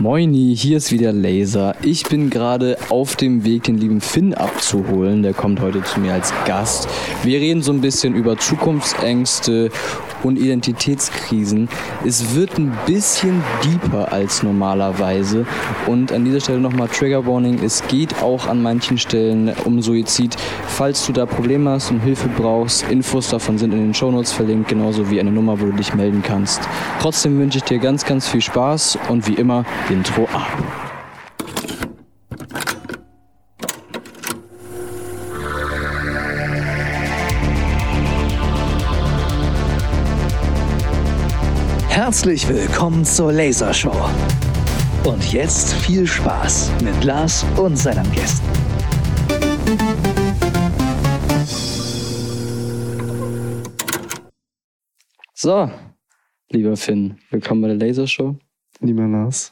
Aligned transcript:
Moini, 0.00 0.56
hier 0.56 0.78
ist 0.78 0.92
wieder 0.92 1.12
Laser. 1.12 1.74
Ich 1.82 2.04
bin 2.04 2.30
gerade 2.30 2.78
auf 2.88 3.16
dem 3.16 3.44
Weg, 3.44 3.64
den 3.64 3.76
lieben 3.76 4.00
Finn 4.00 4.32
abzuholen. 4.32 5.22
Der 5.22 5.34
kommt 5.34 5.60
heute 5.60 5.82
zu 5.82 6.00
mir 6.00 6.14
als 6.14 6.32
Gast. 6.46 6.88
Wir 7.22 7.38
reden 7.38 7.60
so 7.60 7.70
ein 7.70 7.82
bisschen 7.82 8.14
über 8.14 8.38
Zukunftsängste 8.38 9.70
und 10.22 10.38
Identitätskrisen. 10.38 11.68
Es 12.04 12.34
wird 12.34 12.58
ein 12.58 12.76
bisschen 12.86 13.42
deeper 13.64 14.12
als 14.12 14.42
normalerweise. 14.42 15.46
Und 15.86 16.12
an 16.12 16.24
dieser 16.24 16.40
Stelle 16.40 16.60
nochmal 16.60 16.88
Trigger 16.88 17.26
Warning. 17.26 17.60
Es 17.62 17.86
geht 17.88 18.22
auch 18.22 18.46
an 18.46 18.62
manchen 18.62 18.98
Stellen 18.98 19.52
um 19.64 19.80
Suizid. 19.82 20.36
Falls 20.66 21.06
du 21.06 21.12
da 21.12 21.26
Probleme 21.26 21.70
hast 21.70 21.90
und 21.90 22.00
Hilfe 22.00 22.28
brauchst, 22.28 22.90
Infos 22.90 23.30
davon 23.30 23.58
sind 23.58 23.72
in 23.72 23.80
den 23.80 23.94
Shownotes 23.94 24.32
verlinkt, 24.32 24.68
genauso 24.68 25.10
wie 25.10 25.20
eine 25.20 25.32
Nummer, 25.32 25.60
wo 25.60 25.66
du 25.66 25.72
dich 25.72 25.94
melden 25.94 26.22
kannst. 26.22 26.60
Trotzdem 27.00 27.38
wünsche 27.38 27.58
ich 27.58 27.64
dir 27.64 27.78
ganz, 27.78 28.04
ganz 28.04 28.28
viel 28.28 28.40
Spaß 28.40 28.98
und 29.08 29.26
wie 29.28 29.34
immer 29.34 29.64
Intro 29.90 30.24
ab. 30.24 30.89
Herzlich 42.02 42.48
willkommen 42.48 43.04
zur 43.04 43.30
Lasershow. 43.30 44.08
Und 45.04 45.34
jetzt 45.34 45.74
viel 45.74 46.06
Spaß 46.06 46.72
mit 46.82 47.04
Lars 47.04 47.44
und 47.58 47.76
seinen 47.76 48.10
Gästen. 48.12 48.48
So, 55.34 55.70
lieber 56.48 56.74
Finn, 56.78 57.18
willkommen 57.28 57.60
bei 57.60 57.68
der 57.68 57.76
Lasershow. 57.76 58.34
Lieber 58.80 59.06
Lars. 59.06 59.50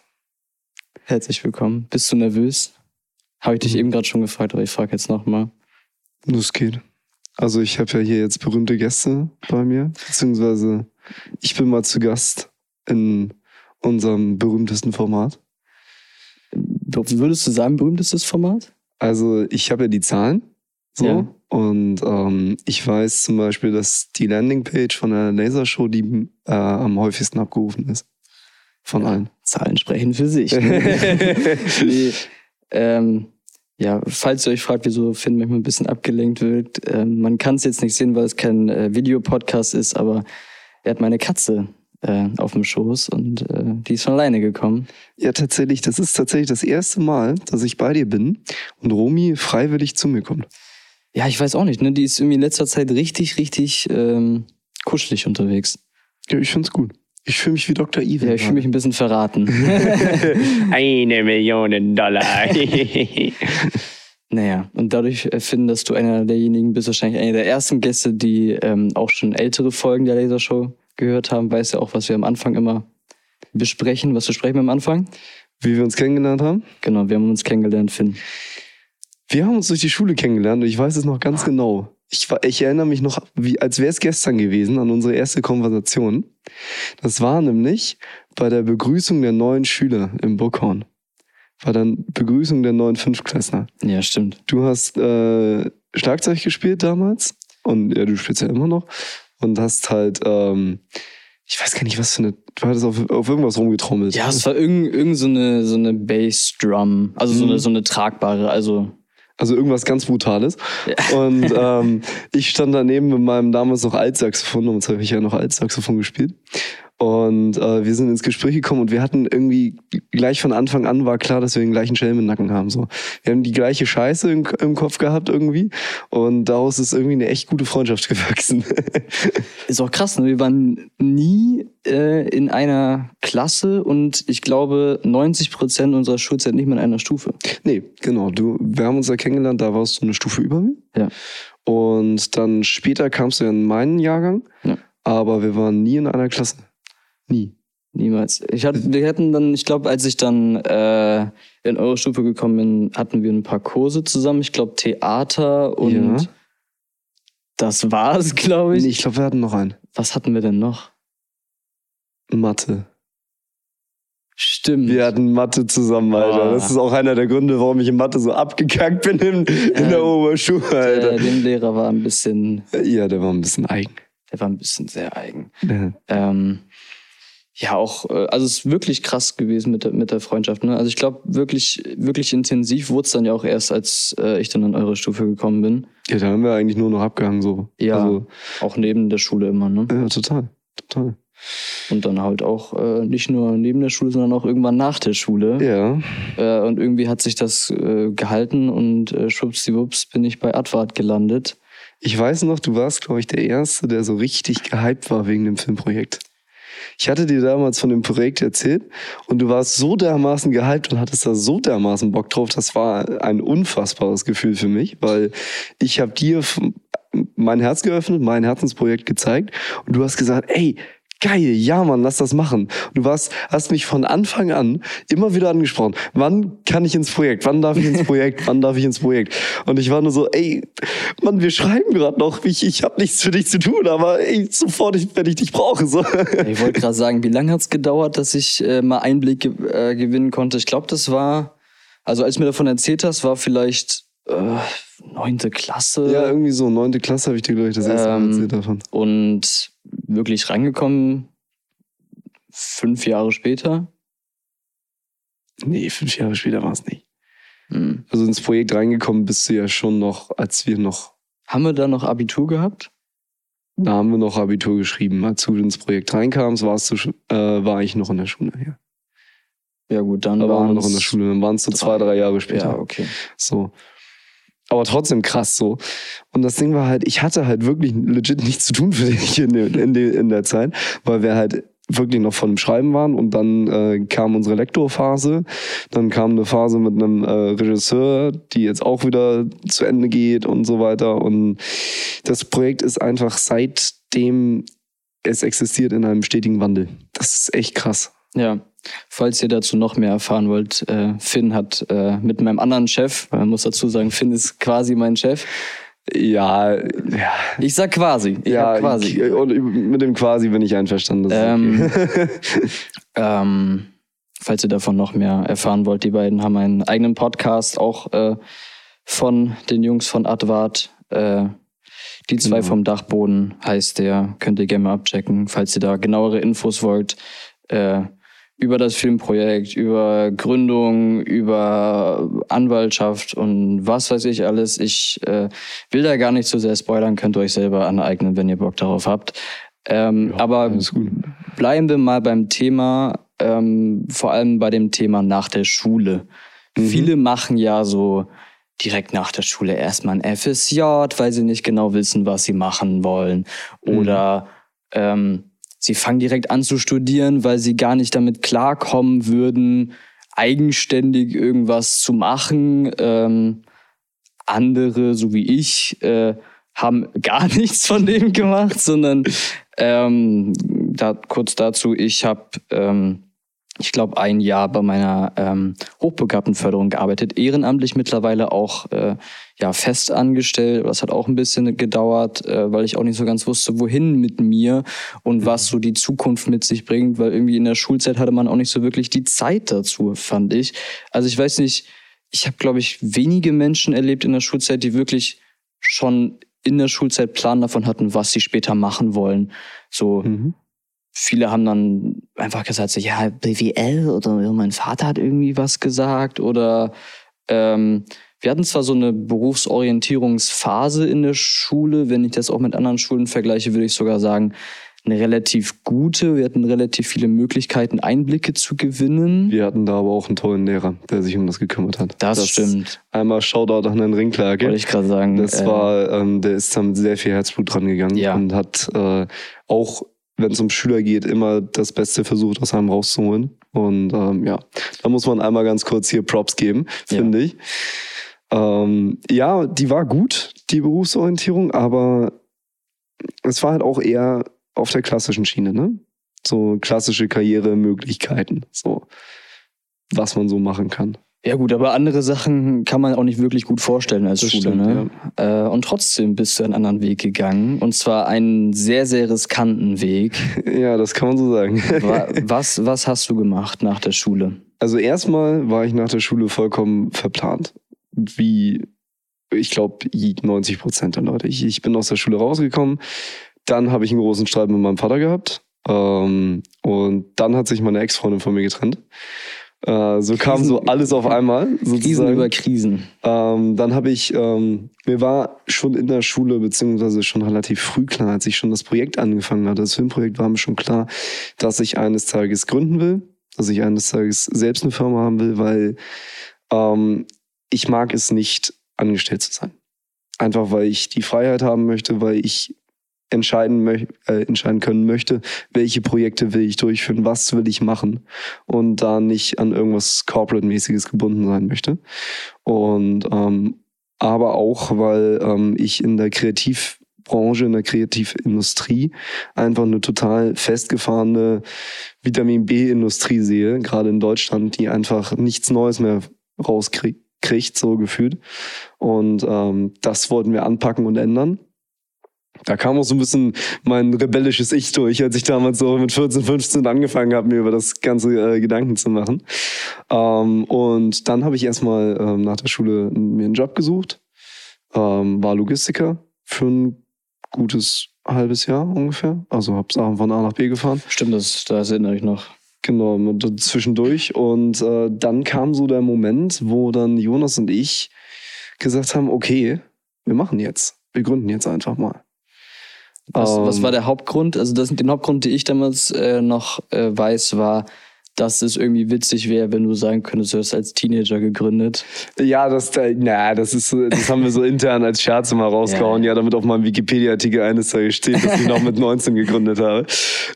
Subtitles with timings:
[1.04, 1.86] Herzlich willkommen.
[1.90, 2.72] Bist du nervös?
[3.40, 3.80] Habe ich dich Mhm.
[3.80, 5.50] eben gerade schon gefragt, aber ich frage jetzt nochmal.
[6.24, 6.80] Los geht.
[7.36, 10.86] Also ich habe ja hier jetzt berühmte Gäste bei mir, beziehungsweise
[11.40, 12.50] ich bin mal zu Gast
[12.86, 13.34] in
[13.80, 15.40] unserem berühmtesten Format.
[16.52, 18.74] Würdest du sagen, berühmtestes Format?
[18.98, 20.42] Also ich habe ja die Zahlen.
[20.94, 21.06] So.
[21.06, 21.34] Ja.
[21.48, 26.98] Und ähm, ich weiß zum Beispiel, dass die Landingpage von der Lasershow die äh, am
[26.98, 28.06] häufigsten abgerufen ist.
[28.82, 29.30] Von allen.
[29.42, 30.52] Zahlen sprechen für sich.
[30.52, 31.58] Ne?
[31.84, 32.12] nee,
[32.70, 33.28] ähm,
[33.78, 37.54] ja, falls ihr euch fragt, wieso Finn manchmal ein bisschen abgelenkt wird, ähm, man kann
[37.54, 40.24] es jetzt nicht sehen, weil es kein äh, Videopodcast ist, aber
[40.88, 41.68] er hat meine Katze
[42.00, 44.88] äh, auf dem Schoß und äh, die ist von alleine gekommen.
[45.16, 48.38] Ja, tatsächlich, das ist tatsächlich das erste Mal, dass ich bei dir bin
[48.80, 50.46] und Romy freiwillig zu mir kommt.
[51.14, 51.92] Ja, ich weiß auch nicht, ne?
[51.92, 54.44] Die ist irgendwie in letzter Zeit richtig, richtig ähm,
[54.84, 55.78] kuschelig unterwegs.
[56.30, 56.92] Ja, ich find's gut.
[57.24, 58.02] Ich fühle mich wie Dr.
[58.02, 58.28] Evil.
[58.28, 59.46] Ja, ich fühle mich ein bisschen verraten.
[60.70, 62.24] Eine Million Dollar.
[64.30, 68.52] Naja, und dadurch finden, dass du einer derjenigen bist, wahrscheinlich einer der ersten Gäste, die
[68.52, 72.24] ähm, auch schon ältere Folgen der Lasershow gehört haben, weißt ja auch, was wir am
[72.24, 72.84] Anfang immer
[73.54, 74.14] besprechen.
[74.14, 75.08] Was besprechen wir am Anfang?
[75.60, 76.62] Wie wir uns kennengelernt haben.
[76.82, 78.16] Genau, wir haben uns kennengelernt, Finn.
[79.28, 81.94] Wir haben uns durch die Schule kennengelernt und ich weiß es noch ganz genau.
[82.10, 85.42] Ich, war, ich erinnere mich noch, wie, als wäre es gestern gewesen, an unsere erste
[85.42, 86.24] Konversation.
[87.02, 87.98] Das war nämlich
[88.34, 90.84] bei der Begrüßung der neuen Schüler im Burghorn.
[91.62, 93.66] War dann Begrüßung der neuen Fünftklässler.
[93.82, 94.38] Ja, stimmt.
[94.46, 98.86] Du hast äh, Schlagzeug gespielt damals und ja, du spielst ja immer noch
[99.40, 100.80] und hast halt, ähm,
[101.46, 104.14] ich weiß gar nicht, was für eine, du hattest auf, auf irgendwas rumgetrommelt.
[104.14, 107.50] Ja, es war irgend, irgend so eine, so eine Bassdrum, also so, Mhm.
[107.50, 108.92] eine, so eine tragbare, also
[109.36, 110.56] Also irgendwas ganz Brutales.
[111.14, 112.02] Und ähm,
[112.34, 116.34] ich stand daneben mit meinem damals noch Altsaxophon, damals habe ich ja noch Altsaxophon gespielt.
[116.98, 119.76] Und äh, wir sind ins Gespräch gekommen und wir hatten irgendwie
[120.10, 122.70] gleich von Anfang an war klar, dass wir den gleichen Schelm im Nacken haben.
[122.70, 122.88] So.
[123.22, 125.70] Wir haben die gleiche Scheiße im, im Kopf gehabt irgendwie.
[126.10, 128.64] Und daraus ist irgendwie eine echt gute Freundschaft gewachsen.
[129.68, 130.26] ist auch krass, ne?
[130.26, 136.66] Wir waren nie äh, in einer Klasse und ich glaube 90 Prozent unserer Schulzeit nicht
[136.66, 137.32] mehr in einer Stufe.
[137.62, 138.30] nee, genau.
[138.32, 140.74] Du, wir haben uns ja kennengelernt, da warst du eine Stufe über mir.
[140.96, 141.08] Ja.
[141.64, 144.42] Und dann später kamst du in meinen Jahrgang.
[144.64, 144.78] Ja.
[145.04, 146.56] Aber wir waren nie in einer Klasse.
[147.28, 147.54] Nie.
[147.92, 148.42] Niemals.
[148.50, 151.30] Ich hatte, wir hatten dann, ich glaube, als ich dann äh,
[151.64, 154.40] in eure Stufe gekommen bin, hatten wir ein paar Kurse zusammen.
[154.40, 156.26] Ich glaube, Theater und Ja.
[157.56, 158.82] das war's, glaube ich.
[158.84, 159.74] Nee, ich glaube, wir hatten noch einen.
[159.94, 160.90] Was hatten wir denn noch?
[162.32, 162.84] Mathe.
[164.36, 164.88] Stimmt.
[164.90, 166.50] Wir hatten Mathe zusammen, Alter.
[166.50, 166.54] Oh.
[166.54, 169.88] Das ist auch einer der Gründe, warum ich in Mathe so abgekackt bin in, in
[169.88, 171.16] der Oberschule, der, Alter.
[171.16, 173.94] dem Lehrer war ein bisschen, Ja, der war ein bisschen eigen.
[174.30, 175.50] der war ein bisschen sehr eigen.
[175.62, 175.92] Ja.
[176.06, 176.60] Ähm,
[177.60, 180.62] ja, auch, äh, also es ist wirklich krass gewesen mit der, mit der Freundschaft.
[180.62, 180.76] Ne?
[180.76, 184.48] Also ich glaube, wirklich, wirklich intensiv wurde es dann ja auch erst, als äh, ich
[184.48, 185.86] dann an eure Stufe gekommen bin.
[186.08, 187.68] ja, da haben wir eigentlich nur noch abgehangen, so.
[187.80, 188.04] Ja.
[188.04, 188.26] Also,
[188.60, 189.88] Auch neben der Schule immer, ne?
[189.90, 190.50] ja, total.
[190.76, 191.16] Total.
[191.90, 195.14] Und dann halt auch äh, nicht nur neben der Schule, sondern auch irgendwann nach der
[195.14, 195.58] Schule.
[195.60, 195.98] Ja.
[196.36, 200.94] Äh, und irgendwie hat sich das äh, gehalten und äh, schwuppsdiwupps bin ich bei Advart
[200.94, 201.56] gelandet.
[202.00, 205.44] Ich weiß noch, du warst, glaube ich, der Erste, der so richtig gehypt war wegen
[205.44, 206.20] dem Filmprojekt.
[207.00, 208.82] Ich hatte dir damals von dem Projekt erzählt
[209.26, 212.48] und du warst so dermaßen gehypt und hattest da so dermaßen Bock drauf.
[212.48, 215.30] Das war ein unfassbares Gefühl für mich, weil
[215.80, 216.42] ich habe dir
[217.36, 219.54] mein Herz geöffnet, mein Herzensprojekt gezeigt
[219.86, 220.76] und du hast gesagt, ey,
[221.20, 222.68] geil, ja Mann, lass das machen.
[222.94, 225.94] Du warst, hast mich von Anfang an immer wieder angesprochen.
[226.14, 227.44] Wann kann ich ins Projekt?
[227.44, 228.46] Wann darf ich ins Projekt?
[228.46, 229.34] Wann darf ich ins Projekt?
[229.66, 230.62] Und ich war nur so, ey,
[231.22, 232.44] Mann, wir schreiben gerade noch.
[232.44, 235.86] Ich, ich habe nichts für dich zu tun, aber ey, sofort, wenn ich dich brauche.
[235.86, 236.00] So.
[236.46, 240.30] Ich wollte gerade sagen, wie lange hat's gedauert, dass ich äh, mal Einblick äh, gewinnen
[240.30, 240.56] konnte?
[240.56, 241.54] Ich glaube, das war,
[242.04, 244.34] also als du mir davon erzählt hast, war vielleicht äh,
[245.14, 246.10] neunte Klasse.
[246.12, 248.52] Ja, irgendwie so, neunte Klasse habe ich dir, glaube ich, das erste Mal Ähm, erzählt
[248.52, 248.78] davon.
[248.90, 249.70] Und
[250.08, 251.28] wirklich reingekommen
[252.50, 253.92] fünf Jahre später.
[255.64, 257.06] Nee, fünf Jahre später war es nicht.
[257.68, 258.04] Hm.
[258.10, 261.14] Also ins Projekt reingekommen bist du ja schon noch, als wir noch,
[261.46, 262.90] Haben wir da noch Abitur gehabt?
[263.80, 265.24] da haben wir noch Abitur geschrieben.
[265.24, 266.96] Als du ins Projekt reinkamst, warst du,
[267.28, 268.52] äh, war ich noch in der Schule.
[268.64, 268.78] Ja.
[269.90, 271.28] Ja gut, dann Da waren wir noch in der Schule.
[271.28, 272.70] Dann waren es so zwei, drei Jahre später.
[272.70, 273.06] Ja, okay.
[273.36, 273.70] So.
[274.70, 275.78] Aber trotzdem krass so.
[276.32, 279.38] Und das Ding war halt, ich hatte halt wirklich legit nichts zu tun für dich
[279.38, 280.74] in, der- in, in der Zeit,
[281.04, 285.44] weil wir halt wirklich noch von dem Schreiben waren und dann äh, kam unsere Lektorphase,
[285.90, 290.44] dann kam eine Phase mit einem äh, Regisseur, die jetzt auch wieder zu Ende geht
[290.44, 291.16] und so weiter.
[291.22, 291.56] Und
[292.24, 294.66] das Projekt ist einfach seitdem
[295.22, 296.88] es existiert in einem stetigen Wandel.
[297.14, 298.12] Das ist echt krass.
[298.34, 298.60] Ja,
[299.08, 303.28] falls ihr dazu noch mehr erfahren wollt, äh, Finn hat äh, mit meinem anderen Chef,
[303.30, 305.44] man muss dazu sagen, Finn ist quasi mein Chef.
[306.14, 307.32] Ja, ja.
[307.58, 308.38] Ich sag quasi.
[308.42, 309.22] Ich ja, quasi.
[309.30, 309.50] und
[309.90, 311.28] mit dem quasi bin ich einverstanden.
[311.30, 312.28] Ähm, okay.
[313.14, 313.88] ähm,
[314.40, 318.36] falls ihr davon noch mehr erfahren wollt, die beiden haben einen eigenen Podcast, auch äh,
[319.04, 320.94] von den Jungs von Advart.
[321.10, 321.46] Äh,
[322.30, 322.68] die zwei Genau.
[322.68, 324.34] vom Dachboden heißt der.
[324.38, 327.16] Könnt ihr gerne mal abchecken, falls ihr da genauere Infos wollt.
[327.68, 328.02] Äh,
[328.58, 334.78] über das Filmprojekt, über Gründung, über Anwaltschaft und was weiß ich alles.
[334.78, 335.48] Ich äh,
[335.90, 338.76] will da gar nicht so sehr spoilern, könnt ihr euch selber aneignen, wenn ihr Bock
[338.76, 339.40] darauf habt.
[339.86, 341.08] Ähm, aber alles gut.
[341.56, 346.26] bleiben wir mal beim Thema, ähm, vor allem bei dem Thema nach der Schule.
[346.76, 348.26] Viele machen ja so
[348.82, 353.04] direkt nach der Schule erstmal ein FSJ, weil sie nicht genau wissen, was sie machen
[353.04, 353.44] wollen.
[353.82, 354.48] Oder
[354.92, 355.47] ähm,
[355.78, 359.92] sie fangen direkt an zu studieren, weil sie gar nicht damit klarkommen würden,
[360.32, 362.90] eigenständig irgendwas zu machen.
[362.98, 363.62] Ähm,
[364.46, 366.34] andere, so wie ich, äh,
[366.74, 369.24] haben gar nichts von dem gemacht, sondern
[369.76, 370.52] ähm,
[370.92, 373.27] da, kurz dazu, ich habe, ähm,
[373.78, 379.16] ich glaube, ein Jahr bei meiner ähm, Hochbegabtenförderung gearbeitet, ehrenamtlich mittlerweile auch äh,
[379.58, 380.84] ja, fest angestellt.
[380.86, 384.16] Das hat auch ein bisschen gedauert, äh, weil ich auch nicht so ganz wusste, wohin
[384.16, 384.84] mit mir
[385.22, 388.48] und was so die Zukunft mit sich bringt, weil irgendwie in der Schulzeit hatte man
[388.48, 390.74] auch nicht so wirklich die Zeit dazu, fand ich.
[391.10, 391.86] Also ich weiß nicht,
[392.30, 395.40] ich habe, glaube ich, wenige Menschen erlebt in der Schulzeit, die wirklich
[395.80, 399.52] schon in der Schulzeit Plan davon hatten, was sie später machen wollen.
[399.90, 400.54] So, Mhm.
[401.12, 405.80] Viele haben dann einfach gesagt, so, ja, BWL oder ja, mein Vater hat irgendwie was
[405.80, 406.92] gesagt oder
[407.48, 408.04] ähm,
[408.40, 412.98] wir hatten zwar so eine Berufsorientierungsphase in der Schule, wenn ich das auch mit anderen
[412.98, 414.52] Schulen vergleiche, würde ich sogar sagen,
[415.04, 416.36] eine relativ gute.
[416.36, 419.50] Wir hatten relativ viele Möglichkeiten, Einblicke zu gewinnen.
[419.50, 422.16] Wir hatten da aber auch einen tollen Lehrer, der sich um das gekümmert hat.
[422.18, 424.66] Das, stimmt, Einmal Shoutout an den Ringklage.
[424.66, 425.36] wollte ich gerade sagen.
[425.36, 428.34] Das äh, war, ähm, der ist da mit sehr viel Herzblut dran gegangen Ja.
[428.34, 429.26] und hat äh,
[429.66, 430.02] auch,
[430.38, 433.58] wenn es um Schüler geht, immer das Beste versucht, aus einem rauszuholen.
[433.72, 434.58] Und ähm, ja,
[435.02, 437.18] da muss man einmal ganz kurz hier Props geben, Ja.
[437.18, 437.56] finde ich.
[438.50, 442.32] Ähm, ja, die war gut, die Berufsorientierung, aber
[443.42, 444.44] es war halt auch eher
[444.74, 445.98] auf der klassischen Schiene, ne?
[446.46, 449.06] So klassische Karrieremöglichkeiten, so
[450.14, 451.18] was man so machen kann.
[451.48, 454.62] Ja gut, aber andere Sachen kann man auch nicht wirklich gut vorstellen als Das Schule.
[454.62, 455.10] stimmt, ne?
[455.36, 457.78] äh, und trotzdem bist du einen anderen Weg gegangen.
[457.80, 460.32] Und zwar einen sehr, sehr riskanten Weg.
[460.78, 461.82] Ja, das kann man so sagen.
[462.02, 464.56] Wa- was, was hast du gemacht nach der Schule?
[464.78, 467.74] Also erstmal war ich nach der Schule vollkommen verplant.
[468.12, 468.86] Wie,
[469.52, 471.48] ich glaube, 90 Prozent der Leute.
[471.48, 473.00] Ich, ich bin aus der Schule rausgekommen,
[473.64, 477.80] dann habe ich einen großen Streit mit meinem Vater gehabt ähm, und dann hat sich
[477.82, 478.98] meine Ex-Freundin von mir getrennt.
[479.82, 481.66] Äh, so kam so alles auf einmal.
[481.76, 482.32] Krisen sozusagen.
[482.32, 483.02] über Krisen.
[483.22, 488.04] Ähm, dann habe ich, ähm, mir war schon in der Schule, beziehungsweise schon relativ früh
[488.04, 491.06] klar, als ich schon das Projekt angefangen hatte, das Filmprojekt, war mir schon klar,
[491.58, 493.22] dass ich eines Tages gründen will,
[493.56, 495.96] dass ich eines Tages selbst eine Firma haben will, weil
[496.72, 497.26] ähm,
[497.70, 499.70] ich mag es nicht, angestellt zu sein.
[500.38, 502.74] Einfach weil ich die Freiheit haben möchte, weil ich
[503.30, 503.86] entscheiden,
[504.26, 505.40] äh, entscheiden können möchte,
[505.72, 508.20] welche Projekte will ich durchführen, was will ich machen
[508.66, 511.98] und da nicht an irgendwas Corporate-mäßiges gebunden sein möchte.
[512.64, 513.80] Und ähm,
[514.18, 516.30] aber auch, weil ähm, ich in der
[517.28, 519.12] Branche, in der Kreativindustrie
[519.54, 521.62] einfach eine total festgefahrene
[522.22, 526.20] Vitamin B-Industrie sehe, gerade in Deutschland, die einfach nichts Neues mehr
[526.66, 527.20] rauskriegt,
[527.74, 528.38] so gefühlt.
[528.98, 531.60] Und ähm, das wollten wir anpacken und ändern.
[532.64, 536.12] Da kam auch so ein bisschen mein rebellisches Ich durch, als ich damals so mit
[536.12, 539.42] 14, 15 angefangen habe, mir über das ganze äh, Gedanken zu machen.
[540.10, 544.20] Ähm, und dann habe ich erstmal ähm, nach der Schule mir einen Job gesucht,
[544.94, 547.02] ähm, war Logistiker für ein
[547.50, 549.44] gutes halbes Jahr ungefähr.
[549.48, 551.02] Also habe Sachen von A nach B gefahren.
[551.08, 552.46] Stimmt, das, das erinnere ich noch.
[552.82, 554.34] Genau, und zwischendurch.
[554.34, 558.10] Und äh, dann kam so der Moment, wo dann Jonas und ich
[558.78, 559.80] gesagt haben, okay,
[560.24, 560.96] wir machen jetzt.
[561.12, 562.24] Wir gründen jetzt einfach mal.
[563.32, 564.56] Was, Ähm, was war der Hauptgrund?
[564.56, 567.84] Also das, den Hauptgrund, den ich damals äh, noch äh, weiß, war,
[568.36, 572.04] dass es irgendwie witzig wäre, wenn du sagen könntest, du hast als Teenager gegründet.
[572.38, 576.22] Ja, das, da- na, das ist, das haben wir so intern als Scherz immer rausgehauen,
[576.22, 576.28] Ja.
[576.28, 580.06] ja, damit auf meinem Wikipedia-Artikel eines Tages steht, dass ich noch mit 19 gegründet habe.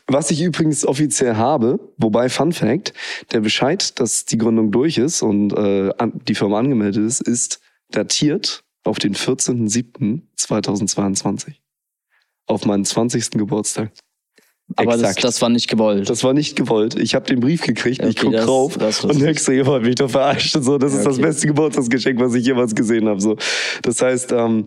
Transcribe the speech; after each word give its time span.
Was 0.07 0.31
ich 0.31 0.41
übrigens 0.41 0.85
offiziell 0.87 1.35
habe, 1.35 1.77
wobei 1.97 2.29
Fun 2.29 2.53
Fact, 2.53 2.93
der 3.33 3.41
Bescheid, 3.41 3.99
dass 3.99 4.23
die 4.23 4.37
Gründung 4.37 4.71
durch 4.71 4.97
ist 4.97 5.21
und 5.21 5.51
äh, 5.51 5.89
die 6.29 6.35
Firma 6.35 6.59
angemeldet 6.59 7.05
ist, 7.05 7.19
ist 7.19 7.59
datiert 7.91 8.63
auf 8.85 8.97
den 8.97 9.13
14.07.2022. 9.13 11.55
Auf 12.47 12.65
meinen 12.65 12.85
20. 12.85 13.31
Geburtstag. 13.31 13.91
Aber 14.77 14.97
das, 14.97 15.15
das 15.17 15.41
war 15.41 15.49
nicht 15.49 15.67
gewollt. 15.67 16.09
Das 16.09 16.23
war 16.23 16.33
nicht 16.33 16.55
gewollt. 16.55 16.95
Ich 16.95 17.15
habe 17.15 17.25
den 17.25 17.39
Brief 17.41 17.61
gekriegt, 17.61 18.01
Ja, 18.01 18.07
ich 18.07 18.17
okay, 18.17 18.25
guck 18.27 18.33
das- 18.33 18.45
drauf 18.45 18.77
das 18.77 19.01
und 19.01 19.09
lustig. 19.09 19.25
denk 19.25 19.39
so, 19.39 19.51
ihr 19.51 19.65
wollt 19.65 19.83
mich 19.83 19.95
doch 19.95 20.09
verarschen. 20.09 20.63
So, 20.63 20.77
das 20.77 20.93
Ja, 20.93 20.99
ist 20.99 21.05
das 21.05 21.13
okay. 21.15 21.23
beste 21.23 21.47
Geburtstagsgeschenk, 21.47 22.19
was 22.19 22.33
ich 22.33 22.45
jemals 22.45 22.73
gesehen 22.73 23.07
habe. 23.07 23.19
So. 23.21 23.35
Das 23.81 24.01
heißt, 24.01 24.31
ähm, 24.31 24.65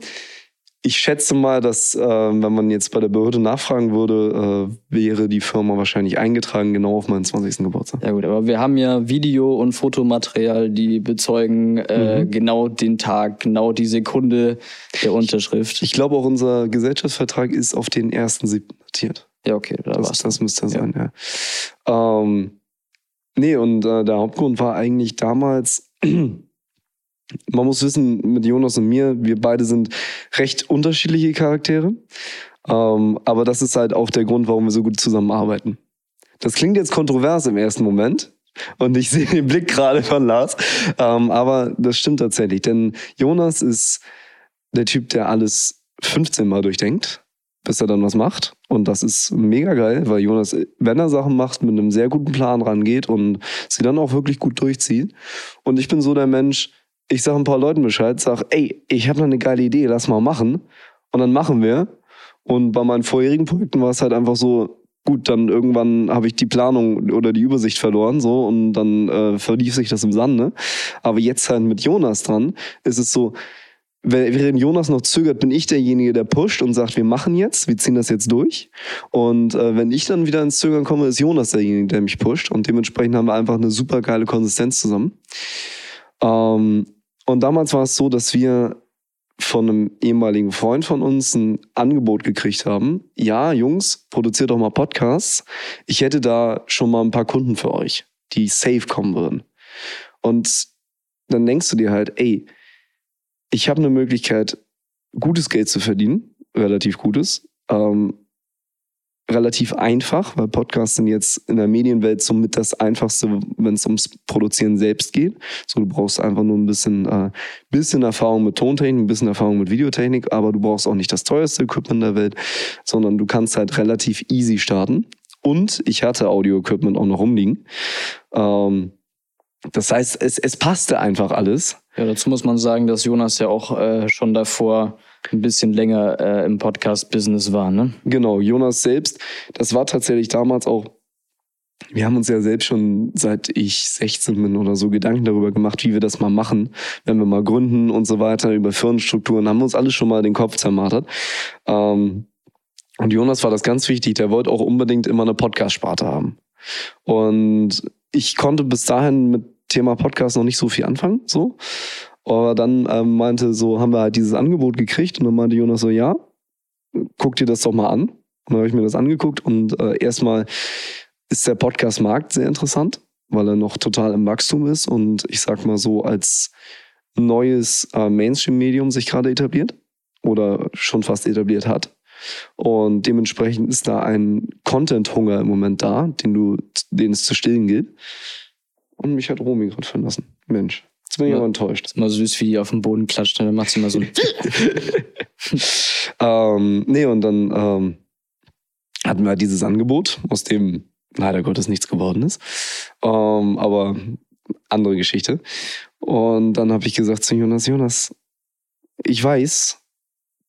ich 0.83 0.97
schätze 0.99 1.35
mal, 1.35 1.61
dass 1.61 1.97
ähm, 2.01 2.43
wenn 2.45 2.53
man 2.53 2.71
jetzt 2.71 2.93
bei 2.93 3.01
der 3.01 3.09
Behörde 3.09 3.41
nachfragen 3.41 3.93
würde, 3.93 4.69
äh, 4.71 4.95
wäre 4.95 5.29
die 5.29 5.41
Firma 5.41 5.77
wahrscheinlich 5.77 6.17
eingetragen 6.19 6.73
genau 6.75 6.97
auf 6.97 7.09
meinen 7.09 7.25
20. 7.25 7.65
Geburtstag. 7.65 8.05
Ja 8.05 8.13
gut, 8.13 8.25
aber 8.25 8.47
wir 8.47 8.61
haben 8.61 8.77
ja 8.77 9.09
Video- 9.09 9.57
und 9.57 9.73
Fotomaterial, 9.73 10.71
die 10.71 11.01
bezeugen 11.01 11.79
äh, 11.79 12.25
Mhm. 12.25 12.31
genau 12.31 12.69
den 12.69 12.99
Tag, 12.99 13.41
genau 13.41 13.73
die 13.73 13.87
Sekunde 13.87 14.59
der 15.03 15.13
Unterschrift. 15.13 15.83
Ich 15.83 15.93
glaube 15.93 16.15
auch 16.15 16.25
unser 16.25 16.69
Gesellschaftsvertrag 16.69 17.51
ist 17.51 17.75
auf 17.75 17.91
den 17.91 18.13
1.7. 18.13 18.63
datiert. 18.87 19.29
ja, 19.45 19.57
okay, 19.57 19.77
da 19.83 19.91
Das, 19.93 20.07
war's. 20.09 20.19
das 20.19 20.41
müsste 20.41 20.69
sein, 20.69 20.95
ja. 20.97 22.21
Ähm, 22.23 22.61
nee, 23.37 23.57
und 23.57 23.85
äh, 23.85 24.05
der 24.05 24.17
Hauptgrund 24.19 24.61
war 24.61 24.77
eigentlich 24.77 25.17
damals, 25.17 25.91
man 27.51 27.67
muss 27.67 27.83
wissen, 27.83 28.21
mit 28.21 28.45
Jonas 28.45 28.79
und 28.79 28.87
mir, 28.87 29.17
wir 29.19 29.41
beide 29.41 29.65
sind 29.65 29.89
recht 30.37 30.71
unterschiedliche 30.71 31.33
Charaktere. 31.33 31.95
Ähm, 32.69 33.19
aber 33.25 33.45
das 33.45 33.63
ist 33.63 33.77
halt 33.77 33.95
auch 33.95 34.11
der 34.11 34.25
Grund, 34.25 34.49
warum 34.49 34.65
wir 34.65 34.71
so 34.71 34.83
gut 34.83 34.99
zusammenarbeiten. 35.01 35.79
Das 36.41 36.55
klingt 36.55 36.77
jetzt 36.77 36.93
kontrovers 36.93 37.47
im 37.47 37.57
ersten 37.57 37.85
Moment. 37.85 38.33
Und 38.79 38.97
ich 38.97 39.11
sehe 39.11 39.27
den 39.27 39.47
Blick 39.47 39.69
gerade 39.69 40.03
von 40.03 40.27
Lars. 40.27 40.57
Ähm, 40.99 41.31
aber 41.31 41.75
das 41.79 41.99
stimmt 41.99 42.21
tatsächlich. 42.21 42.63
Denn 42.63 42.93
Jonas 43.17 43.63
ist 43.63 44.01
der 44.73 44.85
Typ, 44.85 45.09
der 45.11 45.29
alles 45.29 45.83
15 46.03 46.47
Mal 46.47 46.63
durchdenkt, 46.63 47.25
bis 47.65 47.81
er 47.81 47.87
dann 47.87 48.03
was 48.03 48.15
macht. 48.15 48.55
Und 48.69 48.89
das 48.89 49.03
ist 49.03 49.31
mega 49.31 49.75
geil, 49.75 50.03
weil 50.07 50.21
Jonas, 50.21 50.57
wenn 50.79 50.99
er 50.99 51.09
Sachen 51.09 51.37
macht, 51.37 51.63
mit 51.63 51.73
einem 51.73 51.91
sehr 51.91 52.09
guten 52.09 52.33
Plan 52.33 52.63
rangeht 52.63 53.09
und 53.09 53.39
sie 53.69 53.83
dann 53.83 53.99
auch 53.99 54.13
wirklich 54.13 54.39
gut 54.39 54.61
durchzieht. 54.61 55.15
Und 55.63 55.79
ich 55.79 55.89
bin 55.89 56.03
so 56.03 56.15
der 56.15 56.27
Mensch, 56.27 56.71
ich 57.09 57.23
sage 57.23 57.39
ein 57.39 57.45
paar 57.45 57.59
Leuten 57.59 57.83
Bescheid, 57.83 58.19
sag, 58.21 58.43
ey, 58.51 58.83
ich 58.89 59.09
habe 59.09 59.19
noch 59.19 59.27
eine 59.27 59.39
geile 59.39 59.63
Idee, 59.63 59.87
lass 59.87 60.09
mal 60.09 60.21
machen. 60.21 60.63
Und 61.13 61.21
dann 61.21 61.33
machen 61.33 61.63
wir. 61.63 61.89
Und 62.43 62.73
bei 62.73 62.85
meinen 62.85 63.03
vorherigen 63.03 63.45
Projekten 63.45 63.81
war 63.81 63.91
es 63.91 64.03
halt 64.03 64.13
einfach 64.13 64.37
so, 64.37 64.83
gut, 65.05 65.29
dann 65.29 65.49
irgendwann 65.49 66.11
habe 66.11 66.27
ich 66.27 66.35
die 66.35 66.47
Planung 66.47 67.11
oder 67.11 67.33
die 67.33 67.41
Übersicht 67.41 67.79
verloren, 67.79 68.21
so, 68.21 68.47
und 68.47 68.73
dann 68.73 69.09
äh, 69.09 69.39
verlief 69.39 69.75
sich 69.75 69.89
das 69.89 70.05
im 70.05 70.13
Sande. 70.13 70.53
Aber 71.03 71.19
jetzt 71.19 71.49
halt 71.49 71.63
mit 71.63 71.81
Jonas 71.81 72.23
dran, 72.23 72.55
ist 72.85 72.99
es 72.99 73.13
so, 73.13 73.33
Während 74.09 74.61
Jonas 74.61 74.89
noch 74.89 75.01
zögert, 75.01 75.41
bin 75.41 75.51
ich 75.51 75.67
derjenige, 75.67 76.13
der 76.13 76.23
pusht 76.23 76.63
und 76.63 76.75
sagt, 76.75 76.97
wir 76.97 77.03
machen 77.03 77.35
jetzt, 77.35 77.67
wir 77.67 77.77
ziehen 77.77 77.97
das 77.97 78.09
jetzt 78.09 78.31
durch. 78.31 78.71
Und 79.11 79.57
äh, 79.57 79.75
wenn 79.75 79.91
ich 79.91 80.05
dann 80.05 80.29
wieder 80.29 80.43
ins 80.43 80.59
Zögern 80.59 80.85
komme, 80.85 81.09
ist 81.09 81.19
Jonas 81.19 81.51
derjenige, 81.51 81.89
der 81.89 82.03
mich 82.03 82.17
pusht. 82.21 82.53
Und 82.53 82.69
dementsprechend 82.69 83.17
haben 83.17 83.27
wir 83.27 83.35
einfach 83.35 83.57
eine 83.57 83.73
super 83.73 84.03
geile 84.03 84.25
Konsistenz 84.25 84.81
zusammen. 84.81 85.19
Ähm, 86.23 86.87
und 87.27 87.41
damals 87.41 87.73
war 87.75 87.83
es 87.83 87.97
so, 87.97 88.09
dass 88.09 88.35
wir 88.35 88.83
von 89.39 89.69
einem 89.69 89.91
ehemaligen 90.01 90.53
Freund 90.53 90.85
von 90.85 91.03
uns 91.03 91.35
ein 91.35 91.59
Angebot 91.75 92.25
gekriegt 92.25 92.65
haben. 92.65 93.11
Ja, 93.17 93.53
Jungs, 93.53 94.07
produziert 94.09 94.51
doch 94.51 94.57
mal 94.57 94.71
Podcasts. 94.71 95.45
Ich 95.87 96.01
hätte 96.01 96.21
da 96.21 96.63
schon 96.67 96.91
mal 96.91 97.03
ein 97.03 97.11
paar 97.11 97.27
Kunden 97.27 97.57
für 97.57 97.75
euch, 97.75 98.07
die 98.33 98.49
safe 98.49 98.87
kommen 98.89 99.15
würden. 99.15 99.43
Und 100.23 100.69
dann 101.29 101.45
denkst 101.45 101.69
du 101.69 101.77
dir 101.77 101.91
halt, 101.91 102.19
ey, 102.19 102.47
ich 103.51 103.69
habe 103.69 103.81
eine 103.81 103.91
Möglichkeit, 103.91 104.57
gutes 105.19 105.51
Geld 105.51 105.69
zu 105.69 105.81
verdienen, 105.81 106.35
relativ 106.57 106.99
gutes, 106.99 107.49
ähm, 107.69 108.26
relativ 109.31 109.73
einfach, 109.73 110.37
weil 110.37 110.49
Podcasts 110.49 110.97
sind 110.97 111.09
jetzt 111.09 111.39
in 111.49 111.57
der 111.57 111.67
Medienwelt 111.67 112.23
somit 112.23 112.57
das 112.57 112.75
Einfachste, 112.75 113.41
wenn 113.57 113.75
es 113.75 113.85
ums 113.85 114.09
Produzieren 114.27 114.79
selbst 114.79 115.13
geht. 115.13 115.37
So, 115.67 115.81
du 115.81 115.87
brauchst 115.87 116.21
einfach 116.21 116.45
nur 116.45 116.57
ein 116.57 116.67
bisschen, 116.67 117.07
äh, 117.07 117.31
bisschen 117.71 118.03
Erfahrung 118.03 118.45
mit 118.45 118.57
Tontechnik, 118.57 119.05
ein 119.05 119.07
bisschen 119.07 119.29
Erfahrung 119.29 119.59
mit 119.59 119.71
Videotechnik, 119.71 120.33
aber 120.33 120.53
du 120.53 120.61
brauchst 120.61 120.87
auch 120.87 120.95
nicht 120.95 121.13
das 121.13 121.25
teuerste 121.25 121.65
Equipment 121.65 122.03
der 122.03 122.15
Welt, 122.15 122.37
sondern 122.85 123.19
du 123.19 123.27
kannst 123.27 123.57
halt 123.57 123.77
relativ 123.79 124.25
easy 124.31 124.59
starten. 124.59 125.07
Und 125.43 125.83
ich 125.87 126.03
hatte 126.03 126.29
Audio-Equipment 126.29 126.97
auch 126.97 127.07
noch 127.07 127.19
rumliegen. 127.19 127.67
Ähm, 128.33 128.93
das 129.73 129.91
heißt, 129.91 130.23
es, 130.23 130.39
es 130.39 130.57
passte 130.57 131.01
einfach 131.01 131.33
alles. 131.33 131.77
Ja, 131.97 132.05
dazu 132.05 132.31
muss 132.31 132.45
man 132.45 132.59
sagen, 132.59 132.87
dass 132.87 133.05
Jonas 133.05 133.39
ja 133.39 133.49
auch 133.49 133.77
äh, 133.79 134.09
schon 134.09 134.35
davor 134.35 134.99
ein 135.33 135.41
bisschen 135.41 135.73
länger 135.73 136.21
äh, 136.21 136.47
im 136.47 136.59
Podcast-Business 136.59 137.53
war, 137.53 137.71
ne? 137.71 137.93
Genau, 138.05 138.41
Jonas 138.41 138.83
selbst, 138.83 139.21
das 139.55 139.75
war 139.75 139.87
tatsächlich 139.87 140.29
damals 140.29 140.67
auch, 140.67 140.85
wir 141.91 142.05
haben 142.05 142.17
uns 142.17 142.29
ja 142.29 142.41
selbst 142.41 142.67
schon 142.67 143.13
seit 143.15 143.51
ich 143.57 143.89
16 143.89 144.35
bin 144.43 144.57
oder 144.57 144.77
so 144.77 144.89
Gedanken 144.91 145.25
darüber 145.25 145.53
gemacht, 145.53 145.85
wie 145.85 145.93
wir 145.93 146.01
das 146.01 146.21
mal 146.21 146.31
machen, 146.31 146.71
wenn 147.05 147.19
wir 147.19 147.27
mal 147.27 147.45
gründen 147.45 147.91
und 147.91 148.07
so 148.07 148.19
weiter, 148.19 148.53
über 148.53 148.73
Firmenstrukturen, 148.73 149.49
haben 149.49 149.59
wir 149.59 149.65
uns 149.65 149.75
alles 149.75 149.95
schon 149.95 150.09
mal 150.09 150.23
den 150.23 150.33
Kopf 150.33 150.57
zermartert. 150.57 151.07
Ähm, 151.67 152.27
und 152.99 153.13
Jonas 153.13 153.45
war 153.45 153.51
das 153.51 153.63
ganz 153.63 153.89
wichtig, 153.89 154.15
der 154.15 154.31
wollte 154.31 154.51
auch 154.51 154.61
unbedingt 154.61 155.07
immer 155.07 155.23
eine 155.23 155.35
Podcast-Sparte 155.35 156.07
haben. 156.07 156.39
Und 157.05 157.83
ich 158.13 158.37
konnte 158.37 158.65
bis 158.65 158.87
dahin 158.87 159.31
mit 159.31 159.45
Thema 159.69 159.97
Podcast 159.97 160.37
noch 160.37 160.45
nicht 160.45 160.57
so 160.57 160.69
viel 160.69 160.85
anfangen, 160.85 161.21
so. 161.27 161.57
Aber 162.27 162.57
dann 162.57 162.89
ähm, 162.91 163.17
meinte 163.17 163.55
so, 163.55 163.81
haben 163.81 163.93
wir 163.93 164.01
halt 164.01 164.17
dieses 164.17 164.35
Angebot 164.35 164.77
gekriegt 164.77 165.19
und 165.19 165.25
dann 165.25 165.35
meinte 165.35 165.57
Jonas 165.57 165.81
so, 165.81 165.91
ja, 165.91 166.17
guck 167.19 167.37
dir 167.37 167.47
das 167.47 167.61
doch 167.63 167.73
mal 167.73 167.89
an. 167.89 168.03
Und 168.03 168.19
dann 168.49 168.59
habe 168.59 168.67
ich 168.67 168.75
mir 168.75 168.83
das 168.83 168.97
angeguckt 168.97 169.45
und 169.45 169.79
äh, 169.81 169.97
erstmal 169.99 170.45
ist 171.31 171.47
der 171.47 171.55
Podcast-Markt 171.55 172.33
sehr 172.33 172.47
interessant, 172.47 173.01
weil 173.29 173.49
er 173.49 173.57
noch 173.57 173.77
total 173.77 174.13
im 174.13 174.27
Wachstum 174.27 174.67
ist 174.67 174.89
und 174.89 175.25
ich 175.29 175.41
sag 175.41 175.65
mal 175.65 175.79
so 175.79 176.03
als 176.03 176.51
neues 177.17 177.89
äh, 177.95 178.11
Mainstream-Medium 178.11 178.91
sich 178.91 179.07
gerade 179.07 179.31
etabliert 179.31 179.75
oder 180.23 180.69
schon 180.75 181.03
fast 181.03 181.27
etabliert 181.27 181.67
hat. 181.67 181.97
Und 182.57 183.07
dementsprechend 183.07 183.69
ist 183.69 183.87
da 183.87 184.01
ein 184.01 184.49
Content-Hunger 184.65 185.41
im 185.41 185.47
Moment 185.47 185.83
da, 185.83 186.09
den 186.09 186.35
du, 186.35 186.57
den 186.91 187.13
es 187.13 187.25
zu 187.25 187.35
stillen 187.35 187.67
gilt. 187.69 187.95
Und 188.97 189.15
mich 189.15 189.31
hat 189.31 189.41
Romy 189.41 189.69
gerade 189.69 189.87
verlassen. 189.87 190.25
Mensch, 190.47 190.85
jetzt 191.09 191.17
bin 191.19 191.27
ich 191.27 191.31
Ja. 191.31 191.37
aber 191.37 191.47
enttäuscht. 191.47 191.87
Ist 191.87 191.97
mal 191.97 192.11
süß, 192.11 192.41
wie 192.41 192.47
die 192.47 192.59
auf 192.59 192.71
den 192.71 192.83
Boden 192.83 193.07
klatscht, 193.07 193.41
dann 193.41 193.55
macht 193.55 193.71
sie 193.71 193.81
mal 193.81 193.91
so 193.91 194.01
ein 194.01 194.09
ähm, 196.21 196.85
nee, 196.87 197.05
und 197.05 197.21
dann 197.21 197.53
ähm, 197.55 197.97
hatten 199.05 199.25
wir 199.25 199.37
dieses 199.37 199.63
Angebot, 199.63 200.19
aus 200.29 200.45
dem 200.45 200.89
leider 201.17 201.43
Gottes 201.43 201.69
nichts 201.69 201.89
geworden 201.89 202.23
ist. 202.23 202.41
Ähm, 203.03 203.59
aber 203.59 203.97
andere 204.69 204.97
Geschichte. 204.97 205.41
Und 205.99 206.55
dann 206.55 206.73
habe 206.73 206.87
ich 206.87 206.95
gesagt 206.95 207.25
zu 207.25 207.35
Jonas, 207.35 207.67
Jonas, 207.67 208.15
ich 209.05 209.23
weiß, 209.23 209.79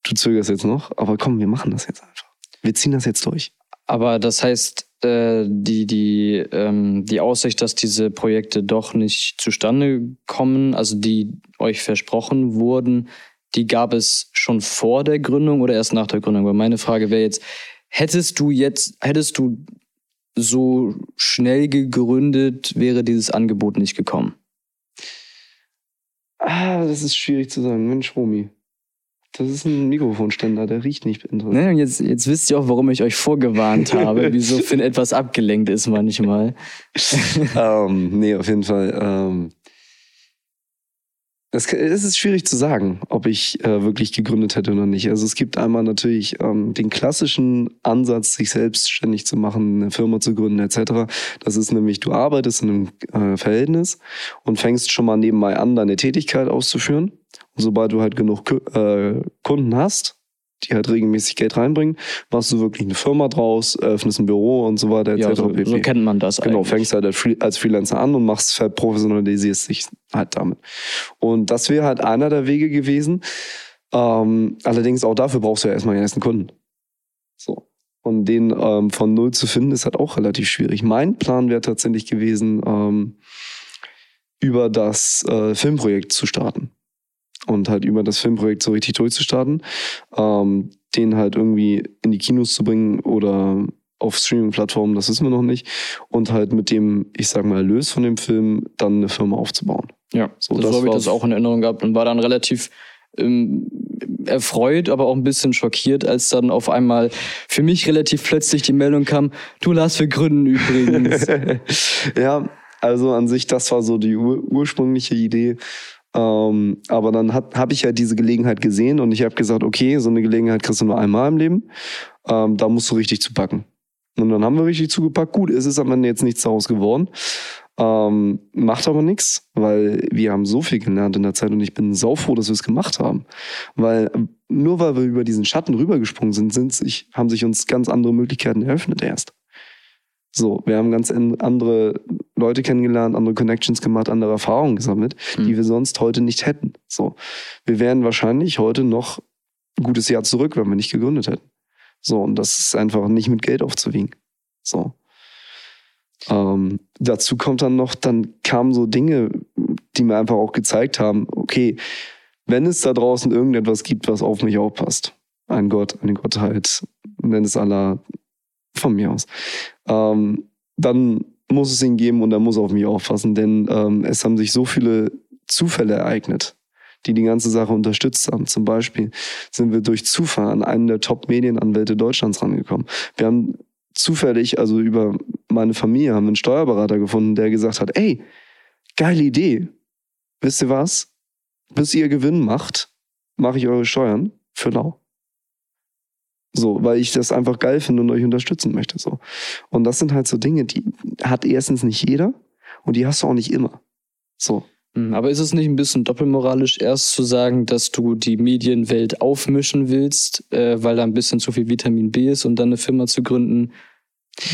du 0.03 0.13
zögerst 0.15 0.49
jetzt 0.49 0.65
noch, 0.65 0.91
aber 0.97 1.17
komm, 1.17 1.39
wir 1.39 1.47
machen 1.47 1.71
das 1.71 1.87
jetzt 1.87 2.01
einfach. 2.03 2.27
Wir 2.61 2.73
ziehen 2.73 2.91
das 2.91 3.05
jetzt 3.05 3.25
durch. 3.25 3.53
Aber 3.85 4.19
das 4.19 4.43
heißt, 4.43 4.86
äh, 5.03 5.45
die, 5.47 5.85
die, 5.85 6.43
ähm, 6.51 7.05
die 7.05 7.19
Aussicht, 7.19 7.61
dass 7.61 7.75
diese 7.75 8.09
Projekte 8.09 8.63
doch 8.63 8.93
nicht 8.93 9.39
zustande 9.39 10.15
kommen, 10.25 10.73
also 10.73 10.97
die 10.97 11.33
euch 11.59 11.81
versprochen 11.81 12.55
wurden, 12.55 13.09
die 13.55 13.67
gab 13.67 13.93
es 13.93 14.29
schon 14.33 14.61
vor 14.61 15.03
der 15.03 15.19
Gründung 15.19 15.61
oder 15.61 15.73
erst 15.73 15.93
nach 15.93 16.07
der 16.07 16.21
Gründung? 16.21 16.45
Weil 16.45 16.53
meine 16.53 16.77
Frage 16.77 17.09
wäre 17.09 17.21
jetzt, 17.21 17.41
hättest 17.87 18.39
du 18.39 18.51
jetzt, 18.51 18.97
hättest 19.01 19.37
du 19.37 19.57
so 20.35 20.95
schnell 21.15 21.67
gegründet, 21.67 22.73
wäre 22.75 23.03
dieses 23.03 23.31
Angebot 23.31 23.77
nicht 23.77 23.95
gekommen? 23.95 24.35
Ah, 26.39 26.85
das 26.85 27.01
ist 27.01 27.17
schwierig 27.17 27.49
zu 27.49 27.61
sagen. 27.61 27.87
Mensch, 27.87 28.15
Romy. 28.15 28.49
Das 29.33 29.49
ist 29.49 29.65
ein 29.65 29.89
Mikrofonständer, 29.89 30.65
der 30.65 30.83
riecht 30.83 31.05
nicht 31.05 31.23
interessant. 31.25 31.69
Und 31.69 31.77
jetzt, 31.77 31.99
jetzt 31.99 32.27
wisst 32.27 32.49
ihr 32.49 32.59
auch, 32.59 32.67
warum 32.67 32.89
ich 32.89 33.03
euch 33.03 33.15
vorgewarnt 33.15 33.93
habe, 33.93 34.29
wieso 34.33 34.59
Finn 34.59 34.79
etwas 34.79 35.13
abgelenkt 35.13 35.69
ist 35.69 35.87
manchmal. 35.87 36.55
ähm, 37.55 38.19
nee, 38.19 38.35
auf 38.35 38.47
jeden 38.47 38.63
Fall. 38.63 38.97
Ähm, 38.99 39.51
es, 41.51 41.71
es 41.71 42.03
ist 42.03 42.17
schwierig 42.17 42.45
zu 42.45 42.57
sagen, 42.57 42.99
ob 43.09 43.25
ich 43.25 43.63
äh, 43.63 43.81
wirklich 43.81 44.11
gegründet 44.11 44.55
hätte 44.55 44.73
oder 44.73 44.85
nicht. 44.85 45.09
Also 45.09 45.25
es 45.25 45.35
gibt 45.35 45.57
einmal 45.57 45.83
natürlich 45.83 46.41
ähm, 46.41 46.73
den 46.73 46.89
klassischen 46.89 47.69
Ansatz, 47.83 48.35
sich 48.35 48.49
selbstständig 48.49 49.25
zu 49.25 49.37
machen, 49.37 49.81
eine 49.81 49.91
Firma 49.91 50.19
zu 50.19 50.35
gründen 50.35 50.59
etc. 50.59 51.11
Das 51.39 51.55
ist 51.55 51.71
nämlich, 51.71 51.99
du 51.99 52.11
arbeitest 52.11 52.63
in 52.63 52.69
einem 52.69 53.33
äh, 53.33 53.37
Verhältnis 53.37 53.97
und 54.43 54.59
fängst 54.59 54.91
schon 54.91 55.05
mal 55.05 55.17
nebenbei 55.17 55.57
an, 55.57 55.75
deine 55.75 55.95
Tätigkeit 55.95 56.49
auszuführen. 56.49 57.13
Und 57.57 57.63
sobald 57.63 57.91
du 57.91 58.01
halt 58.01 58.15
genug 58.15 58.51
äh, 58.75 59.21
Kunden 59.43 59.75
hast, 59.75 60.15
die 60.63 60.73
halt 60.73 60.89
regelmäßig 60.89 61.35
Geld 61.35 61.55
reinbringen, 61.55 61.97
machst 62.31 62.51
du 62.51 62.59
wirklich 62.59 62.83
eine 62.83 62.95
Firma 62.95 63.27
draus, 63.27 63.75
eröffnest 63.75 64.19
ein 64.19 64.25
Büro 64.25 64.65
und 64.65 64.77
so 64.77 64.89
weiter 64.89 65.11
etc. 65.13 65.21
Ja, 65.21 65.35
so, 65.35 65.51
so 65.65 65.79
kennt 65.79 66.03
man 66.03 66.19
das 66.19 66.37
Genau, 66.41 66.57
eigentlich. 66.57 66.69
fängst 66.69 66.93
halt 66.93 67.05
als 67.05 67.15
Free- 67.15 67.37
als 67.39 67.57
Freelancer 67.57 67.99
an 67.99 68.15
und 68.15 68.25
machst, 68.25 68.55
verprofessionalisierst 68.55 69.69
dich 69.69 69.85
halt 70.13 70.35
damit. 70.35 70.57
Und 71.19 71.51
das 71.51 71.69
wäre 71.69 71.85
halt 71.85 72.01
einer 72.01 72.29
der 72.29 72.47
Wege 72.47 72.69
gewesen. 72.69 73.21
Ähm, 73.93 74.57
allerdings 74.63 75.03
auch 75.03 75.15
dafür 75.15 75.39
brauchst 75.41 75.63
du 75.63 75.67
ja 75.67 75.73
erstmal 75.75 75.95
den 75.95 76.01
ersten 76.03 76.19
Kunden. 76.21 76.51
So. 77.37 77.69
Und 78.01 78.25
den 78.25 78.51
ähm, 78.57 78.89
von 78.89 79.13
null 79.13 79.31
zu 79.31 79.47
finden, 79.47 79.71
ist 79.71 79.85
halt 79.85 79.95
auch 79.95 80.17
relativ 80.17 80.49
schwierig. 80.49 80.81
Mein 80.81 81.17
Plan 81.17 81.49
wäre 81.49 81.61
tatsächlich 81.61 82.07
gewesen, 82.07 82.61
ähm, 82.65 83.17
über 84.39 84.69
das 84.69 85.23
äh, 85.27 85.55
Filmprojekt 85.55 86.13
zu 86.13 86.25
starten. 86.25 86.71
Und 87.47 87.69
halt 87.69 87.85
über 87.85 88.03
das 88.03 88.19
Filmprojekt 88.19 88.63
so 88.63 88.71
richtig 88.71 88.93
durchzustarten. 88.93 89.63
Ähm, 90.15 90.69
den 90.95 91.15
halt 91.15 91.35
irgendwie 91.35 91.83
in 92.03 92.11
die 92.11 92.17
Kinos 92.17 92.53
zu 92.53 92.63
bringen 92.63 92.99
oder 93.01 93.65
auf 93.99 94.17
Streaming-Plattformen, 94.17 94.95
das 94.95 95.09
wissen 95.09 95.25
wir 95.25 95.31
noch 95.31 95.41
nicht. 95.41 95.67
Und 96.09 96.31
halt 96.31 96.53
mit 96.53 96.69
dem, 96.69 97.07
ich 97.15 97.29
sag 97.29 97.45
mal, 97.45 97.57
Erlös 97.57 97.91
von 97.91 98.03
dem 98.03 98.17
Film 98.17 98.65
dann 98.77 98.97
eine 98.97 99.09
Firma 99.09 99.37
aufzubauen. 99.37 99.87
Ja, 100.13 100.31
So, 100.39 100.55
das 100.55 100.71
so 100.71 100.77
habe 100.77 100.87
ich 100.87 100.93
das 100.93 101.07
auch 101.07 101.23
in 101.23 101.31
Erinnerung 101.31 101.61
gehabt 101.61 101.83
und 101.83 101.95
war 101.95 102.05
dann 102.05 102.19
relativ 102.19 102.69
ähm, 103.17 103.67
erfreut, 104.25 104.89
aber 104.89 105.07
auch 105.07 105.15
ein 105.15 105.23
bisschen 105.23 105.53
schockiert, 105.53 106.05
als 106.05 106.29
dann 106.29 106.51
auf 106.51 106.69
einmal 106.69 107.09
für 107.47 107.63
mich 107.63 107.87
relativ 107.87 108.23
plötzlich 108.23 108.61
die 108.61 108.73
Meldung 108.73 109.05
kam, 109.05 109.31
du 109.61 109.71
Lars, 109.71 109.99
wir 109.99 110.07
gründen 110.07 110.45
übrigens. 110.45 111.25
ja, 112.17 112.49
also 112.81 113.11
an 113.11 113.27
sich, 113.27 113.47
das 113.47 113.71
war 113.71 113.81
so 113.81 113.97
die 113.97 114.15
ur 114.15 114.43
ursprüngliche 114.43 115.15
Idee. 115.15 115.57
Ähm, 116.17 116.81
aber 116.87 117.11
dann 117.11 117.33
habe 117.33 117.73
ich 117.73 117.85
halt 117.85 117.99
diese 117.99 118.15
Gelegenheit 118.15 118.59
gesehen 118.59 118.99
und 118.99 119.11
ich 119.11 119.21
habe 119.21 119.35
gesagt, 119.35 119.63
okay, 119.63 119.99
so 119.99 120.09
eine 120.09 120.23
Gelegenheit 120.23 120.63
kriegst 120.63 120.81
du 120.81 120.85
nur 120.85 120.97
einmal 120.97 121.27
im 121.27 121.37
Leben. 121.37 121.69
Ähm, 122.27 122.57
da 122.57 122.67
musst 122.67 122.89
du 122.89 122.95
richtig 122.95 123.21
zupacken. 123.21 123.65
Und 124.17 124.29
dann 124.29 124.43
haben 124.43 124.55
wir 124.55 124.65
richtig 124.65 124.89
zugepackt. 124.89 125.31
Gut, 125.31 125.51
es 125.51 125.67
ist 125.67 125.77
am 125.77 125.91
Ende 125.91 126.07
jetzt 126.07 126.23
nichts 126.23 126.41
daraus 126.41 126.67
geworden. 126.67 127.09
Ähm, 127.79 128.39
macht 128.53 128.87
aber 128.87 129.03
nichts, 129.03 129.47
weil 129.53 130.07
wir 130.11 130.31
haben 130.31 130.47
so 130.47 130.63
viel 130.63 130.79
gelernt 130.79 131.15
in 131.15 131.21
der 131.21 131.35
Zeit 131.35 131.51
und 131.51 131.61
ich 131.61 131.75
bin 131.75 131.93
saufroh, 131.93 132.33
dass 132.33 132.47
wir 132.47 132.53
es 132.53 132.63
gemacht 132.63 132.99
haben. 132.99 133.25
Weil 133.75 134.09
ähm, 134.15 134.29
nur 134.49 134.79
weil 134.79 134.95
wir 134.95 135.03
über 135.03 135.23
diesen 135.23 135.45
Schatten 135.45 135.75
rübergesprungen 135.75 136.33
sind, 136.33 136.51
sind 136.51 136.73
sich, 136.73 137.07
haben 137.13 137.29
sich 137.29 137.45
uns 137.45 137.67
ganz 137.67 137.87
andere 137.89 138.13
Möglichkeiten 138.13 138.63
eröffnet 138.63 139.03
erst. 139.03 139.33
So, 140.37 140.61
wir 140.67 140.77
haben 140.77 140.91
ganz 140.91 141.09
andere 141.09 141.99
Leute 142.35 142.61
kennengelernt, 142.61 143.15
andere 143.15 143.33
Connections 143.33 143.81
gemacht, 143.81 144.07
andere 144.07 144.29
Erfahrungen 144.31 144.75
gesammelt, 144.75 145.15
die 145.35 145.41
Mhm. 145.53 145.55
wir 145.55 145.63
sonst 145.63 145.99
heute 145.99 146.21
nicht 146.21 146.45
hätten. 146.45 146.73
So, 146.87 147.15
wir 147.65 147.79
wären 147.79 148.03
wahrscheinlich 148.03 148.59
heute 148.59 148.83
noch 148.83 149.17
ein 149.79 149.83
gutes 149.83 150.09
Jahr 150.09 150.23
zurück, 150.23 150.55
wenn 150.55 150.67
wir 150.69 150.75
nicht 150.75 150.91
gegründet 150.91 151.27
hätten. 151.27 151.49
So, 152.01 152.21
und 152.21 152.35
das 152.35 152.59
ist 152.59 152.75
einfach 152.75 153.07
nicht 153.07 153.29
mit 153.29 153.41
Geld 153.41 153.63
aufzuwiegen. 153.63 154.11
So. 154.61 154.93
Ähm, 156.29 156.81
dazu 156.99 157.35
kommt 157.35 157.63
dann 157.63 157.75
noch, 157.75 157.95
dann 157.95 158.35
kamen 158.43 158.73
so 158.75 158.85
Dinge, 158.85 159.29
die 159.95 160.03
mir 160.03 160.17
einfach 160.17 160.35
auch 160.35 160.51
gezeigt 160.51 160.99
haben, 160.99 161.25
okay, 161.31 161.77
wenn 162.45 162.67
es 162.67 162.81
da 162.81 162.93
draußen 162.93 163.31
irgendetwas 163.31 163.81
gibt, 163.81 164.07
was 164.07 164.21
auf 164.21 164.43
mich 164.43 164.59
aufpasst, 164.59 165.15
ein 165.47 165.69
Gott, 165.69 165.97
eine 166.03 166.13
Gottheit, 166.13 166.83
nenn 167.23 167.43
es 167.43 167.57
Allah, 167.57 167.97
von 168.79 168.93
mir 168.93 169.11
aus, 169.11 169.25
ähm, 169.87 170.49
dann 170.77 171.25
muss 171.51 171.71
es 171.71 171.81
ihn 171.81 171.97
geben 171.97 172.21
und 172.21 172.31
er 172.31 172.39
muss 172.39 172.57
auf 172.57 172.71
mich 172.71 172.85
aufpassen, 172.85 173.35
denn 173.35 173.67
ähm, 173.69 174.03
es 174.03 174.23
haben 174.23 174.37
sich 174.37 174.51
so 174.51 174.65
viele 174.65 175.11
Zufälle 175.47 175.93
ereignet, 175.93 176.55
die 177.05 177.13
die 177.13 177.23
ganze 177.23 177.49
Sache 177.49 177.73
unterstützt 177.73 178.27
haben. 178.31 178.47
Zum 178.47 178.65
Beispiel 178.65 179.11
sind 179.51 179.71
wir 179.71 179.81
durch 179.81 180.05
Zufall 180.05 180.47
an 180.47 180.63
einen 180.63 180.87
der 180.87 180.99
Top-Medienanwälte 180.99 181.95
Deutschlands 181.95 182.41
rangekommen. 182.41 182.85
Wir 183.15 183.27
haben 183.27 183.57
zufällig, 183.93 184.59
also 184.59 184.79
über 184.79 185.17
meine 185.49 185.73
Familie, 185.73 186.13
haben 186.13 186.27
einen 186.27 186.35
Steuerberater 186.35 186.99
gefunden, 186.99 187.35
der 187.35 187.49
gesagt 187.49 187.79
hat, 187.79 187.97
ey, 187.97 188.21
geile 188.95 189.23
Idee. 189.23 189.67
Wisst 190.41 190.61
ihr 190.61 190.69
was? 190.69 191.13
Bis 191.73 191.93
ihr 191.93 192.09
Gewinn 192.09 192.41
macht, 192.41 192.93
mache 193.37 193.57
ich 193.57 193.67
eure 193.67 193.85
Steuern 193.85 194.31
für 194.53 194.69
lau. 194.69 194.99
So, 196.53 196.83
weil 196.83 196.99
ich 196.99 197.11
das 197.11 197.31
einfach 197.31 197.59
geil 197.59 197.79
finde 197.79 198.01
und 198.01 198.09
euch 198.09 198.23
unterstützen 198.23 198.73
möchte. 198.73 198.97
So. 198.97 199.19
Und 199.69 199.83
das 199.83 199.99
sind 199.99 200.13
halt 200.13 200.27
so 200.27 200.37
Dinge, 200.37 200.65
die 200.65 200.83
hat 201.23 201.45
erstens 201.45 201.83
nicht 201.83 202.07
jeder 202.07 202.33
und 202.83 202.95
die 202.95 203.05
hast 203.05 203.21
du 203.21 203.27
auch 203.27 203.33
nicht 203.33 203.51
immer. 203.51 203.81
So. 204.37 204.63
Hm, 204.95 205.13
Aber 205.13 205.29
ist 205.29 205.39
es 205.39 205.53
nicht 205.53 205.67
ein 205.67 205.75
bisschen 205.75 206.03
doppelmoralisch, 206.03 206.79
erst 206.79 207.11
zu 207.11 207.23
sagen, 207.23 207.65
dass 207.65 207.91
du 207.91 208.15
die 208.15 208.37
Medienwelt 208.37 209.21
aufmischen 209.21 209.89
willst, 209.89 210.51
äh, 210.51 210.81
weil 210.81 210.95
da 210.95 211.03
ein 211.03 211.13
bisschen 211.13 211.39
zu 211.39 211.51
viel 211.51 211.69
Vitamin 211.69 212.11
B 212.11 212.29
ist 212.29 212.45
und 212.45 212.57
dann 212.57 212.69
eine 212.69 212.77
Firma 212.77 213.05
zu 213.05 213.21
gründen, 213.21 213.71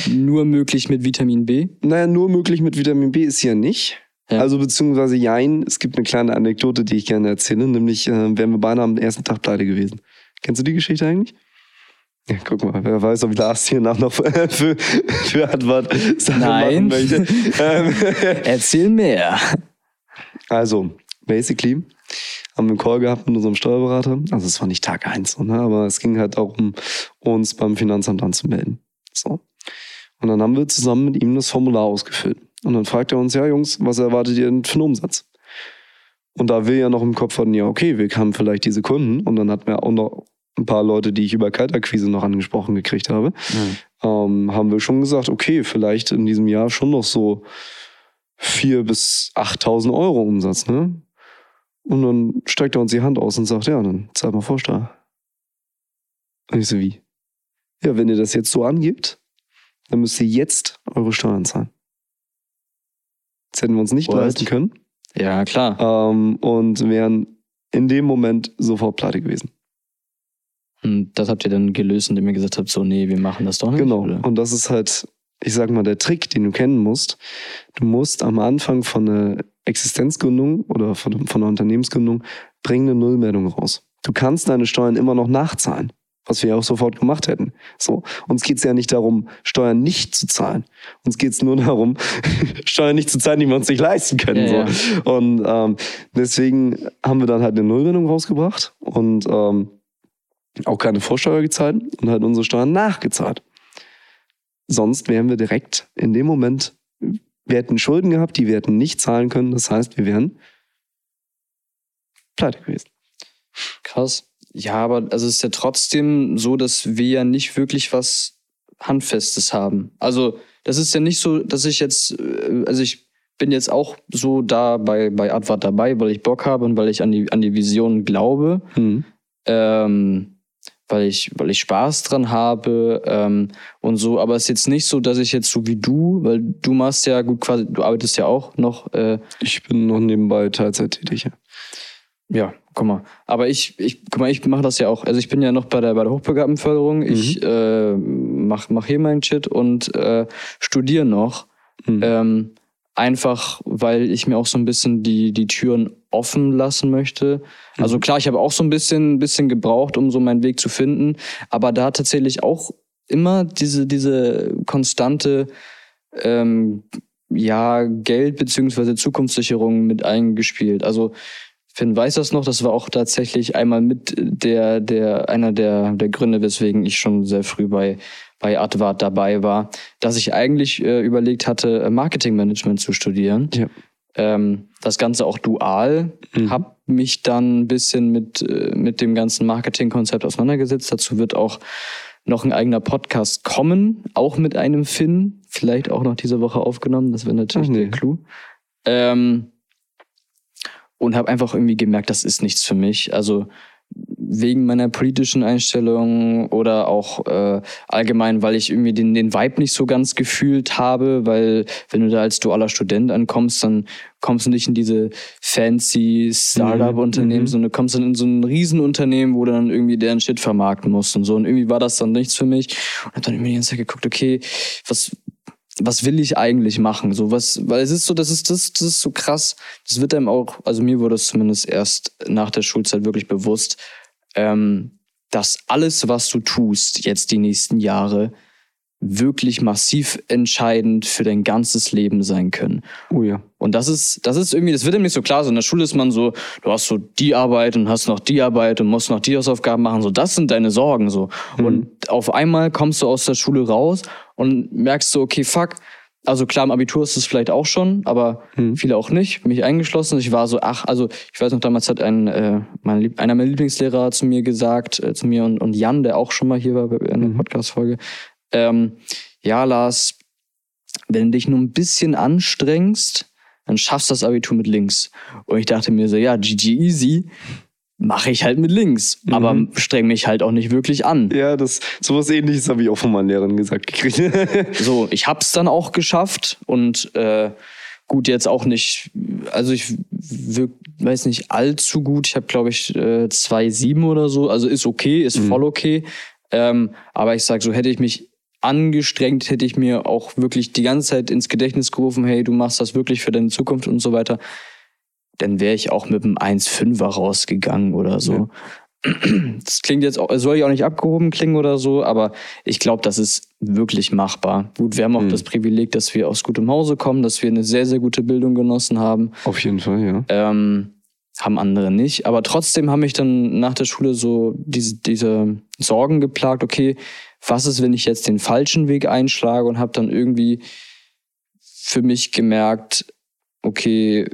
nur 0.09 0.45
möglich 0.45 0.89
mit 0.89 1.03
Vitamin 1.03 1.45
B? 1.45 1.67
Naja, 1.81 2.07
nur 2.07 2.29
möglich 2.29 2.61
mit 2.61 2.77
Vitamin 2.77 3.11
B 3.11 3.23
ist 3.23 3.41
ja 3.43 3.55
nicht. 3.55 3.99
Ja. 4.29 4.39
Also 4.39 4.57
beziehungsweise 4.57 5.15
jein, 5.15 5.63
es 5.67 5.79
gibt 5.79 5.97
eine 5.97 6.03
kleine 6.03 6.35
Anekdote, 6.35 6.83
die 6.83 6.95
ich 6.95 7.05
gerne 7.05 7.29
erzähle, 7.29 7.67
nämlich 7.67 8.07
äh, 8.07 8.37
wären 8.37 8.51
wir 8.51 8.57
beinahe 8.57 8.85
am 8.85 8.97
ersten 8.97 9.23
Tag 9.23 9.41
pleite 9.41 9.65
gewesen. 9.65 10.01
Kennst 10.41 10.59
du 10.59 10.63
die 10.63 10.73
Geschichte 10.73 11.05
eigentlich? 11.05 11.35
Ja, 12.29 12.37
guck 12.43 12.63
mal, 12.63 12.83
wer 12.83 13.01
weiß, 13.01 13.25
ob 13.25 13.37
Lars 13.37 13.67
hier 13.67 13.81
nach 13.81 13.97
noch 13.97 14.13
für, 14.49 14.77
für 14.77 15.49
Antwort 15.49 15.93
Sachen 16.17 16.39
Nein. 16.39 16.87
machen 16.87 17.09
möchte. 17.09 17.25
ähm, 17.59 17.95
Erzähl 18.45 18.89
mehr. 18.89 19.37
Also, 20.47 20.91
basically 21.25 21.83
haben 22.55 22.67
wir 22.67 22.71
einen 22.71 22.77
Call 22.77 22.99
gehabt 22.99 23.27
mit 23.27 23.35
unserem 23.35 23.55
Steuerberater. 23.55 24.19
Also 24.31 24.45
es 24.45 24.59
war 24.61 24.67
nicht 24.67 24.83
Tag 24.83 25.07
eins, 25.07 25.31
so, 25.31 25.43
ne? 25.43 25.59
aber 25.59 25.85
es 25.85 25.99
ging 25.99 26.19
halt 26.19 26.37
darum, 26.37 26.73
uns 27.19 27.55
beim 27.55 27.75
Finanzamt 27.75 28.21
anzumelden. 28.21 28.79
So. 29.11 29.39
Und 30.21 30.29
dann 30.29 30.41
haben 30.41 30.55
wir 30.55 30.67
zusammen 30.67 31.05
mit 31.05 31.21
ihm 31.21 31.35
das 31.35 31.49
Formular 31.49 31.83
ausgefüllt. 31.83 32.37
Und 32.63 32.75
dann 32.75 32.85
fragt 32.85 33.11
er 33.11 33.17
uns, 33.17 33.33
ja 33.33 33.45
Jungs, 33.45 33.79
was 33.81 33.99
erwartet 33.99 34.37
ihr 34.37 34.45
denn 34.45 34.63
für 34.63 34.75
einen 34.75 34.83
Umsatz? 34.83 35.25
Und 36.35 36.49
da 36.49 36.65
wir 36.65 36.77
ja 36.77 36.89
noch 36.89 37.01
im 37.01 37.13
Kopf 37.13 37.37
hatten, 37.37 37.53
ja 37.53 37.65
okay, 37.65 37.97
wir 37.97 38.07
haben 38.09 38.33
vielleicht 38.33 38.65
diese 38.65 38.81
Kunden. 38.81 39.27
Und 39.27 39.35
dann 39.35 39.51
hatten 39.51 39.67
wir 39.67 39.83
auch 39.83 39.91
noch 39.91 40.25
ein 40.57 40.65
paar 40.65 40.83
Leute, 40.83 41.11
die 41.13 41.23
ich 41.25 41.33
über 41.33 41.49
Kaltakquise 41.51 42.09
noch 42.09 42.23
angesprochen 42.23 42.75
gekriegt 42.75 43.09
habe 43.09 43.33
ähm, 44.03 44.51
haben 44.53 44.71
wir 44.71 44.79
schon 44.79 44.99
gesagt, 45.01 45.29
okay, 45.29 45.63
vielleicht 45.63 46.11
in 46.11 46.25
diesem 46.25 46.47
Jahr 46.47 46.69
schon 46.69 46.89
noch 46.91 47.03
so 47.03 47.43
4.000 48.39 48.83
bis 48.83 49.31
8.000 49.35 49.93
Euro 49.93 50.21
Umsatz, 50.21 50.67
ne? 50.67 51.01
Und 51.85 52.01
dann 52.01 52.41
streckt 52.45 52.75
er 52.75 52.81
uns 52.81 52.91
die 52.91 53.01
Hand 53.01 53.17
aus 53.17 53.37
und 53.37 53.45
sagt, 53.45 53.65
ja, 53.67 53.81
dann 53.81 54.09
zahlt 54.13 54.33
mal 54.33 54.41
Vorsteuer. 54.41 54.93
Und 56.51 56.59
ich 56.59 56.67
so, 56.67 56.77
wie? 56.79 57.01
Ja, 57.83 57.97
wenn 57.97 58.07
ihr 58.07 58.15
das 58.15 58.33
jetzt 58.33 58.51
so 58.51 58.63
angebt, 58.63 59.19
dann 59.89 59.99
müsst 59.99 60.19
ihr 60.21 60.27
jetzt 60.27 60.79
eure 60.95 61.11
Steuern 61.11 61.43
zahlen. 61.45 61.69
Das 63.51 63.61
hätten 63.61 63.73
wir 63.73 63.81
uns 63.81 63.91
nicht 63.93 64.07
What? 64.07 64.15
leisten 64.17 64.45
können 64.45 64.73
Ja, 65.15 65.43
klar. 65.43 66.09
ähm, 66.09 66.37
und 66.37 66.87
wären 66.89 67.43
in 67.71 67.87
dem 67.87 68.05
Moment 68.05 68.53
sofort 68.57 68.95
pleite 68.95 69.21
gewesen. 69.21 69.51
Und 70.83 71.11
das 71.15 71.29
habt 71.29 71.45
ihr 71.45 71.51
dann 71.51 71.73
gelöst, 71.73 72.09
indem 72.09 72.27
ihr 72.27 72.33
gesagt 72.33 72.57
habt, 72.57 72.69
so, 72.69 72.83
nee, 72.83 73.07
wir 73.07 73.19
machen 73.19 73.45
das 73.45 73.57
doch 73.57 73.71
nicht. 73.71 73.79
Genau. 73.79 74.01
Oder? 74.01 74.23
Und 74.23 74.35
das 74.35 74.51
ist 74.51 74.69
halt, 74.69 75.07
ich 75.41 75.53
sag 75.53 75.69
mal, 75.69 75.83
der 75.83 75.97
Trick, 75.97 76.29
den 76.29 76.43
du 76.43 76.51
kennen 76.51 76.77
musst. 76.77 77.17
Du 77.75 77.85
musst 77.85 78.23
am 78.23 78.39
Anfang 78.39 78.83
von 78.83 79.07
einer 79.07 79.37
Existenzgründung 79.65 80.61
oder 80.67 80.95
von, 80.95 81.27
von 81.27 81.41
einer 81.41 81.49
Unternehmensgründung 81.49 82.23
bring 82.63 82.83
eine 82.83 82.95
Nullmeldung 82.95 83.47
raus. 83.47 83.85
Du 84.03 84.11
kannst 84.11 84.49
deine 84.49 84.65
Steuern 84.65 84.97
immer 84.97 85.15
noch 85.15 85.27
nachzahlen, 85.27 85.93
was 86.25 86.43
wir 86.43 86.49
ja 86.49 86.55
auch 86.55 86.63
sofort 86.63 86.99
gemacht 86.99 87.27
hätten. 87.27 87.53
So, 87.77 88.03
uns 88.27 88.43
geht's 88.43 88.63
ja 88.63 88.73
nicht 88.73 88.91
darum, 88.91 89.29
Steuern 89.43 89.79
nicht 89.81 90.15
zu 90.15 90.27
zahlen. 90.27 90.65
Uns 91.05 91.17
geht's 91.17 91.41
nur 91.41 91.55
darum, 91.55 91.95
Steuern 92.65 92.95
nicht 92.95 93.09
zu 93.09 93.19
zahlen, 93.19 93.39
die 93.39 93.47
wir 93.47 93.55
uns 93.55 93.69
nicht 93.69 93.79
leisten 93.79 94.17
können. 94.17 94.47
Ja, 94.47 94.67
so. 94.67 95.11
Und 95.11 95.43
ähm, 95.45 95.77
deswegen 96.13 96.89
haben 97.05 97.21
wir 97.21 97.27
dann 97.27 97.41
halt 97.41 97.57
eine 97.57 97.67
Nullrennung 97.67 98.07
rausgebracht 98.07 98.75
und 98.81 99.25
ähm, 99.29 99.69
auch 100.65 100.77
keine 100.77 101.01
Vorsteuer 101.01 101.41
gezahlt 101.41 101.81
und 102.01 102.09
halt 102.09 102.23
unsere 102.23 102.43
Steuern 102.43 102.71
nachgezahlt. 102.71 103.43
Sonst 104.67 105.07
wären 105.07 105.29
wir 105.29 105.37
direkt 105.37 105.89
in 105.95 106.13
dem 106.13 106.25
Moment, 106.25 106.73
wir 106.99 107.57
hätten 107.57 107.77
Schulden 107.77 108.09
gehabt, 108.09 108.37
die 108.37 108.47
wir 108.47 108.55
hätten 108.55 108.77
nicht 108.77 109.01
zahlen 109.01 109.29
können. 109.29 109.51
Das 109.51 109.69
heißt, 109.69 109.97
wir 109.97 110.05
wären 110.05 110.39
pleite 112.35 112.61
gewesen. 112.61 112.89
Krass. 113.83 114.29
Ja, 114.53 114.75
aber 114.75 115.07
also 115.11 115.27
es 115.27 115.35
ist 115.35 115.43
ja 115.43 115.49
trotzdem 115.49 116.37
so, 116.37 116.55
dass 116.55 116.95
wir 116.95 117.07
ja 117.07 117.23
nicht 117.23 117.57
wirklich 117.57 117.91
was 117.91 118.39
Handfestes 118.79 119.53
haben. 119.53 119.91
Also 119.99 120.39
das 120.63 120.77
ist 120.77 120.93
ja 120.93 120.99
nicht 120.99 121.19
so, 121.19 121.39
dass 121.39 121.65
ich 121.65 121.79
jetzt, 121.79 122.19
äh, 122.19 122.63
also 122.65 122.81
ich 122.81 123.09
bin 123.37 123.51
jetzt 123.51 123.71
auch 123.71 123.97
so 124.11 124.41
da 124.41 124.77
bei, 124.77 125.09
bei 125.09 125.33
Advart 125.33 125.63
dabei, 125.63 125.99
weil 125.99 126.11
ich 126.11 126.21
Bock 126.21 126.45
habe 126.45 126.65
und 126.65 126.77
weil 126.77 126.87
ich 126.89 127.01
an 127.01 127.11
die, 127.11 127.31
an 127.31 127.41
die 127.41 127.53
Vision 127.53 128.05
glaube. 128.05 128.61
Mhm. 128.75 129.05
ähm, 129.45 130.32
weil 130.89 131.07
ich, 131.07 131.31
weil 131.35 131.49
ich 131.49 131.59
Spaß 131.59 132.03
dran 132.03 132.29
habe 132.29 133.01
ähm, 133.05 133.49
und 133.81 133.97
so. 133.97 134.19
Aber 134.19 134.35
es 134.35 134.43
ist 134.43 134.49
jetzt 134.49 134.67
nicht 134.67 134.85
so, 134.85 134.99
dass 134.99 135.17
ich 135.17 135.31
jetzt 135.31 135.49
so 135.49 135.65
wie 135.65 135.75
du, 135.75 136.19
weil 136.23 136.39
du 136.39 136.73
machst 136.73 137.05
ja 137.05 137.21
gut 137.21 137.41
quasi, 137.41 137.65
du 137.67 137.83
arbeitest 137.83 138.17
ja 138.17 138.25
auch 138.25 138.55
noch. 138.57 138.91
Äh, 138.93 139.19
Ich 139.39 139.63
bin 139.63 139.87
noch 139.87 139.99
nebenbei 139.99 140.49
Teilzeit 140.49 140.91
tätig. 140.91 141.23
ja. 141.25 141.31
ja, 142.29 142.53
guck 142.73 142.85
mal. 142.85 143.03
Aber 143.25 143.47
ich, 143.47 143.79
ich, 143.79 144.03
guck 144.09 144.19
mal, 144.19 144.29
ich 144.29 144.45
mache 144.45 144.61
das 144.61 144.79
ja 144.79 144.89
auch. 144.89 145.05
Also 145.05 145.19
ich 145.19 145.29
bin 145.29 145.41
ja 145.41 145.51
noch 145.51 145.65
bei 145.65 145.81
der 145.81 145.93
bei 145.93 146.03
der 146.03 146.11
Hochbegabtenförderung. 146.11 147.01
Ich 147.01 147.41
äh, 147.41 147.93
mach, 147.95 148.69
mach 148.69 148.85
hier 148.85 148.99
meinen 148.99 149.23
Shit 149.23 149.47
und 149.47 149.95
äh, 149.95 150.27
studiere 150.59 151.05
noch. 151.05 151.47
Mhm. 151.85 151.99
Ähm, 152.03 152.51
einfach, 152.95 153.61
weil 153.65 154.11
ich 154.11 154.27
mir 154.27 154.37
auch 154.37 154.45
so 154.45 154.57
ein 154.57 154.65
bisschen 154.65 155.03
die, 155.03 155.31
die 155.31 155.47
Türen 155.47 155.95
offen 156.13 156.51
lassen 156.51 156.89
möchte. 156.89 157.41
Also 157.77 157.99
klar, 157.99 158.17
ich 158.17 158.27
habe 158.27 158.39
auch 158.39 158.51
so 158.51 158.63
ein 158.63 158.69
bisschen, 158.69 159.19
bisschen 159.19 159.49
gebraucht, 159.49 159.97
um 159.97 160.11
so 160.11 160.19
meinen 160.19 160.43
Weg 160.43 160.59
zu 160.59 160.69
finden, 160.69 161.17
aber 161.49 161.71
da 161.71 161.85
hat 161.85 161.97
tatsächlich 161.97 162.43
auch 162.43 162.71
immer 163.07 163.43
diese, 163.43 163.85
diese 163.85 164.55
konstante 164.65 165.47
ähm, 166.21 166.83
ja, 167.29 167.83
Geld- 167.83 168.37
beziehungsweise 168.37 168.95
Zukunftssicherung 168.95 169.87
mit 169.87 170.05
eingespielt. 170.05 170.83
Also 170.83 171.11
Finn 171.75 171.95
weiß 171.95 172.13
das 172.13 172.31
noch, 172.31 172.45
das 172.45 172.63
war 172.63 172.71
auch 172.71 172.89
tatsächlich 172.89 173.55
einmal 173.55 173.81
mit 173.81 174.13
der, 174.15 174.79
der, 174.79 175.27
einer 175.29 175.51
der, 175.51 175.93
der 175.93 176.09
Gründe, 176.09 176.41
weswegen 176.41 176.85
ich 176.85 176.99
schon 176.99 177.25
sehr 177.25 177.43
früh 177.43 177.67
bei, 177.67 177.97
bei 178.39 178.59
Advart 178.59 179.01
dabei 179.01 179.41
war, 179.41 179.71
dass 179.99 180.15
ich 180.15 180.35
eigentlich 180.35 180.83
äh, 180.83 181.01
überlegt 181.01 181.47
hatte, 181.47 181.89
Marketingmanagement 181.89 182.79
zu 182.79 182.93
studieren. 182.93 183.49
Ja. 183.55 183.67
Ähm, 184.15 184.69
das 184.81 184.97
Ganze 184.97 185.25
auch 185.25 185.37
dual. 185.37 186.11
Mhm. 186.35 186.49
Hab 186.49 186.79
mich 186.85 187.23
dann 187.23 187.61
ein 187.61 187.67
bisschen 187.67 188.11
mit, 188.11 188.41
äh, 188.41 188.75
mit 188.75 189.01
dem 189.01 189.15
ganzen 189.15 189.45
Marketingkonzept 189.45 190.25
auseinandergesetzt. 190.25 190.91
Dazu 190.91 191.17
wird 191.17 191.35
auch 191.35 191.59
noch 192.25 192.45
ein 192.45 192.53
eigener 192.53 192.79
Podcast 192.79 193.43
kommen, 193.43 194.03
auch 194.13 194.37
mit 194.37 194.55
einem 194.55 194.85
Finn, 194.85 195.41
vielleicht 195.49 195.91
auch 195.91 196.03
noch 196.03 196.15
diese 196.15 196.39
Woche 196.41 196.59
aufgenommen. 196.59 197.11
Das 197.11 197.25
wäre 197.25 197.35
natürlich 197.35 197.69
Ach 197.69 197.73
nee. 197.73 197.79
der 197.81 197.91
Clou. 197.91 198.17
Ähm, 198.85 199.51
und 200.97 201.15
habe 201.15 201.27
einfach 201.27 201.53
irgendwie 201.53 201.75
gemerkt, 201.75 202.09
das 202.09 202.23
ist 202.23 202.41
nichts 202.41 202.63
für 202.63 202.75
mich. 202.75 203.13
Also 203.13 203.47
wegen 203.95 204.65
meiner 204.65 204.89
politischen 204.89 205.43
Einstellung 205.43 206.47
oder 206.47 206.87
auch 206.87 207.25
äh, 207.27 207.61
allgemein, 207.87 208.41
weil 208.41 208.55
ich 208.55 208.71
irgendwie 208.71 208.93
den, 208.93 209.13
den 209.13 209.33
Vibe 209.33 209.61
nicht 209.61 209.73
so 209.73 209.85
ganz 209.85 210.15
gefühlt 210.15 210.77
habe, 210.79 211.25
weil 211.25 211.65
wenn 211.89 212.01
du 212.01 212.09
da 212.09 212.21
als 212.21 212.39
dualer 212.39 212.69
Student 212.69 213.11
ankommst, 213.11 213.63
dann 213.63 213.85
kommst 214.21 214.45
du 214.45 214.49
nicht 214.49 214.67
in 214.67 214.73
diese 214.73 215.09
fancy 215.41 216.31
Startup-Unternehmen, 216.33 217.41
Mhm. 217.43 217.47
sondern 217.47 217.69
du 217.71 217.75
kommst 217.75 217.95
dann 217.95 218.03
in 218.03 218.15
so 218.15 218.25
ein 218.25 218.43
Riesenunternehmen, 218.43 219.35
wo 219.35 219.45
du 219.45 219.51
dann 219.51 219.69
irgendwie 219.69 219.97
deren 219.97 220.19
Shit 220.21 220.39
vermarkten 220.39 220.91
musst 220.91 221.15
und 221.15 221.25
so. 221.25 221.35
Und 221.35 221.45
irgendwie 221.45 221.69
war 221.69 221.79
das 221.79 221.97
dann 221.97 222.13
nichts 222.13 222.35
für 222.35 222.45
mich. 222.45 222.69
Und 223.05 223.15
hab 223.15 223.21
dann 223.23 223.33
irgendwie 223.35 223.49
die 223.49 223.55
ganze 223.55 223.69
Zeit 223.71 223.79
geguckt, 223.79 224.05
okay, 224.05 224.39
was, 224.87 225.15
was 225.79 226.03
will 226.05 226.19
ich 226.19 226.37
eigentlich 226.37 226.79
machen? 226.79 227.13
So 227.13 227.31
was, 227.31 227.59
weil 227.67 227.81
es 227.81 227.91
ist 227.91 228.05
so, 228.05 228.13
das 228.13 228.29
ist, 228.29 228.49
das, 228.49 228.73
das 228.73 228.87
ist 228.87 229.01
so 229.01 229.11
krass. 229.11 229.55
Das 229.87 229.99
wird 230.01 230.13
einem 230.13 230.29
auch, 230.29 230.59
also 230.65 230.83
mir 230.83 230.99
wurde 230.99 231.15
es 231.15 231.27
zumindest 231.27 231.67
erst 231.67 232.15
nach 232.27 232.51
der 232.51 232.61
Schulzeit 232.61 233.05
wirklich 233.05 233.27
bewusst, 233.27 233.77
ähm, 234.35 234.99
dass 235.31 235.57
alles, 235.67 236.07
was 236.07 236.29
du 236.29 236.39
tust, 236.39 237.05
jetzt 237.05 237.31
die 237.31 237.39
nächsten 237.39 237.79
Jahre, 237.79 238.33
wirklich 239.05 239.61
massiv 239.61 240.17
entscheidend 240.27 241.05
für 241.05 241.23
dein 241.23 241.43
ganzes 241.43 241.91
Leben 241.91 242.23
sein 242.23 242.51
können. 242.51 242.81
Oh 243.11 243.23
ja. 243.23 243.41
Und 243.57 243.75
das 243.75 243.87
ist, 243.87 244.25
das 244.25 244.37
ist 244.37 244.53
irgendwie, 244.53 244.73
das 244.73 244.85
wird 244.85 244.95
einem 244.95 245.03
nicht 245.03 245.13
so 245.13 245.21
klar. 245.21 245.43
So 245.43 245.49
in 245.49 245.55
der 245.55 245.61
Schule 245.61 245.83
ist 245.83 245.93
man 245.93 246.11
so, 246.11 246.33
du 246.61 246.71
hast 246.71 246.87
so 246.87 246.97
die 246.97 247.35
Arbeit 247.35 247.75
und 247.75 247.89
hast 247.89 248.07
noch 248.07 248.19
die 248.19 248.41
Arbeit 248.41 248.81
und 248.81 248.87
musst 248.87 249.09
noch 249.09 249.19
die 249.19 249.35
Hausaufgaben 249.35 249.83
machen. 249.83 250.01
So, 250.01 250.09
das 250.09 250.35
sind 250.35 250.51
deine 250.51 250.71
Sorgen 250.71 251.09
so. 251.09 251.29
Und 251.57 252.09
auf 252.09 252.33
einmal 252.33 252.71
kommst 252.71 253.01
du 253.01 253.07
aus 253.07 253.25
der 253.25 253.35
Schule 253.35 253.67
raus 253.67 254.03
und 254.35 254.71
merkst 254.71 255.11
so, 255.11 255.21
okay, 255.21 255.43
fuck. 255.43 255.75
Also 256.25 256.45
klar, 256.45 256.63
im 256.63 256.71
Abitur 256.71 257.03
ist 257.03 257.17
es 257.17 257.25
vielleicht 257.25 257.49
auch 257.49 257.65
schon, 257.65 258.01
aber 258.05 258.43
viele 258.75 258.95
auch 258.95 259.09
nicht, 259.09 259.45
mich 259.45 259.65
eingeschlossen. 259.65 260.19
Ich 260.19 260.31
war 260.31 260.47
so, 260.47 260.59
ach, 260.61 260.85
also 260.85 261.09
ich 261.33 261.41
weiß 261.41 261.51
noch, 261.51 261.59
damals 261.59 261.89
hat 261.89 262.01
ein, 262.01 262.27
äh, 262.27 262.61
mein 262.81 263.01
Lieb 263.01 263.19
einer 263.19 263.35
meiner 263.35 263.49
Lieblingslehrer 263.49 264.09
zu 264.11 264.25
mir 264.25 264.41
gesagt, 264.41 265.03
äh, 265.03 265.13
zu 265.13 265.27
mir 265.27 265.43
und, 265.43 265.59
und 265.59 265.75
Jan, 265.75 266.01
der 266.01 266.17
auch 266.17 266.31
schon 266.31 266.47
mal 266.47 266.57
hier 266.57 266.75
war 266.75 266.87
bei 266.87 267.11
einer 267.11 267.27
Podcast-Folge, 267.35 267.97
ähm, 268.53 268.93
ja, 269.41 269.63
Lars, 269.63 270.15
wenn 271.07 271.25
du 271.25 271.37
dich 271.37 271.47
nur 271.47 271.59
ein 271.59 271.71
bisschen 271.71 272.15
anstrengst, 272.15 273.31
dann 273.65 273.77
schaffst 273.77 274.09
du 274.09 274.13
das 274.13 274.23
Abitur 274.23 274.57
mit 274.57 274.67
links. 274.67 275.11
Und 275.45 275.59
ich 275.59 275.65
dachte 275.65 275.91
mir 275.91 276.07
so, 276.09 276.17
ja, 276.17 276.35
GG 276.35 276.73
easy, 276.73 277.29
mache 277.97 278.31
ich 278.31 278.43
halt 278.43 278.59
mit 278.59 278.71
links, 278.71 279.21
aber 279.31 279.55
streng 279.75 280.07
mich 280.07 280.27
halt 280.27 280.43
auch 280.43 280.51
nicht 280.51 280.71
wirklich 280.71 281.05
an. 281.05 281.29
Ja, 281.33 281.55
das 281.55 281.79
sowas 282.01 282.29
ähnliches 282.29 282.67
habe 282.67 282.83
ich 282.83 282.89
auch 282.89 282.97
von 282.97 283.11
meinen 283.11 283.29
Lehrern 283.29 283.55
gesagt 283.55 283.87
gekriegt. 283.87 284.21
So, 284.83 285.07
ich 285.11 285.27
hab's 285.27 285.51
dann 285.53 285.67
auch 285.67 285.91
geschafft 285.93 286.57
und 286.65 287.13
äh, 287.15 287.51
gut, 288.07 288.27
jetzt 288.27 288.47
auch 288.47 288.65
nicht, 288.65 289.11
also 289.51 289.71
ich 289.71 289.95
wirk, 290.11 290.71
weiß 290.99 291.25
nicht 291.25 291.51
allzu 291.51 292.01
gut. 292.01 292.27
Ich 292.27 292.35
habe, 292.35 292.45
glaube 292.45 292.69
ich, 292.69 292.93
äh, 292.95 293.25
2,7 293.25 294.03
oder 294.03 294.27
so. 294.27 294.49
Also 294.49 294.67
ist 294.67 294.85
okay, 294.85 295.23
ist 295.23 295.39
voll 295.39 295.63
okay. 295.63 296.03
Ähm, 296.51 296.91
aber 297.13 297.35
ich 297.35 297.43
sag 297.43 297.63
so, 297.63 297.71
hätte 297.71 297.89
ich 297.89 297.99
mich 297.99 298.29
angestrengt, 298.63 299.49
hätte 299.49 299.65
ich 299.65 299.75
mir 299.75 300.05
auch 300.05 300.37
wirklich 300.37 300.73
die 300.73 300.83
ganze 300.83 301.09
Zeit 301.09 301.31
ins 301.31 301.49
Gedächtnis 301.49 301.91
gerufen, 301.91 302.25
hey, 302.25 302.43
du 302.43 302.51
machst 302.51 302.79
das 302.81 302.95
wirklich 302.95 303.21
für 303.21 303.31
deine 303.31 303.49
Zukunft 303.49 303.87
und 303.87 303.99
so 303.99 304.11
weiter, 304.11 304.39
dann 305.37 305.59
wäre 305.59 305.73
ich 305.73 305.91
auch 305.91 306.09
mit 306.09 306.23
einem 306.23 306.37
1,5er 306.37 307.05
rausgegangen 307.05 307.93
oder 307.93 308.19
so. 308.19 308.49
Das 309.65 309.81
klingt 309.81 310.03
jetzt 310.03 310.17
auch, 310.17 310.29
soll 310.35 310.55
ich 310.57 310.63
auch 310.63 310.69
nicht 310.69 310.85
abgehoben 310.85 311.29
klingen 311.29 311.57
oder 311.57 311.77
so, 311.77 312.05
aber 312.05 312.31
ich 312.63 312.79
glaube, 312.79 313.01
das 313.01 313.17
ist 313.17 313.49
wirklich 313.59 314.13
machbar. 314.13 314.71
Gut, 314.77 314.95
wir 314.95 315.03
haben 315.03 315.17
auch 315.17 315.27
das 315.27 315.43
Privileg, 315.43 315.91
dass 315.91 316.15
wir 316.15 316.29
aus 316.29 316.41
gutem 316.41 316.71
Hause 316.71 316.95
kommen, 316.95 317.21
dass 317.21 317.41
wir 317.41 317.49
eine 317.49 317.65
sehr, 317.65 317.85
sehr 317.85 317.99
gute 317.99 318.23
Bildung 318.23 318.55
genossen 318.55 318.99
haben. 318.99 319.31
Auf 319.43 319.59
jeden 319.59 319.79
Fall, 319.79 319.99
ja. 319.99 320.23
Ähm, 320.29 320.93
haben 321.39 321.57
andere 321.57 321.91
nicht. 321.91 322.25
Aber 322.25 322.43
trotzdem 322.43 322.89
haben 322.89 322.99
mich 322.99 323.13
dann 323.13 323.59
nach 323.59 323.73
der 323.73 323.85
Schule 323.85 324.13
so 324.13 324.53
diese, 324.57 324.97
diese 324.97 325.57
Sorgen 325.79 326.21
geplagt, 326.21 326.63
okay, 326.63 326.95
was 327.45 327.65
ist, 327.65 327.81
wenn 327.81 327.93
ich 327.93 328.05
jetzt 328.05 328.27
den 328.27 328.39
falschen 328.39 328.87
Weg 328.87 329.07
einschlage 329.07 329.67
und 329.67 329.79
habe 329.79 329.91
dann 329.91 330.09
irgendwie 330.09 330.59
für 331.59 332.01
mich 332.01 332.31
gemerkt, 332.31 333.05
okay, 333.61 334.29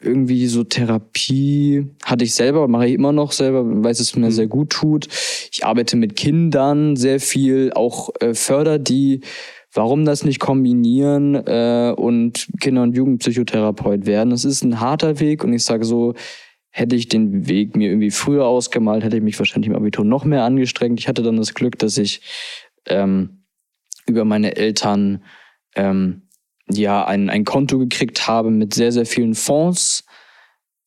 irgendwie 0.00 0.46
so 0.46 0.64
Therapie 0.64 1.86
hatte 2.04 2.24
ich 2.24 2.34
selber, 2.34 2.66
mache 2.68 2.86
ich 2.86 2.94
immer 2.94 3.12
noch 3.12 3.32
selber, 3.32 3.62
weil 3.66 3.92
es 3.92 4.16
mir 4.16 4.32
sehr 4.32 4.46
gut 4.46 4.70
tut. 4.70 5.08
Ich 5.52 5.64
arbeite 5.64 5.96
mit 5.96 6.16
Kindern 6.16 6.96
sehr 6.96 7.20
viel, 7.20 7.72
auch 7.74 8.10
äh, 8.20 8.34
förder 8.34 8.78
die. 8.78 9.20
Warum 9.72 10.04
das 10.04 10.24
nicht 10.24 10.40
kombinieren 10.40 11.34
äh, 11.34 11.94
und 11.96 12.48
Kinder- 12.60 12.82
und 12.82 12.96
Jugendpsychotherapeut 12.96 14.06
werden? 14.06 14.30
Das 14.30 14.44
ist 14.44 14.64
ein 14.64 14.80
harter 14.80 15.20
Weg 15.20 15.44
und 15.44 15.52
ich 15.52 15.64
sage 15.64 15.84
so, 15.84 16.14
hätte 16.70 16.96
ich 16.96 17.08
den 17.08 17.48
Weg 17.48 17.76
mir 17.76 17.88
irgendwie 17.88 18.10
früher 18.10 18.46
ausgemalt, 18.46 19.04
hätte 19.04 19.16
ich 19.16 19.22
mich 19.22 19.38
wahrscheinlich 19.38 19.68
im 19.68 19.76
Abitur 19.76 20.04
noch 20.04 20.24
mehr 20.24 20.44
angestrengt. 20.44 20.98
Ich 20.98 21.08
hatte 21.08 21.22
dann 21.22 21.36
das 21.36 21.54
Glück, 21.54 21.78
dass 21.78 21.98
ich 21.98 22.20
ähm, 22.86 23.44
über 24.06 24.24
meine 24.24 24.56
Eltern 24.56 25.22
ähm, 25.76 26.22
ja 26.68 27.04
ein, 27.04 27.30
ein 27.30 27.44
Konto 27.44 27.78
gekriegt 27.78 28.26
habe 28.26 28.50
mit 28.50 28.74
sehr, 28.74 28.92
sehr 28.92 29.06
vielen 29.06 29.34
Fonds, 29.34 30.04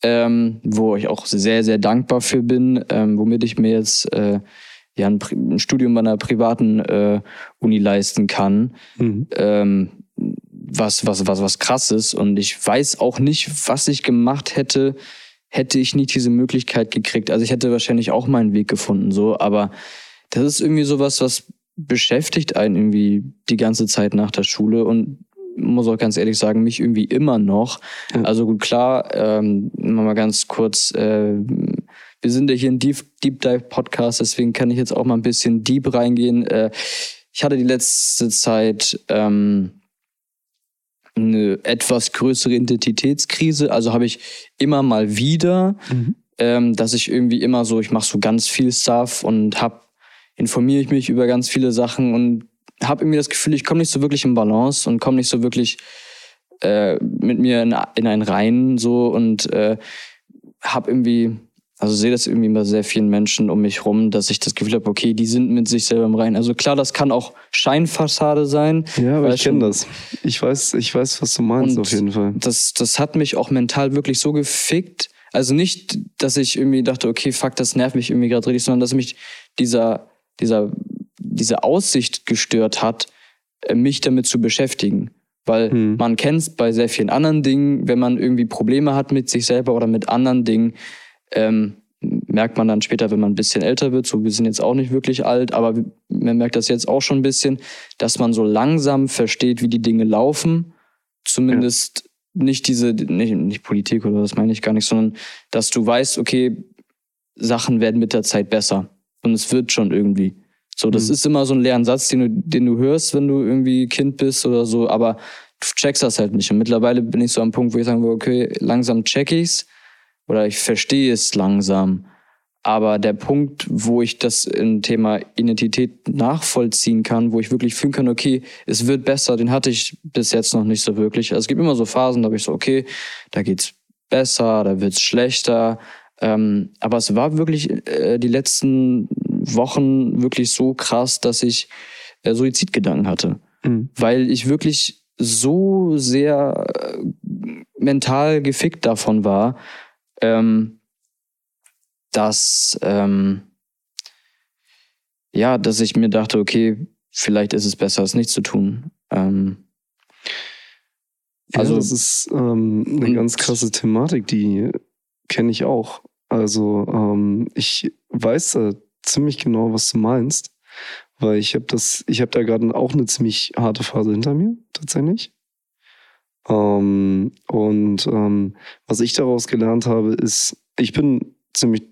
ähm, 0.04 0.60
wo 0.63 0.96
ich 0.96 1.08
auch 1.08 1.26
sehr, 1.26 1.63
sehr 1.63 1.78
dankbar 1.78 2.22
für 2.22 2.43
bin, 2.43 2.84
ähm, 2.89 3.17
womit 3.17 3.43
ich 3.43 3.58
mir 3.58 3.72
jetzt 3.72 4.12
äh, 4.13 4.39
ja 4.97 5.08
ein, 5.08 5.19
ein 5.32 5.60
Studium 5.60 5.93
bei 5.93 5.99
einer 5.99 6.17
privaten 6.17 6.79
äh, 6.79 7.21
Uni 7.60 7.79
leisten 7.79 8.27
kann. 8.27 8.75
Mhm. 8.97 9.27
Ähm, 9.36 9.89
was, 10.15 11.06
was, 11.06 11.27
was, 11.27 11.41
was 11.41 11.60
krass 11.60 11.91
ist. 11.91 12.13
Und 12.13 12.38
ich 12.38 12.65
weiß 12.65 12.99
auch 12.99 13.19
nicht, 13.19 13.49
was 13.67 13.88
ich 13.88 14.03
gemacht 14.03 14.56
hätte, 14.56 14.95
hätte 15.49 15.79
ich 15.79 15.95
nicht 15.95 16.13
diese 16.15 16.29
Möglichkeit 16.29 16.91
gekriegt. 16.91 17.29
Also 17.29 17.43
ich 17.43 17.51
hätte 17.51 17.71
wahrscheinlich 17.71 18.12
auch 18.12 18.27
meinen 18.27 18.53
Weg 18.53 18.67
gefunden, 18.67 19.12
so, 19.12 19.38
aber 19.39 19.71
das 20.32 20.43
ist 20.43 20.62
irgendwie 20.62 20.84
sowas, 20.84 21.21
was 21.21 21.53
beschäftigt 21.75 22.56
einen 22.56 22.75
irgendwie 22.75 23.23
die 23.49 23.58
ganze 23.58 23.86
Zeit 23.86 24.13
nach 24.13 24.32
der 24.32 24.43
Schule 24.43 24.84
und 24.86 25.25
muss 25.56 25.88
auch 25.88 25.97
ganz 25.97 26.17
ehrlich 26.17 26.39
sagen, 26.39 26.63
mich 26.63 26.79
irgendwie 26.79 27.03
immer 27.03 27.38
noch. 27.38 27.79
Ja. 28.13 28.23
Also 28.23 28.45
gut, 28.47 28.62
klar, 28.62 29.13
ähm, 29.13 29.71
mal 29.75 30.15
ganz 30.15 30.47
kurz, 30.47 30.91
äh, 30.95 31.36
wir 32.24 32.32
sind 32.32 32.50
ja 32.50 32.56
hier 32.56 32.72
ein 32.72 32.80
Deep, 32.80 33.04
Deep 33.24 33.42
Dive 33.42 33.60
Podcast, 33.70 34.22
deswegen 34.22 34.54
kann 34.54 34.72
ich 34.72 34.78
jetzt 34.78 34.96
auch 34.96 35.04
mal 35.06 35.16
ein 35.16 35.22
bisschen 35.22 35.64
deep 35.64 35.94
reingehen. 35.94 36.48
Äh, 36.48 36.72
ich 37.32 37.44
hatte 37.44 37.58
die 37.58 37.64
letzte 37.64 38.30
Zeit 38.30 39.00
ähm, 39.10 39.82
eine 41.16 41.60
etwas 41.64 42.12
größere 42.12 42.54
Identitätskrise, 42.54 43.72
also 43.72 43.94
habe 43.94 44.06
ich 44.06 44.20
immer 44.58 44.82
mal 44.82 45.18
wieder, 45.18 45.76
Mhm. 45.92 46.16
ähm, 46.40 46.74
dass 46.76 46.94
ich 46.94 47.12
irgendwie 47.12 47.42
immer 47.42 47.66
so, 47.66 47.80
ich 47.80 47.92
mache 47.92 48.06
so 48.06 48.20
ganz 48.20 48.48
viel 48.48 48.72
Stuff 48.72 49.24
und 49.24 49.62
hab 49.62 49.90
informiere 50.36 50.82
ich 50.82 50.90
mich 50.90 51.10
über 51.10 51.28
ganz 51.28 51.50
viele 51.50 51.72
Sachen 51.72 52.14
und 52.16 52.46
habe 52.84 53.04
irgendwie 53.04 53.18
das 53.18 53.30
Gefühl, 53.30 53.54
ich 53.54 53.64
komme 53.66 53.80
nicht 53.80 53.92
so 53.92 54.02
wirklich 54.02 54.26
in 54.26 54.34
Balance 54.34 54.90
und 54.90 55.00
komme 55.00 55.18
nicht 55.18 55.30
so 55.30 55.44
wirklich 55.44 55.78
äh, 56.62 56.96
mit 57.04 57.38
mir 57.38 57.62
in, 57.62 57.76
in 57.96 58.08
einen 58.08 58.22
Rein 58.24 58.78
so 58.78 59.08
und 59.10 59.52
äh, 59.54 59.78
habe 60.62 60.90
irgendwie, 60.90 61.38
also 61.80 61.96
sehe 61.96 62.12
das 62.12 62.28
irgendwie 62.28 62.50
bei 62.50 62.64
sehr 62.64 62.84
vielen 62.84 63.10
Menschen 63.10 63.50
um 63.50 63.62
mich 63.62 63.86
rum, 63.86 64.12
dass 64.12 64.30
ich 64.30 64.40
das 64.40 64.56
Gefühl 64.56 64.74
habe, 64.76 64.90
okay, 64.90 65.14
die 65.14 65.26
sind 65.26 65.50
mit 65.50 65.68
sich 65.68 65.86
selber 65.86 66.06
im 66.06 66.16
Rein. 66.16 66.36
Also 66.36 66.54
klar, 66.54 66.76
das 66.76 66.94
kann 66.94 67.12
auch 67.12 67.34
Scheinfassade 67.52 68.46
sein. 68.46 68.86
Ja, 68.98 69.18
aber 69.18 69.34
ich 69.34 69.44
kenne 69.44 69.60
das. 69.60 69.88
Ich 70.24 70.42
weiß, 70.42 70.76
ich 70.76 70.94
weiß, 70.94 71.22
was 71.22 71.34
du 71.34 71.42
meinst, 71.42 71.78
auf 71.80 71.92
jeden 71.92 72.12
Fall. 72.12 72.34
Das, 72.38 72.74
das 72.74 73.00
hat 73.00 73.16
mich 73.16 73.36
auch 73.36 73.50
mental 73.50 73.96
wirklich 73.96 74.20
so 74.20 74.32
gefickt. 74.34 75.10
Also 75.34 75.54
nicht, 75.56 75.98
dass 76.20 76.38
ich 76.38 76.58
irgendwie 76.58 76.84
dachte, 76.84 77.08
okay, 77.08 77.32
fuck, 77.32 77.56
das 77.56 77.76
nervt 77.76 77.96
mich 77.96 78.12
irgendwie 78.12 78.30
gerade 78.30 78.46
richtig, 78.48 78.64
sondern 78.64 78.80
dass 78.82 78.94
mich 78.94 79.16
dieser, 79.58 80.10
dieser, 80.40 80.72
diese 81.18 81.64
Aussicht 81.64 82.28
gestört 82.28 82.84
hat, 82.84 83.08
äh, 83.62 83.76
mich 83.76 84.00
damit 84.00 84.28
zu 84.28 84.40
beschäftigen. 84.40 85.10
Weil 85.46 85.72
Hm. 85.72 85.98
man 85.98 86.16
kennt 86.16 86.38
es 86.38 86.56
bei 86.56 86.72
sehr 86.72 86.88
vielen 86.88 87.10
anderen 87.10 87.44
Dingen, 87.44 87.88
wenn 87.88 88.00
man 88.00 88.18
irgendwie 88.18 88.46
Probleme 88.46 88.94
hat 88.96 89.12
mit 89.12 89.30
sich 89.30 89.46
selber 89.46 89.74
oder 89.74 89.88
mit 89.88 90.08
anderen 90.08 90.46
Dingen, 90.46 90.76
ähm, 91.34 91.76
merkt 92.02 92.58
man 92.58 92.67
dann 92.67 92.82
später, 92.82 93.12
wenn 93.12 93.19
man 93.19 93.32
ein 93.32 93.36
bisschen 93.36 93.62
älter 93.62 93.91
wird, 93.91 94.08
so 94.08 94.24
wir 94.24 94.32
sind 94.32 94.46
jetzt 94.46 94.62
auch 94.62 94.74
nicht 94.74 94.91
wirklich 94.91 95.26
alt, 95.26 95.54
aber 95.54 95.74
man 96.10 96.38
merkt 96.38 96.56
das 96.56 96.67
jetzt 96.67 96.88
auch 96.88 97.02
schon 97.02 97.19
ein 97.19 97.24
bisschen, 97.24 97.60
dass 97.98 98.19
man 98.19 98.34
so 98.34 98.43
langsam 98.43 99.08
versteht, 99.08 99.62
wie 99.62 99.69
die 99.69 99.82
Dinge 99.82 100.04
laufen. 100.04 100.74
Zumindest 101.26 102.10
nicht 102.34 102.67
diese, 102.67 102.93
nicht, 102.93 103.34
nicht 103.36 103.63
Politik 103.63 104.06
oder 104.06 104.22
das 104.22 104.36
meine 104.36 104.52
ich 104.52 104.62
gar 104.62 104.74
nicht, 104.74 104.86
sondern 104.86 105.13
dass 105.52 105.69
du 105.69 105.86
weißt, 105.86 106.17
okay, 106.17 106.58
Sachen 107.36 107.80
werden 107.80 108.00
mit 108.00 108.13
der 108.13 108.24
Zeit 108.24 108.50
besser. 108.50 108.89
Und 109.24 109.34
es 109.34 109.52
wird 109.54 109.72
schon 109.72 109.91
irgendwie. 109.91 110.36
So, 110.76 110.89
das 110.89 111.08
Mhm. 111.08 111.13
ist 111.13 111.26
immer 111.26 111.46
so 111.46 111.54
ein 111.54 111.62
leeren 111.62 111.86
Satz, 111.86 112.10
den 112.10 112.19
du, 112.19 112.30
den 112.30 112.65
du 112.65 112.78
hörst, 112.78 113.13
wenn 113.13 113.28
du 113.28 113.41
irgendwie 113.41 113.88
Kind 113.88 114.17
bist 114.17 114.46
oder 114.46 114.65
so, 114.65 114.89
aber 114.89 115.13
du 115.62 115.67
checkst 115.76 116.04
das 116.04 116.19
halt 116.19 116.36
nicht. 116.36 116.52
Und 116.52 116.58
mittlerweile 116.58 117.02
bin 117.02 117.22
ich 117.22 117.32
so 117.32 117.41
am 117.41 117.52
Punkt, 117.52 117.74
wo 117.74 117.78
ich 117.78 117.86
sagen 117.86 118.02
würde, 118.02 118.15
okay, 118.15 118.54
langsam 118.60 119.04
check 119.06 119.32
ich's 119.32 119.65
oder 120.28 120.48
ich 120.48 120.58
verstehe 120.58 121.12
es 121.14 121.36
langsam. 121.36 122.06
Aber 122.66 122.98
der 122.98 123.14
Punkt, 123.14 123.66
wo 123.70 124.02
ich 124.02 124.20
das 124.20 124.46
im 124.46 124.82
Thema 124.82 125.20
Identität 125.36 126.08
nachvollziehen 126.08 127.04
kann, 127.04 127.34
wo 127.34 127.42
ich 127.42 127.52
wirklich 127.52 127.76
fühlen 127.76 127.92
kann, 127.92 128.08
okay, 128.08 128.42
es 128.66 128.88
wird 128.88 129.04
besser, 129.04 129.36
den 129.36 129.52
hatte 129.52 129.70
ich 129.70 129.98
bis 130.04 130.32
jetzt 130.32 130.54
noch 130.54 130.64
nicht 130.64 130.82
so 130.82 130.96
wirklich. 130.96 131.34
Also 131.34 131.42
es 131.42 131.48
gibt 131.48 131.60
immer 131.60 131.76
so 131.76 131.86
Phasen, 131.86 132.22
da 132.22 132.28
habe 132.28 132.38
ich 132.38 132.44
so, 132.44 132.54
okay, 132.54 132.86
da 133.32 133.44
geht's 133.44 133.74
besser, 134.10 134.64
da 134.64 134.80
wird's 134.80 135.02
schlechter. 135.02 135.78
Ähm, 136.22 136.70
aber 136.80 136.98
es 136.98 137.14
war 137.16 137.38
wirklich 137.38 137.70
äh, 137.90 138.18
die 138.18 138.30
letzten 138.30 139.10
Wochen 139.10 140.22
wirklich 140.22 140.54
so 140.54 140.74
krass, 140.74 141.20
dass 141.20 141.44
ich 141.44 141.68
äh, 142.22 142.34
Suizidgedanken 142.34 143.08
hatte 143.08 143.42
Mhm. 143.64 143.90
weil 143.96 144.30
ich 144.30 144.48
wirklich 144.48 145.04
so 145.18 145.98
sehr 145.98 146.66
äh, 146.76 146.98
mental 147.78 148.42
gefickt 148.42 148.86
davon 148.86 149.24
war, 149.24 149.58
ähm, 150.24 150.80
dass 152.12 152.78
ähm, 152.82 153.42
ja, 155.34 155.58
dass 155.58 155.80
ich 155.80 155.96
mir 155.96 156.10
dachte, 156.10 156.40
okay, 156.40 156.88
vielleicht 157.12 157.54
ist 157.54 157.66
es 157.66 157.76
besser, 157.76 158.04
es 158.04 158.14
nicht 158.14 158.30
zu 158.30 158.42
tun. 158.42 158.92
Ähm, 159.12 159.68
Also 161.56 161.76
Also- 161.76 161.76
das 161.76 161.92
ist 161.92 162.30
ähm, 162.32 162.84
eine 162.88 163.14
ganz 163.14 163.36
krasse 163.38 163.70
Thematik, 163.72 164.28
die 164.28 164.72
kenne 165.28 165.52
ich 165.52 165.64
auch. 165.66 166.04
Also 166.30 166.86
ähm, 166.88 167.48
ich 167.56 167.92
weiß 168.10 168.54
da 168.54 168.72
ziemlich 169.04 169.38
genau, 169.38 169.74
was 169.74 169.92
du 169.92 169.98
meinst, 170.00 170.52
weil 171.20 171.38
ich 171.38 171.54
habe 171.56 171.66
das, 171.66 172.04
ich 172.08 172.22
habe 172.22 172.32
da 172.32 172.42
gerade 172.44 172.74
auch 172.74 172.94
eine 172.94 173.06
ziemlich 173.06 173.52
harte 173.58 173.84
Phase 173.84 174.12
hinter 174.12 174.34
mir 174.34 174.56
tatsächlich. 174.74 175.32
Ähm, 176.49 177.32
und 177.47 178.08
ähm, 178.08 178.56
was 178.88 178.99
ich 178.99 179.13
daraus 179.13 179.47
gelernt 179.47 179.86
habe, 179.86 180.13
ist, 180.13 180.58
ich 180.77 180.93
bin 180.93 181.36
ziemlich 181.53 181.84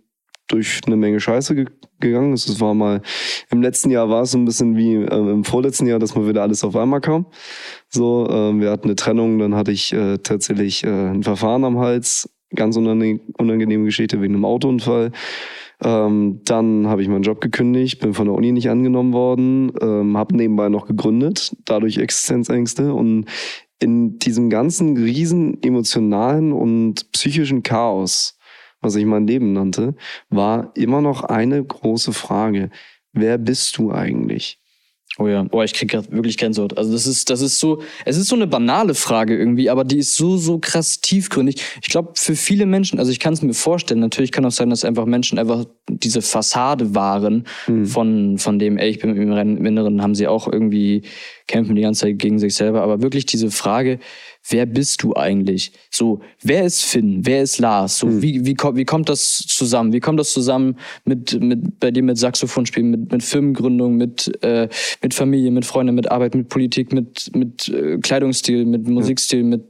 durch 0.51 0.81
eine 0.85 0.97
Menge 0.97 1.19
Scheiße 1.19 1.55
ge 1.55 1.65
gegangen. 1.99 2.33
Es 2.33 2.59
war 2.59 2.73
mal 2.73 3.01
im 3.51 3.61
letzten 3.61 3.91
Jahr 3.91 4.09
war 4.09 4.23
es 4.23 4.31
so 4.31 4.37
ein 4.39 4.45
bisschen 4.45 4.75
wie 4.75 4.95
ähm, 4.95 5.29
im 5.29 5.43
vorletzten 5.43 5.85
Jahr, 5.85 5.99
dass 5.99 6.15
mal 6.15 6.27
wieder 6.27 6.41
alles 6.41 6.63
auf 6.63 6.75
einmal 6.75 6.99
kam. 6.99 7.27
So, 7.89 8.27
ähm, 8.27 8.59
wir 8.59 8.71
hatten 8.71 8.85
eine 8.85 8.95
Trennung, 8.95 9.37
dann 9.37 9.53
hatte 9.53 9.71
ich 9.71 9.93
äh, 9.93 10.17
tatsächlich 10.17 10.83
äh, 10.83 10.87
ein 10.89 11.21
Verfahren 11.21 11.63
am 11.63 11.77
Hals, 11.77 12.27
ganz 12.55 12.75
unange 12.75 13.19
unangenehme 13.37 13.85
Geschichte 13.85 14.19
wegen 14.19 14.33
einem 14.33 14.45
Autounfall. 14.45 15.11
Ähm, 15.83 16.41
dann 16.45 16.87
habe 16.87 17.03
ich 17.03 17.07
meinen 17.07 17.23
Job 17.23 17.39
gekündigt, 17.39 17.99
bin 17.99 18.15
von 18.15 18.25
der 18.25 18.35
Uni 18.35 18.51
nicht 18.51 18.69
angenommen 18.69 19.13
worden, 19.13 19.71
ähm, 19.79 20.17
habe 20.17 20.35
nebenbei 20.35 20.69
noch 20.69 20.87
gegründet, 20.87 21.55
dadurch 21.65 21.97
Existenzängste 21.97 22.93
und 22.93 23.25
in 23.81 24.19
diesem 24.19 24.49
ganzen 24.49 24.95
riesen 24.95 25.61
emotionalen 25.63 26.53
und 26.53 27.11
psychischen 27.11 27.63
Chaos, 27.63 28.37
was 28.79 28.95
ich 28.95 29.05
mein 29.05 29.27
Leben 29.27 29.53
nannte, 29.53 29.95
war 30.29 30.71
immer 30.75 31.01
noch 31.01 31.23
eine 31.23 31.63
große 31.63 32.13
Frage. 32.13 32.69
Wer 33.11 33.37
bist 33.37 33.77
du 33.77 33.91
eigentlich? 33.91 34.61
Oh 35.17 35.27
ja, 35.27 35.45
oh, 35.51 35.61
ich 35.61 35.73
krieg 35.73 35.91
grad 35.91 36.09
wirklich 36.11 36.37
Gänsehaut. 36.37 36.77
Also 36.77 36.93
das 36.93 37.05
ist, 37.05 37.29
das 37.29 37.41
ist 37.41 37.59
so, 37.59 37.81
es 38.05 38.15
ist 38.15 38.29
so 38.29 38.35
eine 38.35 38.47
banale 38.47 38.95
Frage 38.95 39.37
irgendwie, 39.37 39.69
aber 39.69 39.83
die 39.83 39.97
ist 39.97 40.15
so, 40.15 40.37
so 40.37 40.57
krass 40.57 41.01
tiefgründig. 41.01 41.61
Ich 41.81 41.89
glaube, 41.89 42.13
für 42.15 42.35
viele 42.35 42.65
Menschen, 42.65 42.97
also 42.97 43.11
ich 43.11 43.19
kann 43.19 43.33
es 43.33 43.41
mir 43.41 43.53
vorstellen, 43.53 43.99
natürlich 43.99 44.31
kann 44.31 44.45
auch 44.45 44.51
sein, 44.51 44.69
dass 44.69 44.85
einfach 44.85 45.05
Menschen 45.05 45.37
einfach 45.37 45.65
diese 45.89 46.21
Fassade 46.21 46.95
waren 46.95 47.45
Hm. 47.65 47.85
von, 47.85 48.37
von 48.37 48.57
dem, 48.57 48.77
ey, 48.77 48.89
ich 48.89 48.99
bin 48.99 49.15
im 49.15 49.65
Inneren, 49.65 50.01
haben 50.01 50.15
sie 50.15 50.27
auch 50.27 50.47
irgendwie, 50.47 51.03
kämpfen 51.51 51.75
die 51.75 51.81
ganze 51.83 52.01
Zeit 52.01 52.17
gegen 52.19 52.39
sich 52.39 52.55
selber, 52.55 52.81
aber 52.81 53.01
wirklich 53.01 53.25
diese 53.25 53.51
Frage, 53.51 53.99
wer 54.49 54.65
bist 54.65 55.03
du 55.03 55.15
eigentlich? 55.15 55.71
So, 55.91 56.21
wer 56.41 56.65
ist 56.65 56.81
Finn? 56.81 57.19
Wer 57.25 57.43
ist 57.43 57.59
Lars? 57.59 57.99
So, 57.99 58.07
Hm. 58.07 58.21
wie, 58.21 58.45
wie, 58.45 58.55
kommt, 58.55 58.77
wie 58.77 58.85
kommt 58.85 59.09
das 59.09 59.37
zusammen? 59.47 59.93
Wie 59.93 59.99
kommt 59.99 60.19
das 60.19 60.33
zusammen 60.33 60.77
mit, 61.05 61.39
mit 61.41 61.79
bei 61.79 61.91
dir 61.91 62.01
mit 62.03 62.17
Saxophonspielen, 62.17 62.89
mit, 62.89 63.11
mit 63.11 63.21
Firmengründung, 63.23 63.97
mit, 63.97 64.31
äh, 64.43 64.67
mit 65.03 65.13
Familie, 65.13 65.51
mit 65.51 65.65
Freunden, 65.65 65.93
mit 65.93 66.09
Arbeit, 66.09 66.33
mit 66.33 66.49
Politik, 66.49 66.91
mit, 66.91 67.29
mit 67.35 67.67
äh, 67.69 67.97
Kleidungsstil, 67.99 68.65
mit 68.65 68.87
Musikstil, 68.87 69.43
mit, 69.43 69.63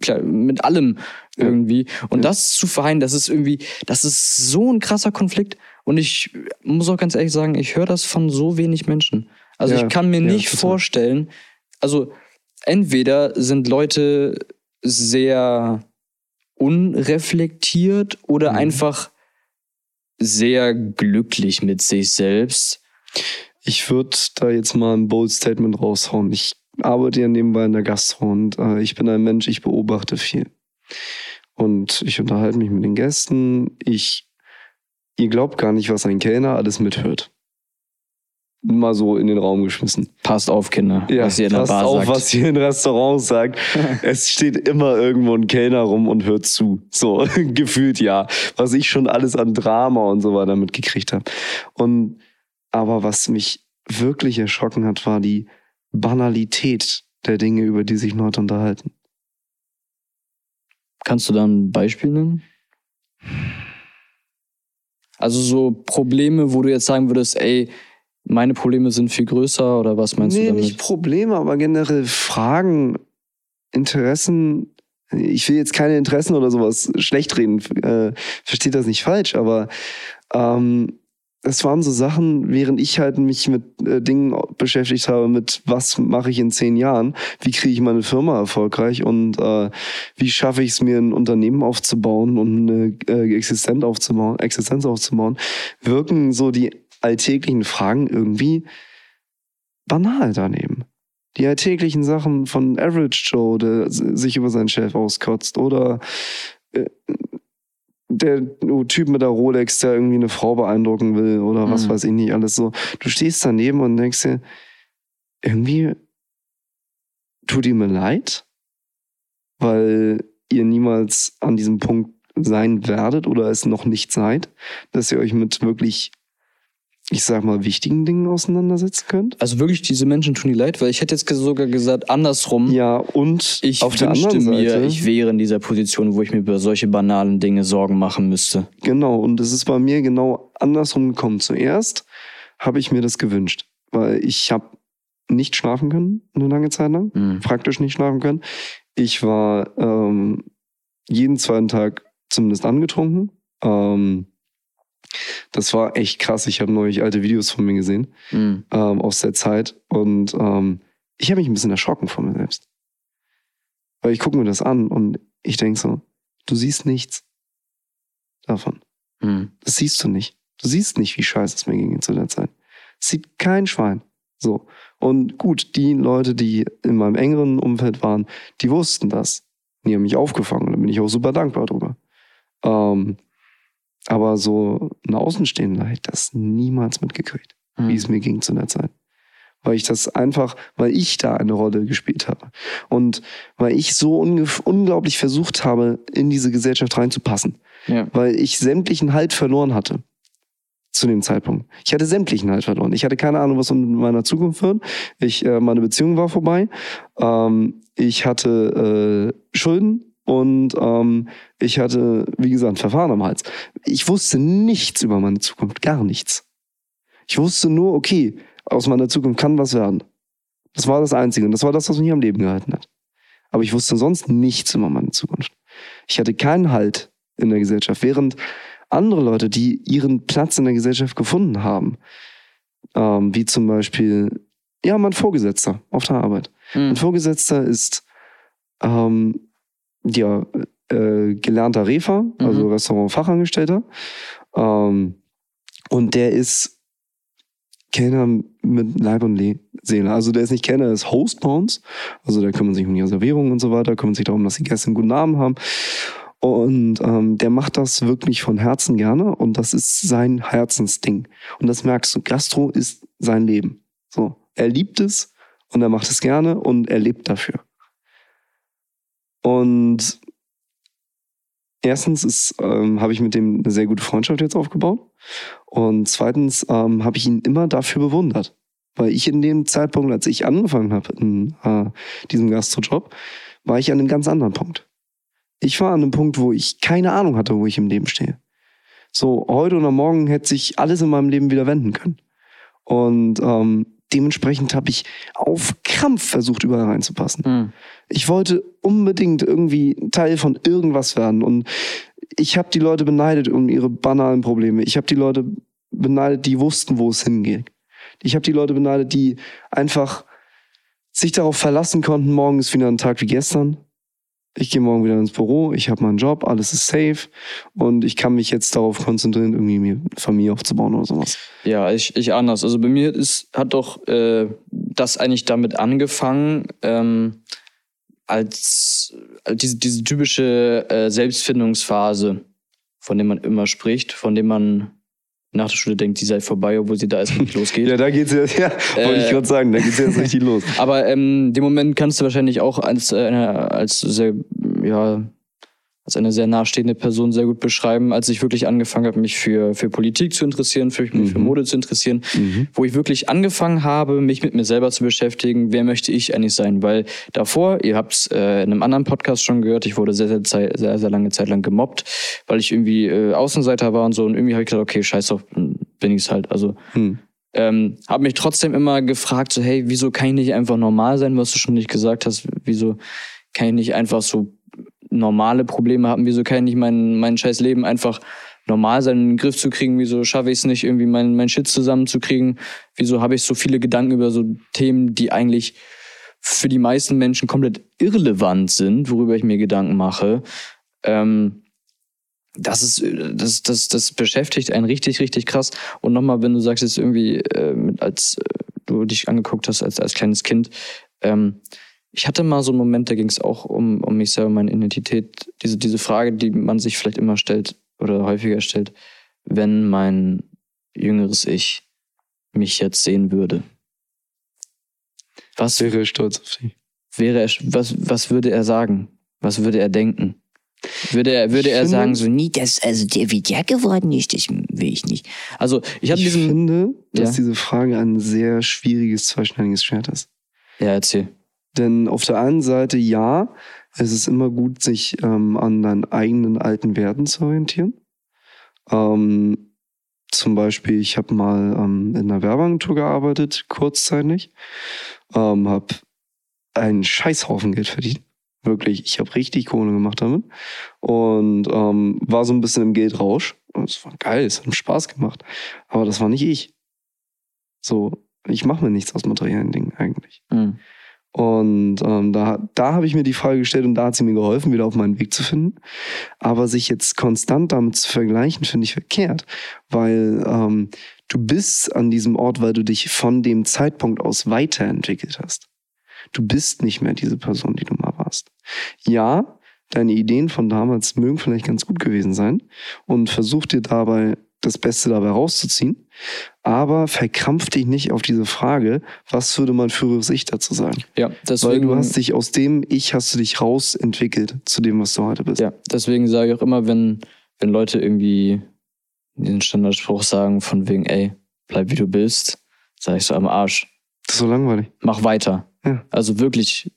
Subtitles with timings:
[0.00, 0.98] Kle- mit allem
[1.36, 1.86] irgendwie.
[2.10, 5.56] Und das zu vereinen, das ist irgendwie, das ist so ein krasser Konflikt.
[5.84, 6.30] Und ich
[6.62, 9.28] muss auch ganz ehrlich sagen, ich höre das von so wenig Menschen.
[9.58, 11.30] Also Ja, ich kann mir ja, nicht vorstellen,
[11.80, 12.12] also
[12.64, 14.38] entweder sind Leute
[14.82, 15.82] sehr
[16.54, 18.58] unreflektiert oder Mhm.
[18.58, 19.10] einfach
[20.18, 22.82] sehr glücklich mit sich selbst.
[23.64, 26.32] Ich würde da jetzt mal ein bold Statement raushauen.
[26.32, 30.16] Ich arbeite ja nebenbei in der Gastro und äh, ich bin ein Mensch, ich beobachte
[30.16, 30.46] viel.
[31.54, 33.76] Und ich unterhalte mich mit den Gästen.
[33.84, 34.28] Ich,
[35.18, 37.30] ihr glaubt gar nicht, was ein Kellner alles mithört.
[38.64, 40.08] Mal so in den Raum geschmissen.
[40.22, 42.08] Passt auf, Kinder, Ja, was ihr in der passt Bar auf, sagt.
[42.16, 43.58] was ihr in Restaurants sagt.
[44.02, 46.80] es steht immer irgendwo ein Kellner rum und hört zu.
[46.90, 48.28] So, gefühlt ja.
[48.56, 51.24] Was ich schon alles an Drama und so weiter mitgekriegt habe.
[51.74, 52.18] Und,
[52.70, 55.48] aber was mich wirklich erschrocken hat, war die
[55.90, 58.92] Banalität der Dinge, über die sich Leute unterhalten.
[61.04, 62.42] Kannst du da ein Beispiel nennen?
[65.18, 67.68] Also so Probleme, wo du jetzt sagen würdest, ey,
[68.32, 70.64] meine Probleme sind viel größer oder was meinst nee, du damit?
[70.64, 72.96] nicht Probleme, aber generell Fragen,
[73.72, 74.74] Interessen.
[75.10, 78.12] Ich will jetzt keine Interessen oder sowas schlecht reden, äh,
[78.44, 79.68] versteht das nicht falsch, aber
[80.32, 80.98] ähm,
[81.44, 85.98] es waren so Sachen, während ich halt mich mit äh, Dingen beschäftigt habe, mit was
[85.98, 89.70] mache ich in zehn Jahren, wie kriege ich meine Firma erfolgreich und äh,
[90.16, 95.36] wie schaffe ich es mir ein Unternehmen aufzubauen und eine äh, Existenz aufzubauen, Existenz aufzubauen,
[95.82, 96.70] wirken so die
[97.02, 98.64] alltäglichen Fragen irgendwie
[99.86, 100.84] banal daneben.
[101.36, 106.00] Die alltäglichen Sachen von Average Joe, der sich über seinen Chef auskotzt oder
[106.72, 106.86] äh,
[108.08, 111.90] der oh, Typ mit der Rolex, der irgendwie eine Frau beeindrucken will oder was Mhm.
[111.90, 112.72] weiß ich nicht, alles so.
[113.00, 114.40] Du stehst daneben und denkst dir,
[115.42, 115.94] irgendwie
[117.46, 118.46] tut ihm mir leid,
[119.58, 124.50] weil ihr niemals an diesem Punkt sein werdet oder es noch nicht seid,
[124.90, 126.12] dass ihr euch mit wirklich,
[127.12, 129.40] ich sag mal, wichtigen Dingen auseinandersetzen könnt.
[129.40, 132.70] Also wirklich, diese Menschen tun dir leid, weil ich hätte jetzt sogar gesagt, andersrum.
[132.72, 136.32] Ja, und Ich auf der anderen mir, Seite, ich wäre in dieser Position, wo ich
[136.32, 138.66] mir über solche banalen Dinge Sorgen machen müsste.
[138.82, 141.38] Genau, und es ist bei mir genau andersrum gekommen.
[141.38, 142.06] Zuerst
[142.58, 144.70] habe ich mir das gewünscht, weil ich habe
[145.28, 147.40] nicht schlafen können eine lange Zeit lang, Mhm.
[147.40, 148.40] praktisch nicht schlafen können.
[148.94, 150.44] Ich war ähm,
[151.08, 153.32] jeden zweiten Tag zumindest angetrunken.
[153.62, 154.26] Ähm,
[155.52, 156.46] das war echt krass.
[156.46, 158.64] Ich habe neulich alte Videos von mir gesehen Mhm.
[158.70, 160.80] ähm, aus der Zeit und ähm,
[161.18, 162.68] ich habe mich ein bisschen erschrocken von mir selbst.
[164.00, 166.00] Weil ich gucke mir das an und ich denke so,
[166.46, 167.24] du siehst nichts
[168.46, 168.80] davon.
[169.20, 169.52] Mhm.
[169.60, 170.36] Das siehst du nicht.
[170.60, 172.50] Du siehst nicht, wie scheiße es mir ging zu der Zeit.
[173.00, 174.02] Das sieht kein Schwein.
[174.38, 174.66] So.
[174.98, 178.26] Und gut, die Leute, die in meinem engeren Umfeld waren,
[178.60, 179.44] die wussten das.
[179.84, 181.96] Die haben mich aufgefangen und da bin ich auch super dankbar drüber.
[182.64, 183.16] Ähm,
[184.06, 187.88] aber so ein Außenstehender hätte das niemals mitgekriegt, Mhm.
[187.88, 188.90] wie es mir ging zu der Zeit.
[189.64, 192.50] Weil ich das einfach, weil ich da eine Rolle gespielt habe.
[192.88, 193.22] Und
[193.56, 198.08] weil ich so unglaublich versucht habe, in diese Gesellschaft reinzupassen Ja.
[198.12, 200.02] weil ich sämtlichen Halt verloren hatte.
[200.94, 201.70] Zu dem Zeitpunkt.
[201.86, 202.92] Ich hatte sämtlichen Halt verloren.
[202.92, 204.82] Ich hatte keine Ahnung, was mit meiner Zukunft wird.
[205.20, 206.68] Ich, äh, meine Beziehung war vorbei.
[207.18, 213.42] Ähm, ich hatte äh, Schulden und ähm, ich hatte, wie gesagt, Verfahren am Hals.
[213.84, 216.48] Ich wusste nichts über meine Zukunft, gar nichts.
[217.28, 220.02] Ich wusste nur, okay, aus meiner Zukunft kann was werden.
[220.74, 222.88] Das war das Einzige und das war das, was mich am Leben gehalten hat.
[223.50, 225.52] Aber ich wusste sonst nichts über meine Zukunft.
[226.08, 228.36] Ich hatte keinen Halt in der Gesellschaft, während
[228.88, 231.98] andere Leute, die ihren Platz in der Gesellschaft gefunden haben,
[232.94, 234.46] ähm, wie zum Beispiel,
[234.82, 236.50] ja, mein Vorgesetzter auf der Arbeit.
[236.72, 236.86] Mhm.
[236.86, 238.04] Mein Vorgesetzter ist
[238.82, 239.51] ähm,
[240.04, 240.46] ja,
[240.88, 243.82] äh, gelernter Refer, also Restaurantfachangestellter.
[244.56, 245.14] Ähm,
[245.90, 246.80] und der ist
[247.92, 250.10] Kellner mit Leib und Le Seele.
[250.10, 251.82] Also der ist nicht Kellner, der ist Host bei uns.
[252.24, 254.64] Also der kümmert sich um die Reservierung und so weiter, kümmert sich darum, dass die
[254.64, 255.54] Gäste einen guten Abend haben.
[256.40, 261.28] Und ähm, der macht das wirklich von Herzen gerne und das ist sein Herzensding.
[261.60, 263.84] Und das merkst du, Gastro ist sein Leben.
[264.08, 265.32] So, er liebt es
[265.72, 267.60] und er macht es gerne und er lebt dafür.
[269.42, 270.20] Und
[271.82, 275.00] erstens ist, ähm, habe ich mit dem eine sehr gute Freundschaft jetzt aufgebaut.
[275.66, 278.56] Und zweitens ähm, habe ich ihn immer dafür bewundert.
[278.94, 281.86] Weil ich in dem Zeitpunkt, als ich angefangen habe in äh,
[282.30, 283.14] diesem Gastrojob,
[283.64, 284.88] war ich an einem ganz anderen Punkt.
[285.60, 288.38] Ich war an einem Punkt, wo ich keine Ahnung hatte, wo ich im Leben stehe.
[289.12, 292.18] So, heute oder morgen hätte sich alles in meinem Leben wieder wenden können.
[292.84, 297.44] Und ähm, dementsprechend habe ich auf Krampf versucht, überall reinzupassen.
[297.46, 297.72] Mhm.
[298.08, 301.42] Ich wollte unbedingt irgendwie Teil von irgendwas werden.
[301.42, 301.68] Und
[302.36, 304.82] ich habe die Leute beneidet um ihre banalen Probleme.
[304.82, 305.44] Ich habe die Leute
[305.90, 307.70] beneidet, die wussten, wo es hingeht.
[308.22, 309.36] Ich habe die Leute beneidet, die
[309.70, 310.24] einfach
[311.12, 313.76] sich darauf verlassen konnten, morgen ist wieder ein Tag wie gestern.
[314.54, 317.28] Ich gehe morgen wieder ins Büro, ich habe meinen Job, alles ist safe
[317.74, 321.38] und ich kann mich jetzt darauf konzentrieren, irgendwie mir Familie aufzubauen oder sowas.
[321.64, 322.62] Ja, ich, ich anders.
[322.62, 327.44] Also bei mir ist, hat doch äh, das eigentlich damit angefangen, ähm,
[328.26, 332.44] als, als diese, diese typische äh, Selbstfindungsphase,
[333.00, 335.01] von der man immer spricht, von dem man
[335.52, 337.86] nach der Schule denkt, die sei vorbei, obwohl sie da erst nicht losgeht.
[337.88, 340.62] Ja, da geht's jetzt, ja, wollte ich Äh, gerade sagen, da geht's jetzt richtig los.
[340.78, 344.32] Aber ähm, den Moment kannst du wahrscheinlich auch als, äh, als sehr,
[344.82, 345.22] ja,
[346.04, 349.74] als eine sehr nahestehende Person sehr gut beschreiben, als ich wirklich angefangen habe, mich für,
[349.74, 352.22] für Politik zu interessieren, für, mich für Mode zu interessieren,
[352.74, 356.54] wo ich wirklich angefangen habe, mich mit mir selber zu beschäftigen, wer möchte ich eigentlich
[356.54, 356.82] sein?
[356.82, 360.26] Weil davor, ihr habt es äh, in einem anderen Podcast schon gehört, ich wurde sehr,
[360.26, 362.04] sehr, Zeit, sehr, sehr lange Zeit lang gemobbt,
[362.48, 365.28] weil ich irgendwie äh, Außenseiter war und so und irgendwie habe ich gesagt, okay, scheiß
[365.28, 366.50] drauf, bin ich's halt.
[366.50, 367.18] Also Hm.
[367.54, 371.36] ähm, habe mich trotzdem immer gefragt, so hey, wieso kann ich nicht einfach normal sein,
[371.36, 372.48] was du schon nicht gesagt hast?
[372.64, 372.96] Wieso
[373.54, 374.52] kann ich nicht einfach so
[375.12, 376.26] normale Probleme haben?
[376.26, 378.20] Wieso kann ich nicht mein, mein scheiß Leben einfach
[378.66, 379.98] normal sein, in den Griff zu kriegen?
[379.98, 382.58] Wieso schaffe ich es nicht, irgendwie mein, mein Shit zusammenzukriegen?
[382.96, 385.74] Wieso habe ich so viele Gedanken über so Themen, die eigentlich
[386.40, 390.42] für die meisten Menschen komplett irrelevant sind, worüber ich mir Gedanken mache?
[391.04, 391.62] Ähm,
[392.54, 393.02] das ist,
[393.34, 395.70] das, das, das beschäftigt einen richtig, richtig krass.
[396.00, 400.00] Und nochmal, wenn du sagst jetzt irgendwie, äh, als äh, du dich angeguckt hast als,
[400.00, 400.68] als kleines Kind,
[401.22, 401.62] ähm,
[402.12, 404.70] ich hatte mal so einen Moment, da ging es auch um, um mich selber, meine
[404.70, 408.92] Identität, diese, diese Frage, die man sich vielleicht immer stellt oder häufiger stellt,
[409.44, 410.42] wenn mein
[410.96, 411.82] jüngeres Ich
[412.52, 413.62] mich jetzt sehen würde.
[415.56, 416.76] Was Wäre stolz auf dich.
[417.16, 419.08] wäre er, was, was würde er sagen?
[419.40, 420.36] Was würde er denken?
[421.12, 424.10] Würde er, würde Ich er finde- sagen, so, Nie das, also der wie der geworden
[424.12, 425.28] ist, das will ich nicht.
[425.58, 427.42] also ich Ich diesen, finde, dass Ja.
[427.44, 430.28] diese Frage ein sehr schwieriges, zweischneidiges Schwert ist.
[430.80, 431.28] ja, erzähl.
[431.78, 433.54] Denn auf der einen Seite, ja,
[433.96, 437.94] es ist immer gut, sich ähm, an deinen eigenen alten Werten zu orientieren.
[438.90, 439.72] Ähm,
[440.30, 444.52] zum Beispiel, ich habe mal ähm, in einer Werbeagentur gearbeitet, kurzzeitig.
[445.34, 445.94] Ähm, habe
[446.74, 448.22] einen Scheißhaufen Geld verdient.
[448.64, 450.44] Wirklich, ich habe richtig Kohle gemacht damit.
[451.00, 453.56] Und ähm, war so ein bisschen im Geldrausch.
[453.84, 455.44] Es war geil, es hat Spaß gemacht.
[455.88, 456.74] Aber das war nicht ich.
[457.80, 460.42] So, ich mache mir nichts aus materiellen Dingen eigentlich.
[460.50, 460.78] Mhm.
[461.32, 464.34] Und ähm, da, da habe ich mir die Frage gestellt und da hat sie mir
[464.34, 465.76] geholfen, wieder auf meinen Weg zu finden.
[466.38, 469.46] Aber sich jetzt konstant damit zu vergleichen, finde ich verkehrt.
[469.88, 470.90] Weil ähm,
[471.28, 475.68] du bist an diesem Ort, weil du dich von dem Zeitpunkt aus weiterentwickelt hast.
[476.32, 478.50] Du bist nicht mehr diese Person, die du mal warst.
[479.06, 479.58] Ja,
[479.90, 482.62] deine Ideen von damals mögen vielleicht ganz gut gewesen sein
[483.06, 486.06] und versuch dir dabei das Beste dabei rauszuziehen.
[486.62, 491.04] Aber verkrampf dich nicht auf diese Frage, was würde mein früheres Ich dazu sagen?
[491.16, 495.00] Ja, Weil deswegen, du hast dich aus dem Ich hast du dich rausentwickelt zu dem,
[495.00, 495.60] was du heute bist.
[495.60, 497.20] ja, deswegen sage ich auch immer, wenn,
[497.58, 498.62] wenn Leute irgendwie
[499.34, 501.32] diesen Standardspruch sagen von wegen, ey,
[501.66, 502.58] bleib wie du bist,
[503.00, 503.86] sage ich so am Arsch.
[504.26, 504.86] Das ist so langweilig.
[505.00, 505.68] Mach weiter.
[505.84, 506.04] Ja.
[506.10, 506.92] Also wirklich,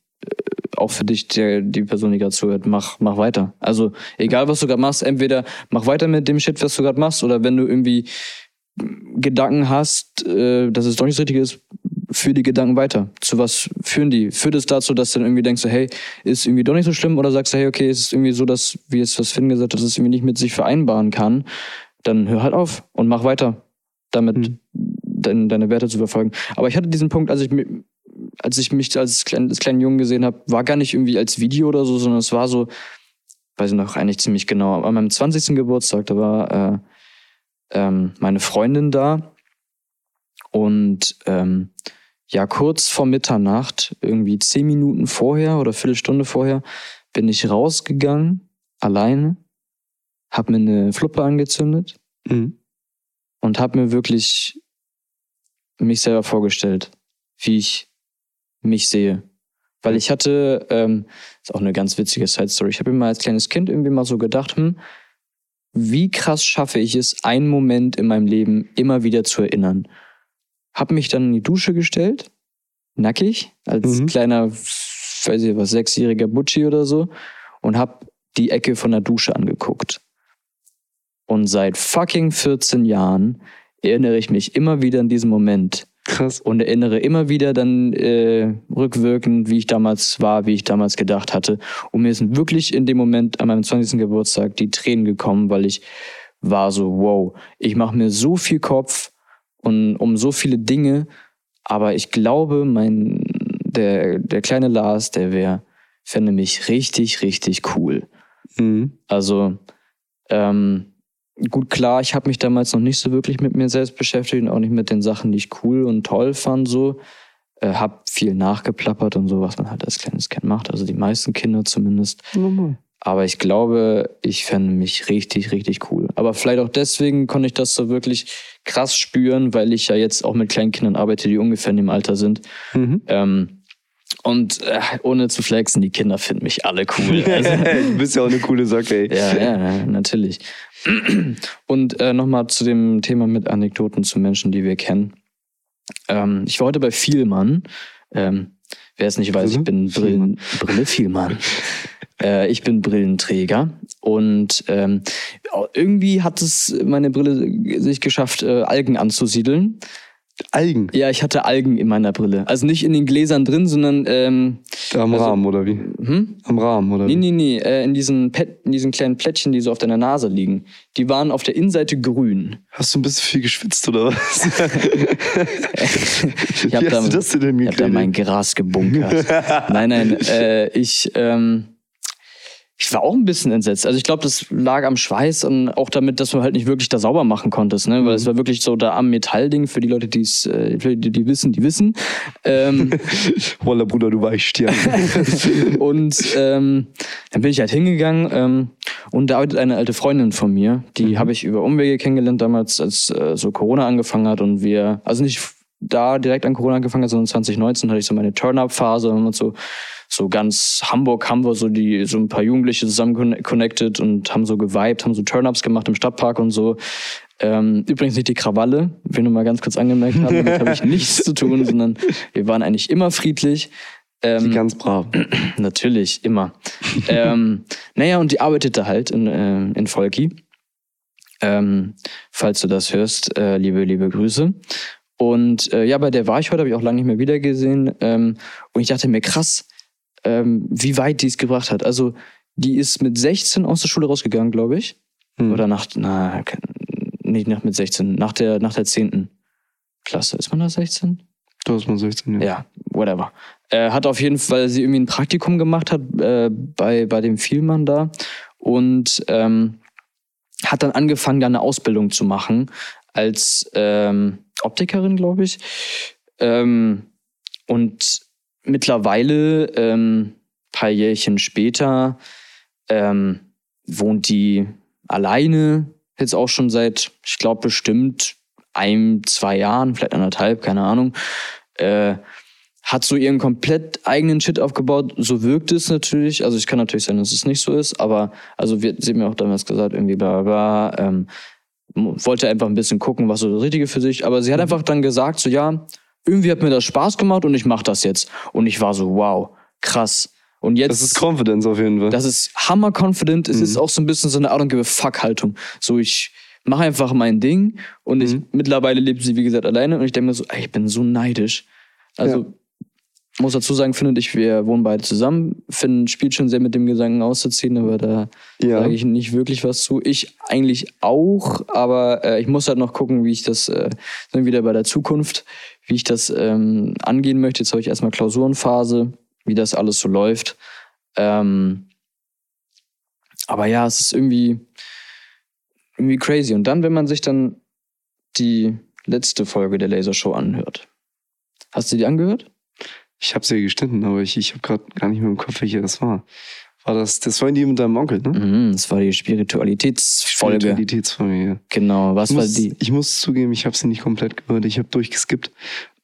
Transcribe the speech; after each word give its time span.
auch 0.86 0.91
für 0.91 1.03
dich, 1.03 1.27
der, 1.27 1.61
die 1.61 1.83
Person, 1.83 2.11
die 2.11 2.19
gerade 2.19 2.31
zuhört, 2.31 2.65
mach, 2.65 2.99
mach 2.99 3.17
weiter. 3.17 3.53
Also 3.59 3.91
egal, 4.17 4.47
was 4.47 4.59
du 4.59 4.67
gerade 4.67 4.81
machst, 4.81 5.03
entweder 5.03 5.43
mach 5.71 5.86
weiter 5.88 6.07
mit 6.07 6.27
dem 6.27 6.39
Shit, 6.39 6.61
was 6.61 6.75
du 6.75 6.83
gerade 6.83 6.99
machst, 6.99 7.23
oder 7.23 7.43
wenn 7.43 7.57
du 7.57 7.65
irgendwie 7.67 8.05
Gedanken 8.77 9.69
hast, 9.69 10.25
äh, 10.27 10.69
dass 10.69 10.86
es 10.86 10.95
doch 10.95 11.05
nicht 11.05 11.15
das 11.15 11.21
Richtige 11.21 11.39
ist, 11.39 11.61
führ 12.11 12.33
die 12.33 12.43
Gedanken 12.43 12.75
weiter. 12.75 13.09
Zu 13.21 13.38
was 13.38 13.69
führen 13.81 14.09
die? 14.09 14.31
Führt 14.31 14.55
es 14.55 14.65
dazu, 14.65 14.93
dass 14.93 15.13
du 15.13 15.19
dann 15.19 15.27
irgendwie 15.27 15.43
denkst, 15.43 15.61
so, 15.61 15.69
hey, 15.69 15.88
ist 16.23 16.45
irgendwie 16.45 16.63
doch 16.63 16.73
nicht 16.73 16.86
so 16.86 16.93
schlimm? 16.93 17.17
Oder 17.17 17.31
sagst 17.31 17.53
du, 17.53 17.57
hey, 17.57 17.67
okay, 17.67 17.89
es 17.89 18.01
ist 18.01 18.13
irgendwie 18.13 18.31
so, 18.33 18.45
dass, 18.45 18.77
wie 18.89 18.99
jetzt 18.99 19.17
was 19.17 19.31
Finn 19.31 19.49
gesagt 19.49 19.73
hat, 19.73 19.79
dass 19.79 19.86
es 19.86 19.97
irgendwie 19.97 20.11
nicht 20.11 20.23
mit 20.23 20.38
sich 20.38 20.53
vereinbaren 20.53 21.09
kann. 21.09 21.45
Dann 22.03 22.27
hör 22.27 22.43
halt 22.43 22.53
auf 22.53 22.83
und 22.93 23.07
mach 23.07 23.23
weiter, 23.23 23.65
damit 24.11 24.38
Mhm. 24.38 24.59
dein, 24.73 25.49
deine 25.49 25.69
Werte 25.69 25.88
zu 25.88 25.97
verfolgen. 25.97 26.31
Aber 26.55 26.67
ich 26.67 26.77
hatte 26.77 26.89
diesen 26.89 27.09
Punkt, 27.09 27.31
als 27.31 27.41
ich, 27.41 27.49
als 28.39 28.57
ich 28.57 28.71
mich 28.71 28.97
als, 28.97 29.25
klein, 29.25 29.49
als 29.49 29.59
kleinen 29.59 29.81
Jungen 29.81 29.97
gesehen 29.97 30.25
habe, 30.25 30.41
war 30.47 30.63
gar 30.63 30.75
nicht 30.77 30.93
irgendwie 30.93 31.17
als 31.17 31.39
Video 31.39 31.67
oder 31.67 31.86
so, 31.86 31.97
sondern 31.97 32.19
es 32.19 32.31
war 32.31 32.47
so, 32.47 32.67
weiß 33.57 33.71
ich 33.71 33.77
noch 33.77 33.95
eigentlich 33.95 34.19
ziemlich 34.19 34.47
genau, 34.47 34.81
an 34.81 34.93
meinem 34.93 35.09
20. 35.09 35.55
Geburtstag, 35.55 36.05
da 36.07 36.15
war 36.17 36.51
äh, 36.51 36.79
ähm, 37.71 38.13
meine 38.19 38.39
Freundin 38.39 38.91
da 38.91 39.36
und 40.51 41.17
ähm, 41.25 41.73
ja, 42.27 42.47
kurz 42.47 42.89
vor 42.89 43.05
Mitternacht, 43.05 43.95
irgendwie 44.01 44.39
zehn 44.39 44.65
Minuten 44.65 45.05
vorher 45.07 45.57
oder 45.57 45.73
Viertelstunde 45.73 46.25
vorher, 46.25 46.63
bin 47.13 47.27
ich 47.29 47.49
rausgegangen, 47.49 48.49
alleine, 48.79 49.38
hab 50.31 50.49
mir 50.49 50.57
eine 50.57 50.93
Fluppe 50.93 51.23
angezündet 51.23 51.97
Mhm. 52.27 52.59
und 53.41 53.59
habe 53.59 53.79
mir 53.79 53.91
wirklich 53.91 54.59
mich 55.79 56.01
selber 56.01 56.23
vorgestellt, 56.23 56.91
wie 57.38 57.57
ich 57.57 57.91
mich 58.68 58.89
sehe. 58.89 59.24
Weil 59.82 59.95
ich 59.95 60.09
hatte, 60.09 60.66
ähm, 60.70 61.05
ist 61.43 61.53
auch 61.53 61.59
eine 61.61 61.74
ganz 61.74 61.97
witzige 61.97 62.26
Side-Story, 62.28 62.72
ich 62.72 62.80
habe 62.80 62.91
mir 62.91 62.97
mal 62.97 63.07
als 63.09 63.20
kleines 63.20 63.49
Kind 63.49 63.70
irgendwie 63.70 63.91
mal 63.91 64.05
so 64.05 64.18
gedacht, 64.18 64.55
hm, 64.57 64.78
wie 65.74 66.09
krass 66.09 66.43
schaffe 66.43 66.80
ich 66.80 66.95
es, 66.95 67.24
einen 67.24 67.47
Moment 67.47 67.97
in 67.97 68.07
meinem 68.07 68.28
Leben 68.28 68.70
immer 68.76 69.03
wieder 69.03 69.24
zu 69.24 69.41
erinnern. 69.43 69.88
Hab 70.74 70.91
mich 70.91 71.09
dann 71.09 71.26
in 71.28 71.34
die 71.34 71.43
Dusche 71.43 71.74
gestellt, 71.74 72.32
nackig, 72.95 73.53
als 73.66 73.99
Mhm. 73.99 74.05
kleiner, 74.07 74.49
weiß 74.51 75.43
ich 75.43 75.55
was, 75.55 75.72
sechsjähriger 75.72 76.28
Butschi 76.28 76.66
oder 76.66 76.86
so, 76.86 77.09
und 77.61 77.78
hab 77.78 78.07
die 78.38 78.51
Ecke 78.51 78.76
von 78.76 78.91
der 78.91 79.01
Dusche 79.01 79.36
angeguckt. 79.36 80.01
Und 81.28 81.47
seit 81.47 81.78
fucking 81.78 82.32
14 82.32 82.86
Jahren 82.86 83.41
erinnere 83.82 84.18
ich 84.18 84.30
mich 84.30 84.55
immer 84.55 84.82
wieder 84.82 84.99
an 84.99 85.09
diesen 85.09 85.30
Moment 85.30 85.88
Krass. 86.06 86.39
und 86.39 86.62
erinnere 86.62 86.99
immer 86.99 87.30
wieder 87.30 87.53
dann 87.53 87.91
äh, 87.93 88.53
rückwirkend, 88.74 89.49
wie 89.49 89.58
ich 89.58 89.68
damals 89.68 90.22
war, 90.22 90.45
wie 90.45 90.53
ich 90.53 90.64
damals 90.64 90.95
gedacht 90.95 91.34
hatte. 91.34 91.58
Und 91.91 92.03
mir 92.03 92.14
sind 92.14 92.38
wirklich 92.38 92.74
in 92.74 92.86
dem 92.86 92.97
Moment 92.97 93.41
an 93.41 93.47
meinem 93.47 93.64
20. 93.64 93.99
Geburtstag 93.99 94.56
die 94.56 94.70
Tränen 94.70 95.03
gekommen, 95.03 95.49
weil 95.49 95.66
ich 95.66 95.82
war 96.41 96.72
so, 96.72 96.97
wow, 96.97 97.34
ich 97.58 97.76
mache 97.76 97.97
mir 97.97 98.12
so 98.12 98.36
viel 98.36 98.60
Kopf 98.60 99.12
und 99.58 99.95
um 99.97 100.16
so 100.16 100.32
viele 100.32 100.60
Dinge, 100.60 101.08
aber 101.64 101.95
ich 101.95 102.12
glaube, 102.12 102.66
mein 102.66 103.24
der 103.66 104.20
der 104.20 104.41
kleine 104.41 104.68
Lars, 104.68 105.12
der 105.12 105.32
wäre 105.32 105.64
fände 106.03 106.32
mich 106.32 106.70
richtig 106.70 107.22
richtig 107.24 107.76
cool. 107.76 108.08
Mhm. 108.58 108.99
Also 109.08 109.58
ähm, 110.30 110.94
gut, 111.49 111.69
klar, 111.69 112.01
ich 112.01 112.15
habe 112.15 112.29
mich 112.29 112.39
damals 112.39 112.73
noch 112.73 112.79
nicht 112.79 112.99
so 112.99 113.11
wirklich 113.11 113.39
mit 113.39 113.55
mir 113.55 113.69
selbst 113.69 113.95
beschäftigt 113.97 114.43
und 114.43 114.49
auch 114.49 114.59
nicht 114.59 114.71
mit 114.71 114.89
den 114.89 115.01
Sachen, 115.01 115.31
die 115.31 115.38
ich 115.38 115.49
cool 115.63 115.83
und 115.83 116.05
toll 116.05 116.33
fand. 116.33 116.67
So, 116.67 116.99
äh, 117.61 117.73
hab 117.73 118.09
viel 118.09 118.33
nachgeplappert 118.33 119.15
und 119.15 119.27
so, 119.27 119.41
was 119.41 119.57
man 119.57 119.69
halt 119.69 119.86
als 119.86 119.99
kleines 119.99 120.29
Kind 120.29 120.45
macht. 120.45 120.71
Also 120.71 120.86
die 120.86 120.93
meisten 120.93 121.33
Kinder 121.33 121.63
zumindest. 121.65 122.21
Normal. 122.33 122.77
Aber 123.01 123.23
ich 123.23 123.38
glaube, 123.38 124.17
ich 124.23 124.45
fände 124.45 124.73
mich 124.73 125.09
richtig, 125.09 125.51
richtig 125.51 125.91
cool. 125.91 126.07
Aber 126.15 126.33
vielleicht 126.33 126.59
auch 126.59 126.69
deswegen 126.69 127.27
konnte 127.27 127.45
ich 127.45 127.53
das 127.53 127.75
so 127.75 127.88
wirklich 127.88 128.33
krass 128.63 128.97
spüren, 128.97 129.53
weil 129.53 129.73
ich 129.73 129.89
ja 129.89 129.95
jetzt 129.95 130.25
auch 130.25 130.33
mit 130.33 130.49
kleinen 130.49 130.71
Kindern 130.71 130.95
arbeite, 130.95 131.27
die 131.27 131.38
ungefähr 131.38 131.69
in 131.69 131.77
dem 131.77 131.89
Alter 131.89 132.15
sind. 132.15 132.41
Mhm. 132.73 133.03
Ähm, 133.05 133.61
Und 134.26 134.63
äh, 134.63 134.80
ohne 135.03 135.28
zu 135.28 135.43
flexen, 135.43 135.84
die 135.84 135.91
Kinder 135.91 136.17
finden 136.17 136.45
mich 136.45 136.65
alle 136.65 136.86
cool. 136.97 137.23
Also, 137.28 137.51
du 137.91 137.97
bist 137.99 138.15
ja 138.15 138.23
auch 138.23 138.28
eine 138.28 138.39
coole 138.39 138.65
Socke, 138.65 139.07
ey. 139.07 139.15
ja, 139.15 139.38
ja, 139.38 139.86
natürlich. 139.86 140.39
Und 141.67 142.01
äh, 142.01 142.11
nochmal 142.11 142.47
zu 142.47 142.63
dem 142.63 143.03
Thema 143.03 143.28
mit 143.28 143.47
Anekdoten 143.47 144.03
zu 144.03 144.17
Menschen, 144.17 144.51
die 144.51 144.63
wir 144.63 144.76
kennen. 144.78 145.13
Ähm, 146.07 146.45
ich 146.47 146.59
war 146.59 146.65
heute 146.65 146.80
bei 146.80 146.89
Vielmann. 146.89 147.63
Ähm, 148.15 148.55
wer 148.97 149.07
es 149.07 149.19
nicht 149.19 149.32
weiß, 149.32 149.51
ich 149.51 149.63
bin 149.63 149.91
Brillen, 149.91 150.39
Brille 150.59 150.88
Vielmann. 150.88 151.38
äh, 152.19 152.49
ich 152.49 152.63
bin 152.63 152.82
Brillenträger 152.82 153.69
und 154.01 154.63
ähm, 154.67 155.03
irgendwie 155.76 156.23
hat 156.23 156.41
es 156.41 156.76
meine 156.84 157.11
Brille 157.11 157.80
sich 157.80 158.01
geschafft, 158.01 158.41
äh, 158.41 158.63
Algen 158.63 158.97
anzusiedeln. 158.97 159.80
Algen. 160.51 160.88
Ja, 160.93 161.09
ich 161.09 161.23
hatte 161.23 161.45
Algen 161.45 161.77
in 161.77 161.88
meiner 161.88 162.11
Brille. 162.11 162.45
Also 162.47 162.65
nicht 162.65 162.83
in 162.83 162.91
den 162.91 163.05
Gläsern 163.05 163.45
drin, 163.45 163.67
sondern 163.67 164.03
ähm, 164.07 164.57
Am 164.93 165.13
Rahmen, 165.13 165.45
oder 165.45 165.65
wie? 165.65 165.71
hm? 166.03 166.36
Am 166.43 166.59
Rahmen, 166.59 166.91
oder 166.91 167.05
Nee, 167.05 167.13
wie? 167.13 167.15
nee, 167.15 167.31
nee, 167.31 167.57
äh, 167.59 167.83
in 167.86 167.93
diesen, 167.93 168.31
Pet, 168.33 168.59
in 168.65 168.71
diesen 168.73 168.91
kleinen 168.91 169.15
Plättchen, 169.15 169.53
die 169.53 169.61
so 169.61 169.71
auf 169.71 169.77
deiner 169.77 169.95
Nase 169.97 170.27
liegen. 170.27 170.65
Die 170.97 171.07
waren 171.07 171.31
auf 171.31 171.43
der 171.43 171.55
Innenseite 171.55 171.99
grün. 171.99 172.57
Hast 172.71 172.93
du 172.93 172.99
ein 172.99 173.01
bisschen 173.03 173.23
viel 173.23 173.41
geschwitzt, 173.41 173.88
oder 173.88 174.07
was? 174.07 174.49
Ich 176.65 176.71
wie 176.71 176.75
hab 176.75 176.83
hast 176.86 176.91
da, 176.93 177.01
du 177.01 177.09
das 177.09 177.29
denn 177.29 177.59
ich 177.59 177.67
hab 177.67 177.77
da 177.77 177.88
mein 177.88 178.11
Gras 178.11 178.55
gebunkert. 178.55 179.25
nein, 179.69 179.89
nein, 179.89 180.17
äh, 180.27 180.67
ich, 180.77 181.11
ähm, 181.15 181.65
ich 182.86 182.93
war 182.93 183.01
auch 183.01 183.15
ein 183.15 183.25
bisschen 183.25 183.51
entsetzt. 183.51 183.88
Also 183.88 183.97
ich 183.97 184.03
glaube, 184.03 184.21
das 184.21 184.45
lag 184.51 184.86
am 184.86 184.95
Schweiß 184.95 185.43
und 185.45 185.69
auch 185.69 185.89
damit, 185.89 186.19
dass 186.19 186.29
du 186.29 186.43
halt 186.43 186.53
nicht 186.53 186.67
wirklich 186.67 186.88
da 186.88 186.99
sauber 186.99 187.23
machen 187.23 187.49
konntest, 187.49 187.88
ne? 187.88 187.95
Weil 188.05 188.11
Mhm. 188.11 188.15
es 188.15 188.25
war 188.27 188.38
wirklich 188.38 188.61
so 188.61 188.75
da 188.75 188.95
am 188.95 189.09
Metallding 189.09 189.65
für 189.65 189.79
die 189.79 189.88
Leute, 189.88 190.07
die 190.07 190.21
es, 190.21 190.45
äh, 190.45 190.77
die, 190.77 191.11
die 191.11 191.25
wissen, 191.25 191.51
die 191.51 191.63
wissen. 191.63 191.95
Ähm, 192.43 192.91
Walla, 193.63 193.86
Bruder, 193.86 194.11
du 194.11 194.21
Weichstier. 194.21 194.69
und 195.79 196.15
ähm, 196.38 196.88
dann 197.31 197.41
bin 197.41 197.49
ich 197.49 197.59
halt 197.59 197.71
hingegangen 197.71 198.29
ähm, 198.31 198.69
und 199.11 199.31
da 199.31 199.38
arbeitet 199.38 199.57
eine 199.57 199.77
alte 199.77 199.93
Freundin 199.93 200.31
von 200.31 200.53
mir, 200.53 200.83
die 200.97 201.17
habe 201.17 201.31
ich 201.31 201.43
über 201.43 201.63
Umwege 201.63 201.97
kennengelernt 201.97 202.39
damals, 202.39 202.79
als 202.79 203.09
äh, 203.09 203.36
so 203.36 203.51
Corona 203.51 203.88
angefangen 203.88 204.27
hat 204.27 204.41
und 204.41 204.61
wir, 204.61 205.01
also 205.05 205.23
nicht 205.23 205.39
da 205.88 206.19
direkt 206.19 206.45
an 206.45 206.53
Corona 206.53 206.75
angefangen 206.75 207.03
hat, 207.03 207.09
sondern 207.09 207.27
2019 207.27 207.89
hatte 207.89 207.99
ich 207.99 208.05
so 208.05 208.13
meine 208.13 208.33
Turn-Up-Phase 208.33 209.09
und 209.09 209.36
so 209.36 209.53
so 210.07 210.29
ganz 210.29 210.81
Hamburg 210.83 211.29
haben 211.29 211.43
wir 211.43 211.55
so 211.55 211.67
die 211.67 212.05
so 212.05 212.17
ein 212.17 212.29
paar 212.29 212.43
Jugendliche 212.43 212.86
zusammen 212.86 213.15
conne- 213.15 213.41
connected 213.41 213.99
und 213.99 214.33
haben 214.33 214.45
so 214.45 214.57
geweibt, 214.57 215.03
haben 215.03 215.13
so 215.15 215.23
Turn-Ups 215.23 215.63
gemacht 215.63 215.88
im 215.88 215.95
Stadtpark 215.95 216.39
und 216.39 216.51
so. 216.51 216.77
Ähm, 217.39 217.83
übrigens 217.89 218.15
nicht 218.15 218.27
die 218.27 218.33
Krawalle, 218.33 218.91
will 219.03 219.23
nur 219.23 219.33
mal 219.33 219.43
ganz 219.43 219.61
kurz 219.61 219.77
angemerkt 219.77 220.17
haben, 220.17 220.45
damit 220.45 220.59
habe 220.59 220.71
ich 220.73 220.83
nichts 220.86 221.23
zu 221.23 221.33
tun, 221.33 221.65
sondern 221.65 221.97
wir 222.33 222.47
waren 222.47 222.61
eigentlich 222.63 222.89
immer 222.89 223.11
friedlich. 223.11 223.71
Ähm, 224.21 224.51
Ganz 224.51 224.75
brav. 224.75 225.07
Natürlich, 225.57 226.23
immer. 226.23 226.53
ähm, 227.09 227.65
naja, 227.95 228.17
und 228.19 228.31
die 228.31 228.39
arbeitete 228.39 228.88
halt 228.88 229.11
in, 229.11 229.27
äh, 229.27 229.77
in 229.77 229.88
Volki. 229.88 230.36
Ähm, 231.41 231.95
falls 232.31 232.61
du 232.61 232.67
das 232.67 232.93
hörst, 232.93 233.38
äh, 233.38 233.57
liebe, 233.57 233.83
liebe 233.83 234.07
Grüße. 234.07 234.53
Und 235.18 235.72
äh, 235.72 235.86
ja, 235.86 235.97
bei 235.97 236.11
der 236.11 236.28
war 236.28 236.39
ich 236.39 236.51
heute, 236.51 236.61
habe 236.61 236.70
ich 236.70 236.76
auch 236.76 236.82
lange 236.82 236.97
nicht 236.97 237.05
mehr 237.05 237.20
wiedergesehen. 237.20 237.95
Ähm, 238.01 238.38
und 238.74 238.82
ich 238.82 238.88
dachte 238.88 239.07
mir, 239.07 239.22
krass, 239.22 239.68
ähm, 240.24 240.68
wie 240.70 240.97
weit 240.97 241.22
die 241.22 241.28
es 241.28 241.38
gebracht 241.38 241.72
hat. 241.72 241.86
Also, 241.86 242.13
die 242.55 242.78
ist 242.78 243.01
mit 243.01 243.18
16 243.18 243.66
aus 243.66 243.82
der 243.82 243.88
Schule 243.88 244.07
rausgegangen, 244.07 244.51
glaube 244.51 244.78
ich. 244.78 244.99
Hm. 245.38 245.51
Oder 245.53 245.68
nach, 245.68 245.88
na, 245.95 246.43
nicht 247.22 247.47
nach 247.47 247.63
mit 247.63 247.76
16, 247.76 248.16
nach 248.16 248.34
der, 248.34 248.59
nach 248.59 248.74
der 248.74 248.86
10. 248.86 249.30
Klasse. 250.03 250.38
Ist 250.38 250.51
man 250.51 250.59
da 250.59 250.70
16? 250.70 251.24
Du 251.66 251.74
hast 251.74 251.88
mal 251.88 251.97
16, 251.97 252.41
ja. 252.41 252.45
Ja, 252.45 252.66
whatever. 252.91 253.32
Äh, 253.70 253.89
hat 253.89 254.05
auf 254.05 254.22
jeden 254.22 254.38
Fall, 254.38 254.61
weil 254.61 254.70
sie 254.70 254.84
irgendwie 254.84 254.99
ein 254.99 255.07
Praktikum 255.07 255.57
gemacht 255.57 255.91
hat 255.91 256.01
äh, 256.22 256.49
bei, 256.51 257.07
bei 257.07 257.22
dem 257.22 257.38
Vielmann 257.38 257.86
da 257.86 258.11
und 258.57 259.24
ähm, 259.28 259.80
hat 260.63 260.84
dann 260.84 260.91
angefangen, 260.91 261.39
da 261.39 261.47
eine 261.47 261.61
Ausbildung 261.61 262.11
zu 262.11 262.24
machen 262.24 262.72
als 263.13 263.70
ähm, 263.74 264.44
Optikerin, 264.66 265.16
glaube 265.16 265.43
ich. 265.43 265.59
Ähm, 266.39 267.03
und 267.68 268.20
mittlerweile, 268.63 269.66
ähm, 269.76 270.34
paar 270.72 270.89
Jährchen 270.89 271.38
später, 271.38 272.18
ähm, 272.89 273.39
wohnt 273.88 274.30
die 274.30 274.68
alleine, 275.07 275.88
jetzt 276.20 276.36
auch 276.36 276.49
schon 276.49 276.70
seit, 276.70 277.11
ich 277.26 277.38
glaube, 277.38 277.61
bestimmt 277.61 278.36
ein, 278.74 279.22
zwei 279.26 279.57
Jahren, 279.57 279.95
vielleicht 279.95 280.13
anderthalb, 280.13 280.61
keine 280.61 280.84
Ahnung. 280.84 281.13
Äh, 281.76 282.16
hat 282.84 283.03
so 283.03 283.16
ihren 283.16 283.39
komplett 283.39 283.99
eigenen 284.05 284.39
Shit 284.39 284.59
aufgebaut. 284.59 285.13
So 285.18 285.41
wirkt 285.41 285.72
es 285.72 285.89
natürlich. 285.89 286.45
Also 286.45 286.55
ich 286.57 286.68
kann 286.68 286.78
natürlich 286.78 287.05
sein, 287.05 287.18
dass 287.18 287.32
es 287.32 287.45
nicht 287.45 287.61
so 287.61 287.76
ist, 287.76 287.99
aber 287.99 288.32
also 288.57 288.84
wir, 288.84 288.95
sie 288.99 289.11
haben 289.11 289.20
mir 289.20 289.28
auch 289.28 289.36
damals 289.36 289.66
gesagt, 289.66 289.95
irgendwie 289.95 290.16
bla 290.16 290.41
bla 290.41 290.91
bla. 290.93 291.07
Ähm, 291.07 291.28
wollte 291.93 292.49
einfach 292.49 292.67
ein 292.67 292.73
bisschen 292.73 292.99
gucken, 292.99 293.29
was 293.29 293.39
so 293.41 293.53
das 293.53 293.61
Richtige 293.61 293.88
für 293.88 294.01
sich. 294.01 294.25
Aber 294.25 294.41
sie 294.41 294.53
hat 294.53 294.59
einfach 294.59 294.83
dann 294.83 295.01
gesagt, 295.01 295.39
so 295.39 295.49
ja, 295.49 295.86
irgendwie 296.25 296.51
hat 296.51 296.61
mir 296.61 296.69
das 296.69 296.83
Spaß 296.83 297.17
gemacht 297.17 297.45
und 297.45 297.53
ich 297.53 297.65
mache 297.65 297.83
das 297.83 298.03
jetzt. 298.03 298.29
Und 298.51 298.67
ich 298.67 298.81
war 298.81 298.93
so, 298.93 299.15
wow, 299.15 299.49
krass. 299.81 300.33
Und 300.59 300.77
jetzt 300.77 300.89
Das 300.89 301.01
ist 301.01 301.21
Confidence 301.21 301.67
auf 301.67 301.77
jeden 301.77 301.99
Fall. 301.99 302.09
das 302.09 302.25
ist 302.25 302.51
hammer 302.55 302.91
confident. 302.91 303.47
Es 303.49 303.61
ist 303.61 303.77
auch 303.77 303.89
so 303.89 304.01
ein 304.01 304.07
bisschen 304.07 304.29
so 304.31 304.39
eine 304.39 304.47
I 304.47 304.51
don't 304.51 304.67
give 304.67 304.83
fuck 304.83 305.21
Haltung. 305.21 305.55
So, 305.79 305.99
ich 305.99 306.33
mache 306.63 306.83
einfach 306.83 307.13
mein 307.13 307.39
Ding 307.39 307.77
und 308.03 308.21
ich, 308.21 308.38
mittlerweile 308.51 308.99
lebt 308.99 309.21
sie, 309.21 309.36
wie 309.36 309.43
gesagt, 309.43 309.65
alleine 309.65 309.99
und 309.99 310.03
ich 310.05 310.11
denke 310.11 310.25
mir 310.27 310.33
so, 310.33 310.43
ey, 310.49 310.61
ich 310.61 310.71
bin 310.71 310.88
so 310.88 311.03
neidisch. 311.03 311.67
Also, 312.17 312.53
muss 313.39 313.53
dazu 313.53 313.73
sagen, 313.73 313.93
Finn 313.93 314.07
und 314.07 314.17
ich, 314.17 314.33
wir 314.33 314.65
wohnen 314.65 314.83
beide 314.83 315.03
zusammen. 315.03 315.61
Finn 315.69 316.07
spielt 316.07 316.33
schon 316.33 316.47
sehr 316.47 316.61
mit 316.61 316.73
dem 316.73 316.86
Gedanken 316.86 317.21
auszuziehen, 317.21 317.77
aber 317.77 317.97
da 317.97 318.29
Ja. 318.61 318.79
sage 318.81 318.93
ich 318.93 319.03
nicht 319.03 319.33
wirklich 319.33 319.63
was 319.65 319.83
zu. 319.83 319.99
Ich 320.03 320.38
eigentlich 320.47 320.93
auch, 321.01 321.67
aber 321.67 322.23
äh, 322.23 322.39
ich 322.41 322.47
muss 322.47 322.67
halt 322.69 322.77
noch 322.77 322.93
gucken, 322.93 323.25
wie 323.25 323.31
ich 323.31 323.43
das, 323.43 323.67
äh, 323.67 323.89
sind 324.31 324.45
wieder 324.45 324.61
bei 324.61 324.71
der 324.71 324.86
Zukunft, 324.86 325.43
wie 325.86 325.95
ich 325.95 326.05
das 326.05 326.29
ähm, 326.29 326.93
angehen 327.01 327.41
möchte. 327.41 327.59
Jetzt 327.61 327.71
habe 327.73 327.81
ich 327.81 327.88
erstmal 327.88 328.11
Klausurenphase, 328.11 329.11
wie 329.43 329.55
das 329.55 329.73
alles 329.73 329.99
so 329.99 330.07
läuft. 330.07 330.55
Ähm, 331.17 331.89
aber 333.47 333.65
ja, 333.65 333.86
es 333.86 333.99
ist 333.99 334.13
irgendwie, 334.13 334.59
irgendwie 335.97 336.17
crazy. 336.17 336.53
Und 336.53 336.63
dann, 336.63 336.83
wenn 336.83 336.93
man 336.93 337.07
sich 337.07 337.19
dann 337.21 337.57
die 338.38 338.77
letzte 339.05 339.45
Folge 339.45 339.77
der 339.77 339.88
Lasershow 339.89 340.31
anhört. 340.33 340.88
Hast 341.71 341.91
du 341.91 341.97
die 341.97 342.05
angehört? 342.05 342.49
Ich 343.20 343.34
habe 343.36 343.45
sie 343.45 343.55
ja 343.55 343.61
geschnitten, 343.61 344.03
aber 344.03 344.22
ich, 344.22 344.38
ich 344.38 344.51
habe 344.51 344.61
gerade 344.61 344.84
gar 344.95 345.09
nicht 345.09 345.20
mehr 345.22 345.30
im 345.30 345.38
Kopf, 345.38 345.61
welche 345.61 345.82
das 345.82 346.01
war. 346.01 346.26
War 346.84 346.93
das, 346.93 347.20
das 347.20 347.41
war 347.41 347.51
die 347.51 347.66
mit 347.66 347.80
deinem 347.80 347.97
Onkel, 347.97 348.20
ne? 348.20 348.30
Mhm, 348.38 348.72
das 348.74 348.91
war 348.91 348.99
die 348.99 349.11
Spiritualitätsfolge. 349.11 350.59
Spiritualitätsfolge, 350.61 351.45
ja. 351.47 351.57
Genau, 351.70 352.16
was 352.16 352.30
Ich 352.30 352.36
war 352.36 352.43
muss, 352.43 352.53
die? 352.53 352.76
ich 352.80 352.91
muss 352.91 353.20
zugeben, 353.22 353.51
ich 353.53 353.66
habe 353.66 353.76
sie 353.76 353.88
nicht 353.88 354.01
komplett 354.01 354.45
gehört. 354.45 354.66
Ich 354.66 354.78
habe 354.78 354.88
durchgeskippt. 354.89 355.51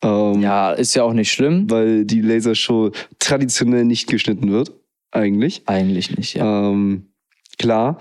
Ähm, 0.02 0.42
Ja, 0.42 0.72
ist 0.72 0.96
ja 0.96 1.04
auch 1.04 1.14
nicht 1.14 1.32
schlimm. 1.32 1.70
Weil 1.70 2.06
die 2.06 2.22
Lasershow 2.22 2.92
traditionell 3.20 3.86
nicht 3.86 4.08
geschnitten 4.08 4.52
wird, 4.52 4.72
eigentlich. 5.12 5.62
Eigentlich 5.68 6.18
nicht, 6.18 6.34
ja. 6.36 6.70
Ähm, 6.72 7.12
klar, 7.60 8.00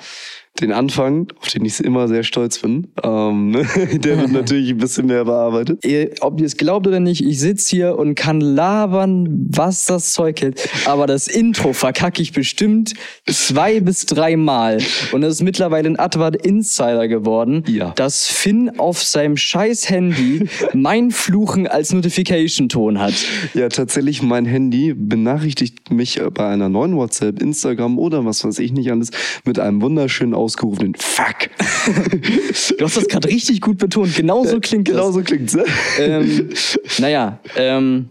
den 0.61 0.73
Anfang, 0.73 1.29
auf 1.41 1.49
den 1.49 1.65
ich 1.65 1.81
immer 1.81 2.07
sehr 2.09 2.23
stolz 2.23 2.59
bin, 2.59 2.89
ähm, 3.03 3.51
ne, 3.51 3.67
der 3.99 4.19
wird 4.21 4.33
natürlich 4.33 4.71
ein 4.71 4.77
bisschen 4.79 5.07
mehr 5.07 5.25
bearbeitet. 5.25 5.83
Ihr, 5.87 6.11
ob 6.21 6.39
ihr 6.41 6.47
es 6.47 6.57
glaubt 6.57 6.87
oder 6.87 7.01
nicht, 7.01 7.25
ich 7.25 7.39
sitze 7.41 7.71
hier 7.77 7.99
und 7.99 8.15
kann 8.15 8.41
labern, 8.43 9.47
was 9.51 9.87
das 9.87 10.13
Zeug 10.13 10.41
hält. 10.43 10.69
Aber 10.85 11.07
das 11.07 11.29
Intro 11.29 11.73
verkacke 11.73 12.21
ich 12.21 12.33
bestimmt 12.33 12.93
zwei 13.27 13.81
bis 13.81 14.05
drei 14.05 14.37
Mal. 14.37 14.79
Und 15.13 15.23
das 15.23 15.35
ist 15.35 15.43
mittlerweile 15.43 15.89
ein 15.89 15.99
Advart 15.99 16.37
Insider 16.45 17.09
geworden, 17.09 17.65
Ja. 17.67 17.91
dass 17.97 18.27
Finn 18.27 18.79
auf 18.79 19.03
seinem 19.03 19.37
scheiß 19.39 19.89
Handy 19.89 20.47
mein 20.75 21.11
Fluchen 21.11 21.67
als 21.69 21.93
Notification-Ton 21.93 22.99
hat. 22.99 23.15
Ja, 23.55 23.69
tatsächlich, 23.71 24.23
mein 24.23 24.45
Handy 24.45 24.93
benachrichtigt 24.95 25.91
mich 25.91 26.21
bei 26.35 26.49
einer 26.49 26.69
neuen 26.69 26.97
WhatsApp, 26.97 27.41
Instagram 27.41 27.99
oder 27.99 28.25
was 28.27 28.45
weiß 28.45 28.59
ich 28.59 28.73
nicht 28.73 28.91
alles 28.91 29.11
mit 29.47 29.59
einem 29.59 29.81
wunderschön 29.81 30.35
ausgerufenen 30.41 30.95
Fuck. 30.95 31.51
Du 32.78 32.84
hast 32.84 32.97
das 32.97 33.09
gerade 33.09 33.28
richtig 33.28 33.61
gut 33.61 33.78
betont. 33.78 34.14
Genau 34.14 34.45
so 34.45 34.59
klingt 34.61 34.88
das. 34.88 34.95
Genau 34.95 35.11
so 35.11 35.22
klingt's, 35.22 35.55
ne? 35.55 35.64
ähm, 35.99 36.51
naja, 36.99 37.38
ähm, 37.57 38.11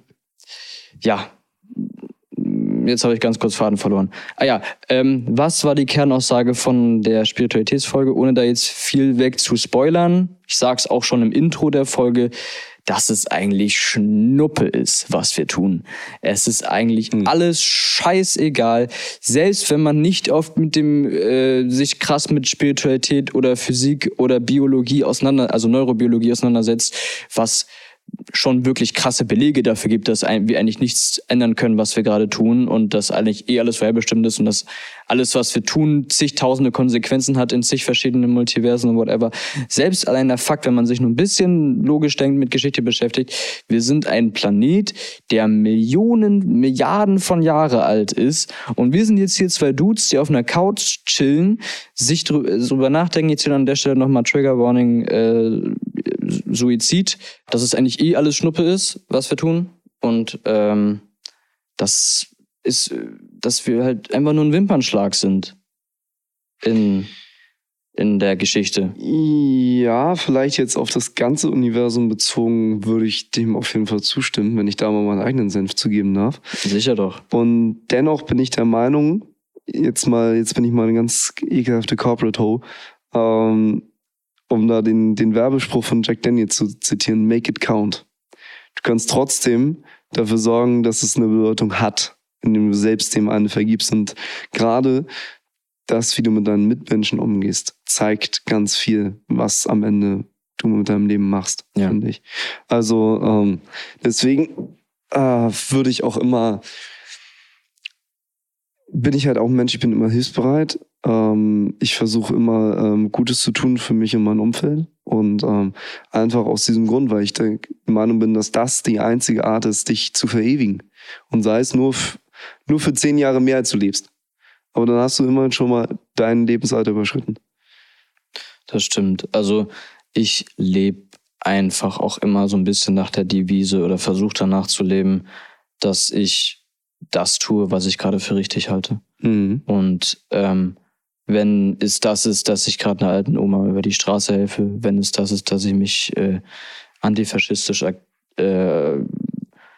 ja. 1.03 1.30
Jetzt 2.86 3.03
habe 3.03 3.13
ich 3.13 3.19
ganz 3.19 3.38
kurz 3.38 3.55
Faden 3.55 3.77
verloren. 3.77 4.11
Ah 4.36 4.45
ja, 4.45 4.61
ähm, 4.88 5.25
was 5.27 5.63
war 5.63 5.75
die 5.75 5.86
Kernaussage 5.86 6.55
von 6.55 7.01
der 7.01 7.25
Spiritualitätsfolge, 7.25 8.15
ohne 8.15 8.34
da 8.34 8.43
jetzt 8.43 8.67
viel 8.67 9.17
weg 9.17 9.39
zu 9.39 9.55
spoilern? 9.55 10.38
Ich 10.47 10.57
sag's 10.57 10.88
auch 10.88 11.03
schon 11.03 11.21
im 11.21 11.32
Intro 11.32 11.69
der 11.69 11.86
Folge, 11.86 12.30
dass 12.90 13.12
es 13.12 13.28
eigentlich 13.28 13.78
Schnuppe 13.78 14.66
ist, 14.66 15.06
was 15.10 15.38
wir 15.38 15.46
tun. 15.46 15.84
Es 16.22 16.48
ist 16.48 16.68
eigentlich 16.68 17.12
alles 17.28 17.62
scheißegal. 17.62 18.88
Selbst 19.22 19.70
wenn 19.70 19.84
man 19.84 20.02
nicht 20.02 20.32
oft 20.32 20.58
mit 20.58 20.76
dem 20.76 21.06
äh, 21.06 21.70
sich 21.70 22.00
krass 22.00 22.32
mit 22.32 22.48
Spiritualität 22.48 23.36
oder 23.36 23.56
Physik 23.58 24.10
oder 24.18 24.40
Biologie 24.40 25.04
auseinander, 25.04 25.54
also 25.54 25.68
Neurobiologie 25.68 26.32
auseinandersetzt, 26.32 26.96
was 27.36 27.68
schon 28.34 28.66
wirklich 28.66 28.93
krasse 28.93 29.26
Belege 29.26 29.64
dafür 29.64 29.89
gibt, 29.89 30.07
dass 30.07 30.22
wir 30.22 30.60
eigentlich 30.60 30.80
nichts 30.80 31.20
ändern 31.28 31.55
können, 31.55 31.78
was 31.78 31.95
wir 31.95 32.03
gerade 32.03 32.30
tun 32.30 32.68
und 32.68 32.93
dass 32.93 33.12
eigentlich 33.12 33.49
eh 33.49 33.60
alles 33.60 33.78
vorherbestimmt 33.78 34.26
ist 34.26 34.39
und 34.39 34.45
dass 34.45 34.66
alles, 35.07 35.34
was 35.34 35.53
wir 35.55 35.64
tun, 35.64 36.05
zigtausende 36.10 36.72
Konsequenzen 36.72 37.38
hat 37.38 37.51
in 37.51 37.64
zig 37.64 37.84
verschiedenen 37.84 38.30
Multiversen 38.30 38.91
und 38.91 38.97
whatever. 38.97 39.32
Selbst 39.68 40.07
allein 40.07 40.28
der 40.28 40.38
Fakt, 40.38 40.66
wenn 40.66 40.76
man 40.76 40.86
sich 40.86 41.01
nur 41.01 41.10
ein 41.10 41.16
bisschen 41.16 41.84
logisch 41.84 42.16
denkt, 42.16 42.38
mit 42.38 42.51
Geschichte 42.51 42.82
beschäftigt, 42.82 43.34
wir 43.68 43.82
sind 43.82 44.05
ein 44.05 44.34
Planet, 44.34 44.93
der 45.32 45.47
Millionen, 45.47 46.60
Milliarden 46.60 47.20
von 47.20 47.41
Jahre 47.41 47.84
alt 47.84 48.12
ist 48.12 48.53
und 48.76 48.93
wir 48.93 49.05
sind 49.05 49.18
jetzt 49.18 49.38
hier 49.38 49.49
zwei 49.49 49.72
Dudes, 49.72 50.10
die 50.10 50.20
auf 50.20 50.30
einer 50.30 50.43
Couch 50.43 50.99
chillen, 51.05 51.60
sich 51.95 52.24
drüber 52.24 52.89
nachdenken, 52.89 53.30
jetzt 53.30 53.43
hier 53.43 53.53
an 53.53 53.66
der 53.66 53.76
Stelle 53.76 53.95
nochmal 53.95 54.24
Trigger 54.24 54.60
Warning, 54.60 55.05
äh, 55.05 55.74
Suizid, 56.45 57.18
dass 57.49 57.62
es 57.62 57.76
eigentlich 57.76 57.99
eh 58.01 58.16
alles 58.16 58.36
Schnuppe 58.36 58.64
ist, 58.64 59.05
was 59.07 59.30
wir 59.30 59.38
tun. 59.38 59.70
Und 60.01 60.39
ähm, 60.45 61.01
das 61.78 62.28
ist, 62.64 62.93
dass 63.41 63.66
wir 63.68 63.84
halt 63.84 64.14
einfach 64.14 64.34
nur 64.34 64.45
ein 64.45 64.53
Wimpernschlag 64.53 65.16
sind 65.16 65.57
in, 66.64 67.07
in 67.93 68.20
der 68.20 68.36
Geschichte. 68.36 68.93
Ja, 68.97 70.16
vielleicht 70.16 70.57
jetzt 70.57 70.78
auf 70.78 70.89
das 70.89 71.16
ganze 71.16 71.49
Universum 71.49 72.10
bezogen, 72.10 72.86
würde 72.86 73.05
ich 73.05 73.32
dem 73.32 73.55
auf 73.55 73.74
jeden 73.74 73.88
Fall 73.88 74.01
zustimmen, 74.01 74.57
wenn 74.57 74.68
ich 74.68 74.76
da 74.76 74.91
mal 74.91 75.03
meinen 75.03 75.22
eigenen 75.22 75.49
Senf 75.49 75.76
zugeben 75.76 76.14
darf. 76.14 76.41
Sicher 76.53 76.95
doch. 76.95 77.22
Und 77.32 77.88
dennoch 77.91 78.24
bin 78.24 78.39
ich 78.39 78.49
der 78.49 78.66
Meinung, 78.66 79.26
jetzt 79.66 80.07
mal, 80.07 80.36
jetzt 80.36 80.55
bin 80.55 80.64
ich 80.64 80.72
mal 80.72 80.84
eine 80.84 80.93
ganz 80.93 81.34
ekelhafte 81.45 81.95
Corporate 81.95 82.41
Ho, 82.41 82.62
ähm, 83.14 83.89
um 84.50 84.68
da 84.68 84.82
den, 84.82 85.16
den 85.16 85.36
Werbespruch 85.36 85.84
von 85.84 86.04
Jack 86.04 86.22
Daniel 86.24 86.50
zu 86.50 86.68
zitieren, 86.80 87.28
make 87.28 87.50
it 87.50 87.60
count. 87.62 88.06
Du 88.76 88.82
kannst 88.84 89.10
trotzdem 89.10 89.84
dafür 90.12 90.38
sorgen, 90.38 90.84
dass 90.84 91.04
es 91.04 91.16
eine 91.16 91.28
Bedeutung 91.28 91.80
hat, 91.80 92.18
indem 92.41 92.72
du 92.72 92.78
selbst 92.78 93.16
dem 93.16 93.30
eine 93.30 93.50
vergibst. 93.50 93.91
Und 93.91 94.16
gerade 94.52 95.06
das, 95.88 96.18
wie 96.18 96.24
du 96.24 96.32
mit 96.32 96.47
deinen 96.47 96.68
Mitmenschen 96.68 97.20
umgehst, 97.20 97.78
zeigt 97.86 98.45
ganz 98.45 98.76
viel, 98.76 99.22
was 99.28 99.68
am 99.68 99.84
Ende 99.84 100.26
du 100.58 100.68
mit 100.68 100.89
deinem 100.89 101.08
Leben 101.08 101.30
machst, 101.30 101.66
Ja. 101.76 101.88
finde 101.88 102.10
ich. 102.10 102.22
Also 102.68 103.20
ähm, 103.24 103.62
deswegen 104.04 104.76
äh, 105.12 105.20
würde 105.20 105.89
ich 105.89 106.04
auch 106.04 106.18
immer, 106.18 106.62
bin 108.91 109.14
ich 109.14 109.28
halt 109.28 109.38
auch 109.38 109.47
ein 109.47 109.56
Mensch, 109.56 109.74
ich 109.74 109.80
bin 109.80 109.91
immer 109.93 110.10
hilfsbereit. 110.10 110.80
Ähm, 111.06 111.76
ich 111.80 111.95
versuche 111.95 112.34
immer 112.34 112.78
ähm, 112.78 113.12
Gutes 113.12 113.41
zu 113.41 113.52
tun 113.52 113.78
für 113.78 113.93
mich 113.93 114.16
und 114.16 114.24
mein 114.24 114.39
Umfeld. 114.39 114.88
Und 115.04 115.43
ähm, 115.43 115.74
einfach 116.12 116.45
aus 116.45 116.66
diesem 116.66 116.88
Grund, 116.88 117.10
weil 117.10 117.24
ich 117.24 117.34
der 117.34 117.58
Meinung 117.86 118.20
bin, 118.20 118.34
dass 118.34 118.52
das 118.52 118.84
die 118.84 119.00
einzige 119.00 119.45
Art 119.45 119.66
ist, 119.66 119.89
dich 119.89 120.14
zu 120.14 120.28
verewigen. 120.28 120.84
Und 121.30 121.43
sei 121.43 121.60
es 121.60 121.74
nur, 121.74 121.95
nur 122.68 122.80
für 122.80 122.93
zehn 122.93 123.18
Jahre 123.18 123.41
mehr, 123.41 123.58
als 123.58 123.70
du 123.72 123.78
lebst. 123.78 124.10
Aber 124.74 124.86
dann 124.86 125.00
hast 125.00 125.20
du 125.20 125.26
immerhin 125.26 125.52
schon 125.52 125.70
mal 125.70 125.88
dein 126.16 126.45
Lebensalter 126.45 126.91
überschritten. 126.91 127.36
Das 128.68 128.84
stimmt. 128.84 129.28
Also 129.34 129.68
ich 130.14 130.45
lebe 130.58 131.10
einfach 131.39 132.00
auch 132.00 132.18
immer 132.20 132.47
so 132.47 132.58
ein 132.58 132.64
bisschen 132.64 132.93
nach 132.93 133.10
der 133.10 133.24
Devise 133.24 133.84
oder 133.84 133.97
versuche 133.97 134.34
danach 134.38 134.68
zu 134.68 134.84
leben, 134.84 135.26
dass 135.80 136.12
ich 136.12 136.66
das 137.12 137.39
tue, 137.39 137.72
was 137.72 137.86
ich 137.86 137.97
gerade 137.97 138.20
für 138.20 138.36
richtig 138.36 138.70
halte. 138.70 139.02
Mhm. 139.20 139.64
Und 139.66 140.22
ähm, 140.32 140.78
wenn 141.30 141.77
es 141.80 141.99
das 141.99 142.25
ist, 142.25 142.49
dass 142.49 142.67
ich 142.67 142.77
gerade 142.77 143.05
einer 143.05 143.13
alten 143.13 143.38
Oma 143.38 143.67
über 143.67 143.82
die 143.82 143.93
Straße 143.93 144.34
helfe, 144.34 144.69
wenn 144.84 144.97
es 144.97 145.11
das 145.11 145.32
ist, 145.32 145.51
dass 145.51 145.63
ich 145.65 145.73
mich 145.73 146.15
äh, 146.17 146.41
antifaschistisch 147.01 147.86
äh, 148.38 148.95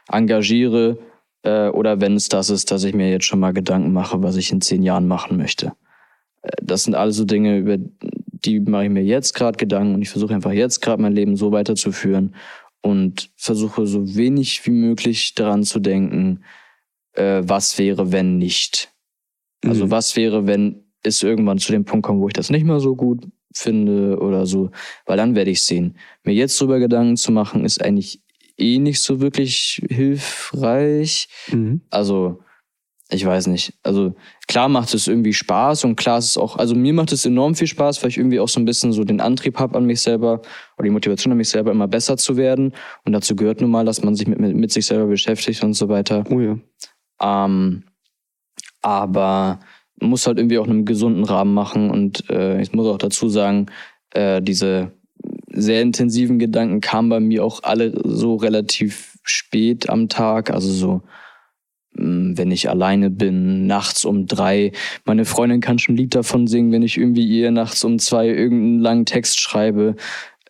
engagiere, 0.10 0.98
äh, 1.44 1.70
oder 1.70 2.02
wenn 2.02 2.16
es 2.16 2.30
das 2.30 2.50
ist, 2.50 2.72
dass 2.72 2.84
ich 2.84 2.94
mir 2.94 3.10
jetzt 3.10 3.26
schon 3.26 3.40
mal 3.40 3.54
Gedanken 3.54 3.94
mache, 3.94 4.22
was 4.24 4.36
ich 4.36 4.52
in 4.52 4.62
zehn 4.62 4.84
Jahren 4.84 5.08
machen 5.08 5.38
möchte. 5.38 5.74
Äh, 6.42 6.52
das 6.62 6.84
sind 6.84 6.96
alles 6.96 7.16
so 7.18 7.26
Dinge, 7.26 7.58
über 7.58 7.78
die 7.78 8.60
mache 8.60 8.86
ich 8.86 8.90
mir 8.90 9.04
jetzt 9.04 9.34
gerade 9.34 9.58
Gedanken 9.58 9.96
und 9.96 10.02
ich 10.02 10.10
versuche 10.10 10.34
einfach 10.34 10.52
jetzt 10.52 10.82
gerade 10.82 11.02
mein 11.02 11.14
Leben 11.14 11.36
so 11.36 11.52
weiterzuführen 11.52 12.36
und 12.82 13.30
versuche 13.36 13.86
so 13.86 14.16
wenig 14.16 14.66
wie 14.66 14.72
möglich 14.72 15.36
daran 15.36 15.64
zu 15.64 15.80
denken, 15.80 16.44
äh, 17.14 17.42
was 17.44 17.78
wäre, 17.78 18.12
wenn 18.12 18.38
nicht. 18.38 18.90
Also 19.64 19.86
Mhm. 19.86 19.92
was 19.92 20.16
wäre, 20.16 20.48
wenn 20.48 20.91
es 21.04 21.24
irgendwann 21.24 21.58
zu 21.58 21.72
dem 21.72 21.86
Punkt 21.86 22.06
kommt, 22.06 22.22
wo 22.22 22.28
ich 22.28 22.34
das 22.34 22.50
nicht 22.50 22.66
mehr 22.66 22.80
so 22.80 22.96
gut 22.96 23.28
finde 23.54 24.20
oder 24.20 24.46
so, 24.46 24.72
weil 25.06 25.18
dann 25.18 25.36
werde 25.36 25.52
ich 25.52 25.62
sehen. 25.64 25.98
Mir 26.24 26.34
jetzt 26.34 26.60
drüber 26.60 26.80
Gedanken 26.80 27.18
zu 27.18 27.32
machen, 27.32 27.66
ist 27.66 27.84
eigentlich 27.84 28.22
eh 28.58 28.80
nicht 28.80 29.02
so 29.02 29.20
wirklich 29.20 29.82
hilfreich. 29.90 31.28
Mhm. 31.52 31.82
Also, 31.90 32.40
ich 33.10 33.26
weiß 33.26 33.48
nicht. 33.48 33.74
Also, 33.84 34.16
klar 34.48 34.70
macht 34.70 34.94
es 34.94 35.08
irgendwie 35.08 35.34
Spaß 35.34 35.84
und 35.84 35.98
klar 35.98 36.20
ist 36.20 36.28
es 36.28 36.38
auch, 36.38 36.56
also 36.58 36.76
mir 36.76 36.94
macht 36.94 37.12
es 37.12 37.26
enorm 37.26 37.56
viel 37.56 37.68
Spaß, 37.68 38.02
weil 38.02 38.10
ich 38.10 38.18
irgendwie 38.18 38.40
auch 38.40 38.48
so 38.48 38.60
ein 38.60 38.66
bisschen 38.66 38.94
so 38.94 39.04
den 39.04 39.20
Antrieb 39.20 39.60
habe 39.60 39.78
an 39.78 39.86
mich 39.86 40.00
selber 40.00 40.42
oder 40.78 40.86
die 40.86 40.92
Motivation 40.92 41.32
an 41.32 41.38
mich 41.38 41.50
selber 41.50 41.72
immer 41.72 41.88
besser 41.88 42.16
zu 42.16 42.38
werden. 42.38 42.74
Und 43.04 43.12
dazu 43.12 43.36
gehört 43.36 43.60
nun 43.60 43.72
mal, 43.72 43.86
dass 43.86 44.02
man 44.02 44.16
sich 44.16 44.28
mit, 44.28 44.40
mit, 44.40 44.56
mit 44.56 44.72
sich 44.72 44.86
selber 44.86 45.08
beschäftigt 45.08 45.64
und 45.64 45.74
so 45.74 45.90
weiter. 45.90 46.24
Oh 46.30 46.40
ja. 46.40 46.58
Ähm, 47.22 47.84
aber 48.82 49.60
muss 50.02 50.28
halt 50.28 50.38
irgendwie 50.38 50.58
auch 50.58 50.68
einen 50.68 50.86
gesunden 50.86 51.24
Rahmen 51.24 51.54
machen 51.54 51.90
und 51.90 52.30
äh, 52.30 52.62
ich 52.62 52.74
muss 52.74 52.88
auch 52.88 52.98
dazu 52.98 53.30
sagen, 53.30 53.68
äh, 54.12 54.42
diese 54.42 54.92
sehr 55.54 55.82
intensiven 55.82 56.40
Gedanken 56.40 56.82
kamen 56.82 57.10
bei 57.10 57.20
mir 57.20 57.44
auch 57.46 57.64
alle 57.64 57.94
so 58.04 58.36
relativ 58.36 59.18
spät 59.24 59.90
am 59.90 60.10
Tag, 60.10 60.50
also 60.52 60.72
so 60.72 61.02
mh, 61.94 62.38
wenn 62.38 62.52
ich 62.52 62.70
alleine 62.70 63.10
bin, 63.10 63.68
nachts 63.68 64.06
um 64.06 64.26
drei. 64.26 64.72
Meine 65.06 65.26
Freundin 65.26 65.62
kann 65.62 65.78
schon 65.80 65.96
ein 65.96 65.98
Lied 65.98 66.16
davon 66.16 66.48
singen, 66.48 66.72
wenn 66.72 66.84
ich 66.84 66.98
irgendwie 66.98 67.26
ihr 67.28 67.52
nachts 67.52 67.84
um 67.84 68.00
zwei 68.00 68.28
irgendeinen 68.28 68.80
langen 68.80 69.06
Text 69.06 69.40
schreibe, 69.40 69.96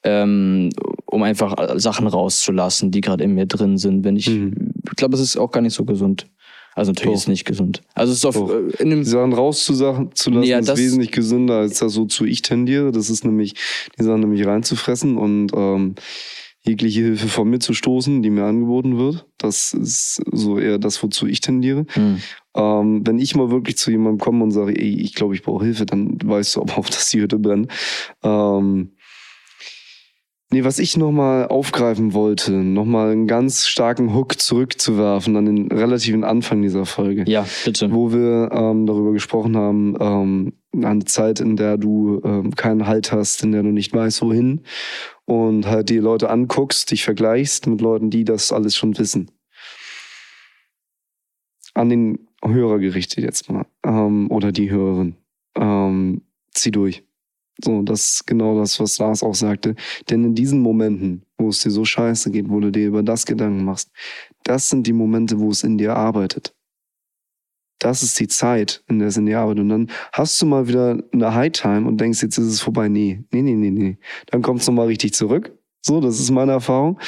ähm, 0.03 0.69
um 1.05 1.23
einfach 1.23 1.55
Sachen 1.79 2.07
rauszulassen, 2.07 2.91
die 2.91 3.01
gerade 3.01 3.23
in 3.23 3.33
mir 3.35 3.45
drin 3.45 3.77
sind. 3.77 4.03
Wenn 4.03 4.15
ich, 4.15 4.29
Mhm. 4.29 4.73
ich 4.85 4.95
glaube, 4.95 5.15
es 5.15 5.21
ist 5.21 5.37
auch 5.37 5.51
gar 5.51 5.61
nicht 5.61 5.73
so 5.73 5.83
gesund. 5.85 6.27
Also 6.74 6.91
natürlich 6.91 7.11
Doch. 7.11 7.15
ist 7.15 7.22
es 7.24 7.28
nicht 7.28 7.45
gesund. 7.45 7.82
Also 7.93 8.13
es 8.13 8.19
ist 8.19 8.26
auf, 8.26 8.49
äh, 8.49 8.82
in 8.82 8.89
Die 8.89 9.03
Sachen 9.03 9.34
rauszulassen 9.34 10.11
zu 10.13 10.30
lassen, 10.32 10.47
Ja, 10.47 10.59
ist 10.59 10.78
wesentlich 10.78 11.11
gesünder, 11.11 11.55
als 11.55 11.80
das 11.80 11.93
so 11.93 12.05
zu 12.05 12.26
ich 12.26 12.41
tendiere. 12.41 12.91
Das 12.91 13.09
ist 13.09 13.26
nämlich, 13.26 13.55
die 13.99 14.03
Sachen 14.03 14.22
nämlich 14.22 14.45
reinzufressen 14.45 15.17
und 15.17 15.51
ähm, 15.53 15.95
jegliche 16.63 17.01
Hilfe 17.01 17.28
von 17.28 17.49
mir 17.49 17.59
zu 17.59 17.74
stoßen, 17.74 18.22
die 18.22 18.30
mir 18.30 18.45
angeboten 18.45 18.97
wird. 18.97 19.26
Das 19.38 19.74
ist 19.74 20.22
so 20.32 20.59
eher 20.59 20.78
das, 20.78 21.01
wozu 21.01 21.26
ich 21.28 21.41
tendiere. 21.41 21.86
Hm. 21.89 22.19
Ähm, 22.55 23.01
wenn 23.05 23.19
ich 23.19 23.36
mal 23.36 23.49
wirklich 23.49 23.78
zu 23.78 23.91
jemandem 23.91 24.19
komme 24.19 24.43
und 24.43 24.51
sage, 24.51 24.80
ey, 24.80 25.01
ich 25.01 25.15
glaube, 25.15 25.34
ich 25.34 25.41
brauche 25.41 25.65
Hilfe, 25.65 25.86
dann 25.86 26.17
weißt 26.24 26.55
du 26.55 26.61
aber 26.61 26.78
auch, 26.78 26.86
dass 26.89 27.09
die 27.09 27.22
Hütte 27.22 27.39
brennt. 27.39 27.72
Ähm, 28.24 28.91
nee, 30.51 30.63
was 30.63 30.79
ich 30.79 30.97
nochmal 30.97 31.47
aufgreifen 31.47 32.13
wollte, 32.13 32.51
nochmal 32.51 33.11
einen 33.11 33.27
ganz 33.27 33.67
starken 33.67 34.13
Hook 34.13 34.39
zurückzuwerfen 34.39 35.35
an 35.35 35.45
den 35.45 35.71
relativen 35.71 36.23
Anfang 36.23 36.61
dieser 36.61 36.85
Folge 36.85 37.23
Ja, 37.27 37.45
bitte. 37.65 37.91
wo 37.91 38.11
wir 38.11 38.49
ähm, 38.51 38.85
darüber 38.85 39.13
gesprochen 39.13 39.55
haben, 39.57 39.95
ähm, 39.99 40.53
eine 40.83 41.05
Zeit, 41.05 41.39
in 41.39 41.55
der 41.55 41.77
du 41.77 42.21
ähm, 42.23 42.55
keinen 42.55 42.87
Halt 42.87 43.11
hast, 43.11 43.43
in 43.43 43.51
der 43.51 43.63
du 43.63 43.69
nicht 43.69 43.93
weißt, 43.93 44.21
wohin 44.21 44.61
und 45.25 45.67
halt 45.67 45.89
die 45.89 45.97
Leute 45.97 46.29
anguckst, 46.29 46.91
dich 46.91 47.03
vergleichst 47.03 47.67
mit 47.67 47.81
Leuten, 47.81 48.09
die 48.09 48.23
das 48.25 48.51
alles 48.51 48.75
schon 48.75 48.97
wissen. 48.97 49.31
An 51.73 51.89
den 51.89 52.27
Hörer 52.43 52.79
gerichtet 52.79 53.23
jetzt 53.23 53.49
mal 53.49 53.65
ähm, 53.85 54.29
oder 54.29 54.51
die 54.51 54.69
Hörerin. 54.69 55.15
Ähm, 55.55 56.21
zieh 56.53 56.71
durch. 56.71 57.03
So, 57.64 57.82
das 57.82 58.14
ist 58.14 58.28
genau 58.28 58.57
das, 58.59 58.80
was 58.80 58.97
Lars 58.97 59.24
auch 59.24 59.36
sagte. 59.36 59.76
Denn 60.09 60.24
in 60.24 60.36
diesen 60.36 60.59
Momenten, 60.59 61.24
wo 61.38 61.49
es 61.49 61.59
dir 61.59 61.72
so 61.72 61.86
scheiße 61.86 62.32
geht, 62.32 62.49
wo 62.49 62.59
du 62.59 62.72
dir 62.72 62.88
über 62.88 63.03
das 63.03 63.26
Gedanken 63.26 63.66
machst, 63.66 63.91
das 64.43 64.70
sind 64.70 64.88
die 64.88 64.93
Momente, 64.93 65.39
wo 65.39 65.51
es 65.51 65.64
in 65.64 65.78
dir 65.78 65.95
arbeitet 65.95 66.53
das 67.82 68.03
ist 68.03 68.20
die 68.20 68.28
Zeit, 68.28 68.84
in 68.88 68.99
der 68.99 69.07
es 69.07 69.18
in 69.18 69.26
dir 69.26 69.39
arbeitet. 69.39 69.62
Und 69.62 69.70
dann 69.70 69.88
hast 70.14 70.41
du 70.41 70.45
mal 70.45 70.68
wieder 70.68 70.99
eine 71.12 71.34
High 71.34 71.51
Time 71.51 71.88
und 71.88 71.99
denkst, 71.99 72.22
jetzt 72.22 72.38
ist 72.38 72.45
es 72.45 72.62
vorbei. 72.62 72.88
Nee, 72.88 73.24
nee, 73.32 73.41
nee, 73.41 73.55
nee, 73.55 73.72
nee. 73.72 73.97
Dann 74.28 74.41
kommt 74.41 74.62
es 74.62 74.68
nochmal 74.68 74.88
richtig 74.88 75.14
zurück. 75.14 75.51
So, 75.84 75.99
das 75.99 76.20
ist 76.20 76.30
meine 76.30 76.51
Erfahrung. 76.51 76.99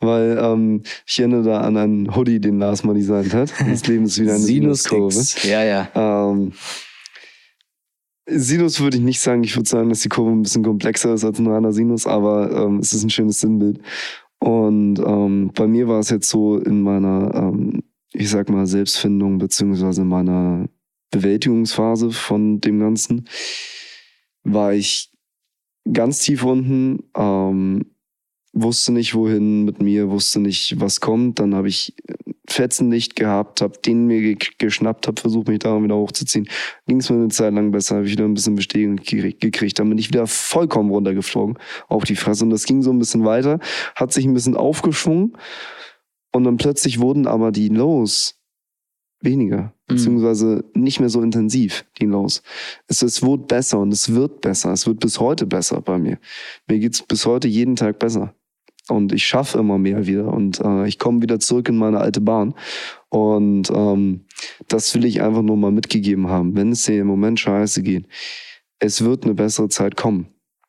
Weil 0.00 0.36
ähm, 0.40 0.82
ich 1.06 1.20
erinnere 1.20 1.44
da 1.44 1.60
an 1.60 1.76
einen 1.76 2.16
Hoodie, 2.16 2.40
den 2.40 2.58
Lars 2.58 2.82
mal 2.82 2.94
designt 2.94 3.32
hat. 3.32 3.52
Das 3.68 3.86
Leben 3.86 4.06
ist 4.06 4.20
wieder 4.20 4.34
eine 4.34 4.42
Sinuskurve. 4.42 5.12
Sinus 5.12 5.44
Ja, 5.44 5.62
ja. 5.62 5.88
Ähm, 5.94 6.52
Sinus 8.26 8.80
würde 8.80 8.96
ich 8.96 9.02
nicht 9.02 9.20
sagen. 9.20 9.44
Ich 9.44 9.56
würde 9.56 9.68
sagen, 9.68 9.88
dass 9.88 10.00
die 10.00 10.08
Kurve 10.08 10.32
ein 10.32 10.42
bisschen 10.42 10.64
komplexer 10.64 11.14
ist 11.14 11.24
als 11.24 11.38
ein 11.38 11.46
reiner 11.46 11.72
Sinus, 11.72 12.06
aber 12.06 12.50
ähm, 12.50 12.78
es 12.78 12.92
ist 12.92 13.04
ein 13.04 13.10
schönes 13.10 13.40
Sinnbild. 13.40 13.80
Und 14.38 14.98
ähm, 14.98 15.52
bei 15.54 15.66
mir 15.66 15.88
war 15.88 16.00
es 16.00 16.10
jetzt 16.10 16.28
so 16.28 16.58
in 16.58 16.82
meiner, 16.82 17.34
ähm, 17.34 17.82
ich 18.12 18.28
sag 18.30 18.48
mal, 18.50 18.66
Selbstfindung 18.66 19.38
beziehungsweise 19.38 20.04
meiner 20.04 20.68
Bewältigungsphase 21.10 22.10
von 22.10 22.60
dem 22.60 22.80
Ganzen, 22.80 23.28
war 24.42 24.74
ich 24.74 25.12
ganz 25.90 26.20
tief 26.20 26.44
unten, 26.44 27.04
ähm, 27.16 27.86
wusste 28.52 28.92
nicht, 28.92 29.14
wohin 29.14 29.64
mit 29.64 29.80
mir, 29.80 30.10
wusste 30.10 30.40
nicht, 30.40 30.80
was 30.80 31.00
kommt. 31.00 31.38
Dann 31.38 31.54
habe 31.54 31.68
ich 31.68 31.94
Fetzenlicht 32.48 33.16
gehabt, 33.16 33.60
habe 33.60 33.78
den 33.84 34.06
mir 34.06 34.20
ge 34.20 34.36
geschnappt, 34.58 35.06
habe 35.06 35.20
versucht, 35.20 35.48
mich 35.48 35.58
daran 35.58 35.84
wieder 35.84 35.96
hochzuziehen. 35.96 36.48
Ging 36.86 36.98
es 36.98 37.10
mir 37.10 37.16
eine 37.16 37.28
Zeit 37.28 37.54
lang 37.54 37.70
besser, 37.70 37.96
habe 37.96 38.06
ich 38.06 38.12
wieder 38.12 38.24
ein 38.24 38.34
bisschen 38.34 38.54
Bestätigung 38.54 38.96
gekriegt, 38.96 39.40
gekriegt. 39.40 39.78
Dann 39.78 39.88
bin 39.88 39.98
ich 39.98 40.08
wieder 40.08 40.26
vollkommen 40.26 40.90
runtergeflogen 40.90 41.58
auf 41.88 42.04
die 42.04 42.16
Fresse. 42.16 42.44
Und 42.44 42.50
das 42.50 42.64
ging 42.64 42.82
so 42.82 42.90
ein 42.90 42.98
bisschen 42.98 43.24
weiter, 43.24 43.58
hat 43.94 44.12
sich 44.12 44.24
ein 44.24 44.34
bisschen 44.34 44.56
aufgeschwungen. 44.56 45.36
Und 46.32 46.44
dann 46.44 46.56
plötzlich 46.56 47.00
wurden 47.00 47.26
aber 47.26 47.52
die 47.52 47.68
Lows 47.68 48.36
weniger, 49.20 49.72
beziehungsweise 49.86 50.64
nicht 50.74 51.00
mehr 51.00 51.08
so 51.08 51.22
intensiv, 51.22 51.84
die 51.98 52.06
Lows. 52.06 52.42
Es, 52.86 53.02
es 53.02 53.22
wurde 53.22 53.44
besser 53.44 53.78
und 53.78 53.92
es 53.92 54.14
wird 54.14 54.40
besser. 54.40 54.72
Es 54.72 54.86
wird 54.86 55.00
bis 55.00 55.20
heute 55.20 55.46
besser 55.46 55.80
bei 55.80 55.98
mir. 55.98 56.18
Mir 56.68 56.78
geht's 56.78 57.02
bis 57.02 57.26
heute 57.26 57.48
jeden 57.48 57.76
Tag 57.76 57.98
besser. 57.98 58.34
Und 58.88 59.12
ich 59.12 59.26
schaffe 59.26 59.58
immer 59.58 59.78
mehr 59.78 60.06
wieder 60.06 60.32
und 60.32 60.60
äh, 60.60 60.86
ich 60.86 60.98
komme 60.98 61.20
wieder 61.20 61.40
zurück 61.40 61.68
in 61.68 61.76
meine 61.76 61.98
alte 61.98 62.20
Bahn. 62.20 62.54
Und 63.08 63.70
ähm, 63.70 64.26
das 64.68 64.94
will 64.94 65.04
ich 65.04 65.22
einfach 65.22 65.42
nur 65.42 65.56
mal 65.56 65.72
mitgegeben 65.72 66.28
haben. 66.28 66.54
Wenn 66.54 66.70
es 66.70 66.84
dir 66.84 67.00
im 67.00 67.08
Moment 67.08 67.40
scheiße 67.40 67.82
geht, 67.82 68.06
es 68.78 69.02
wird 69.02 69.24
eine 69.24 69.34
bessere 69.34 69.68
Zeit 69.68 69.96
kommen. 69.96 70.28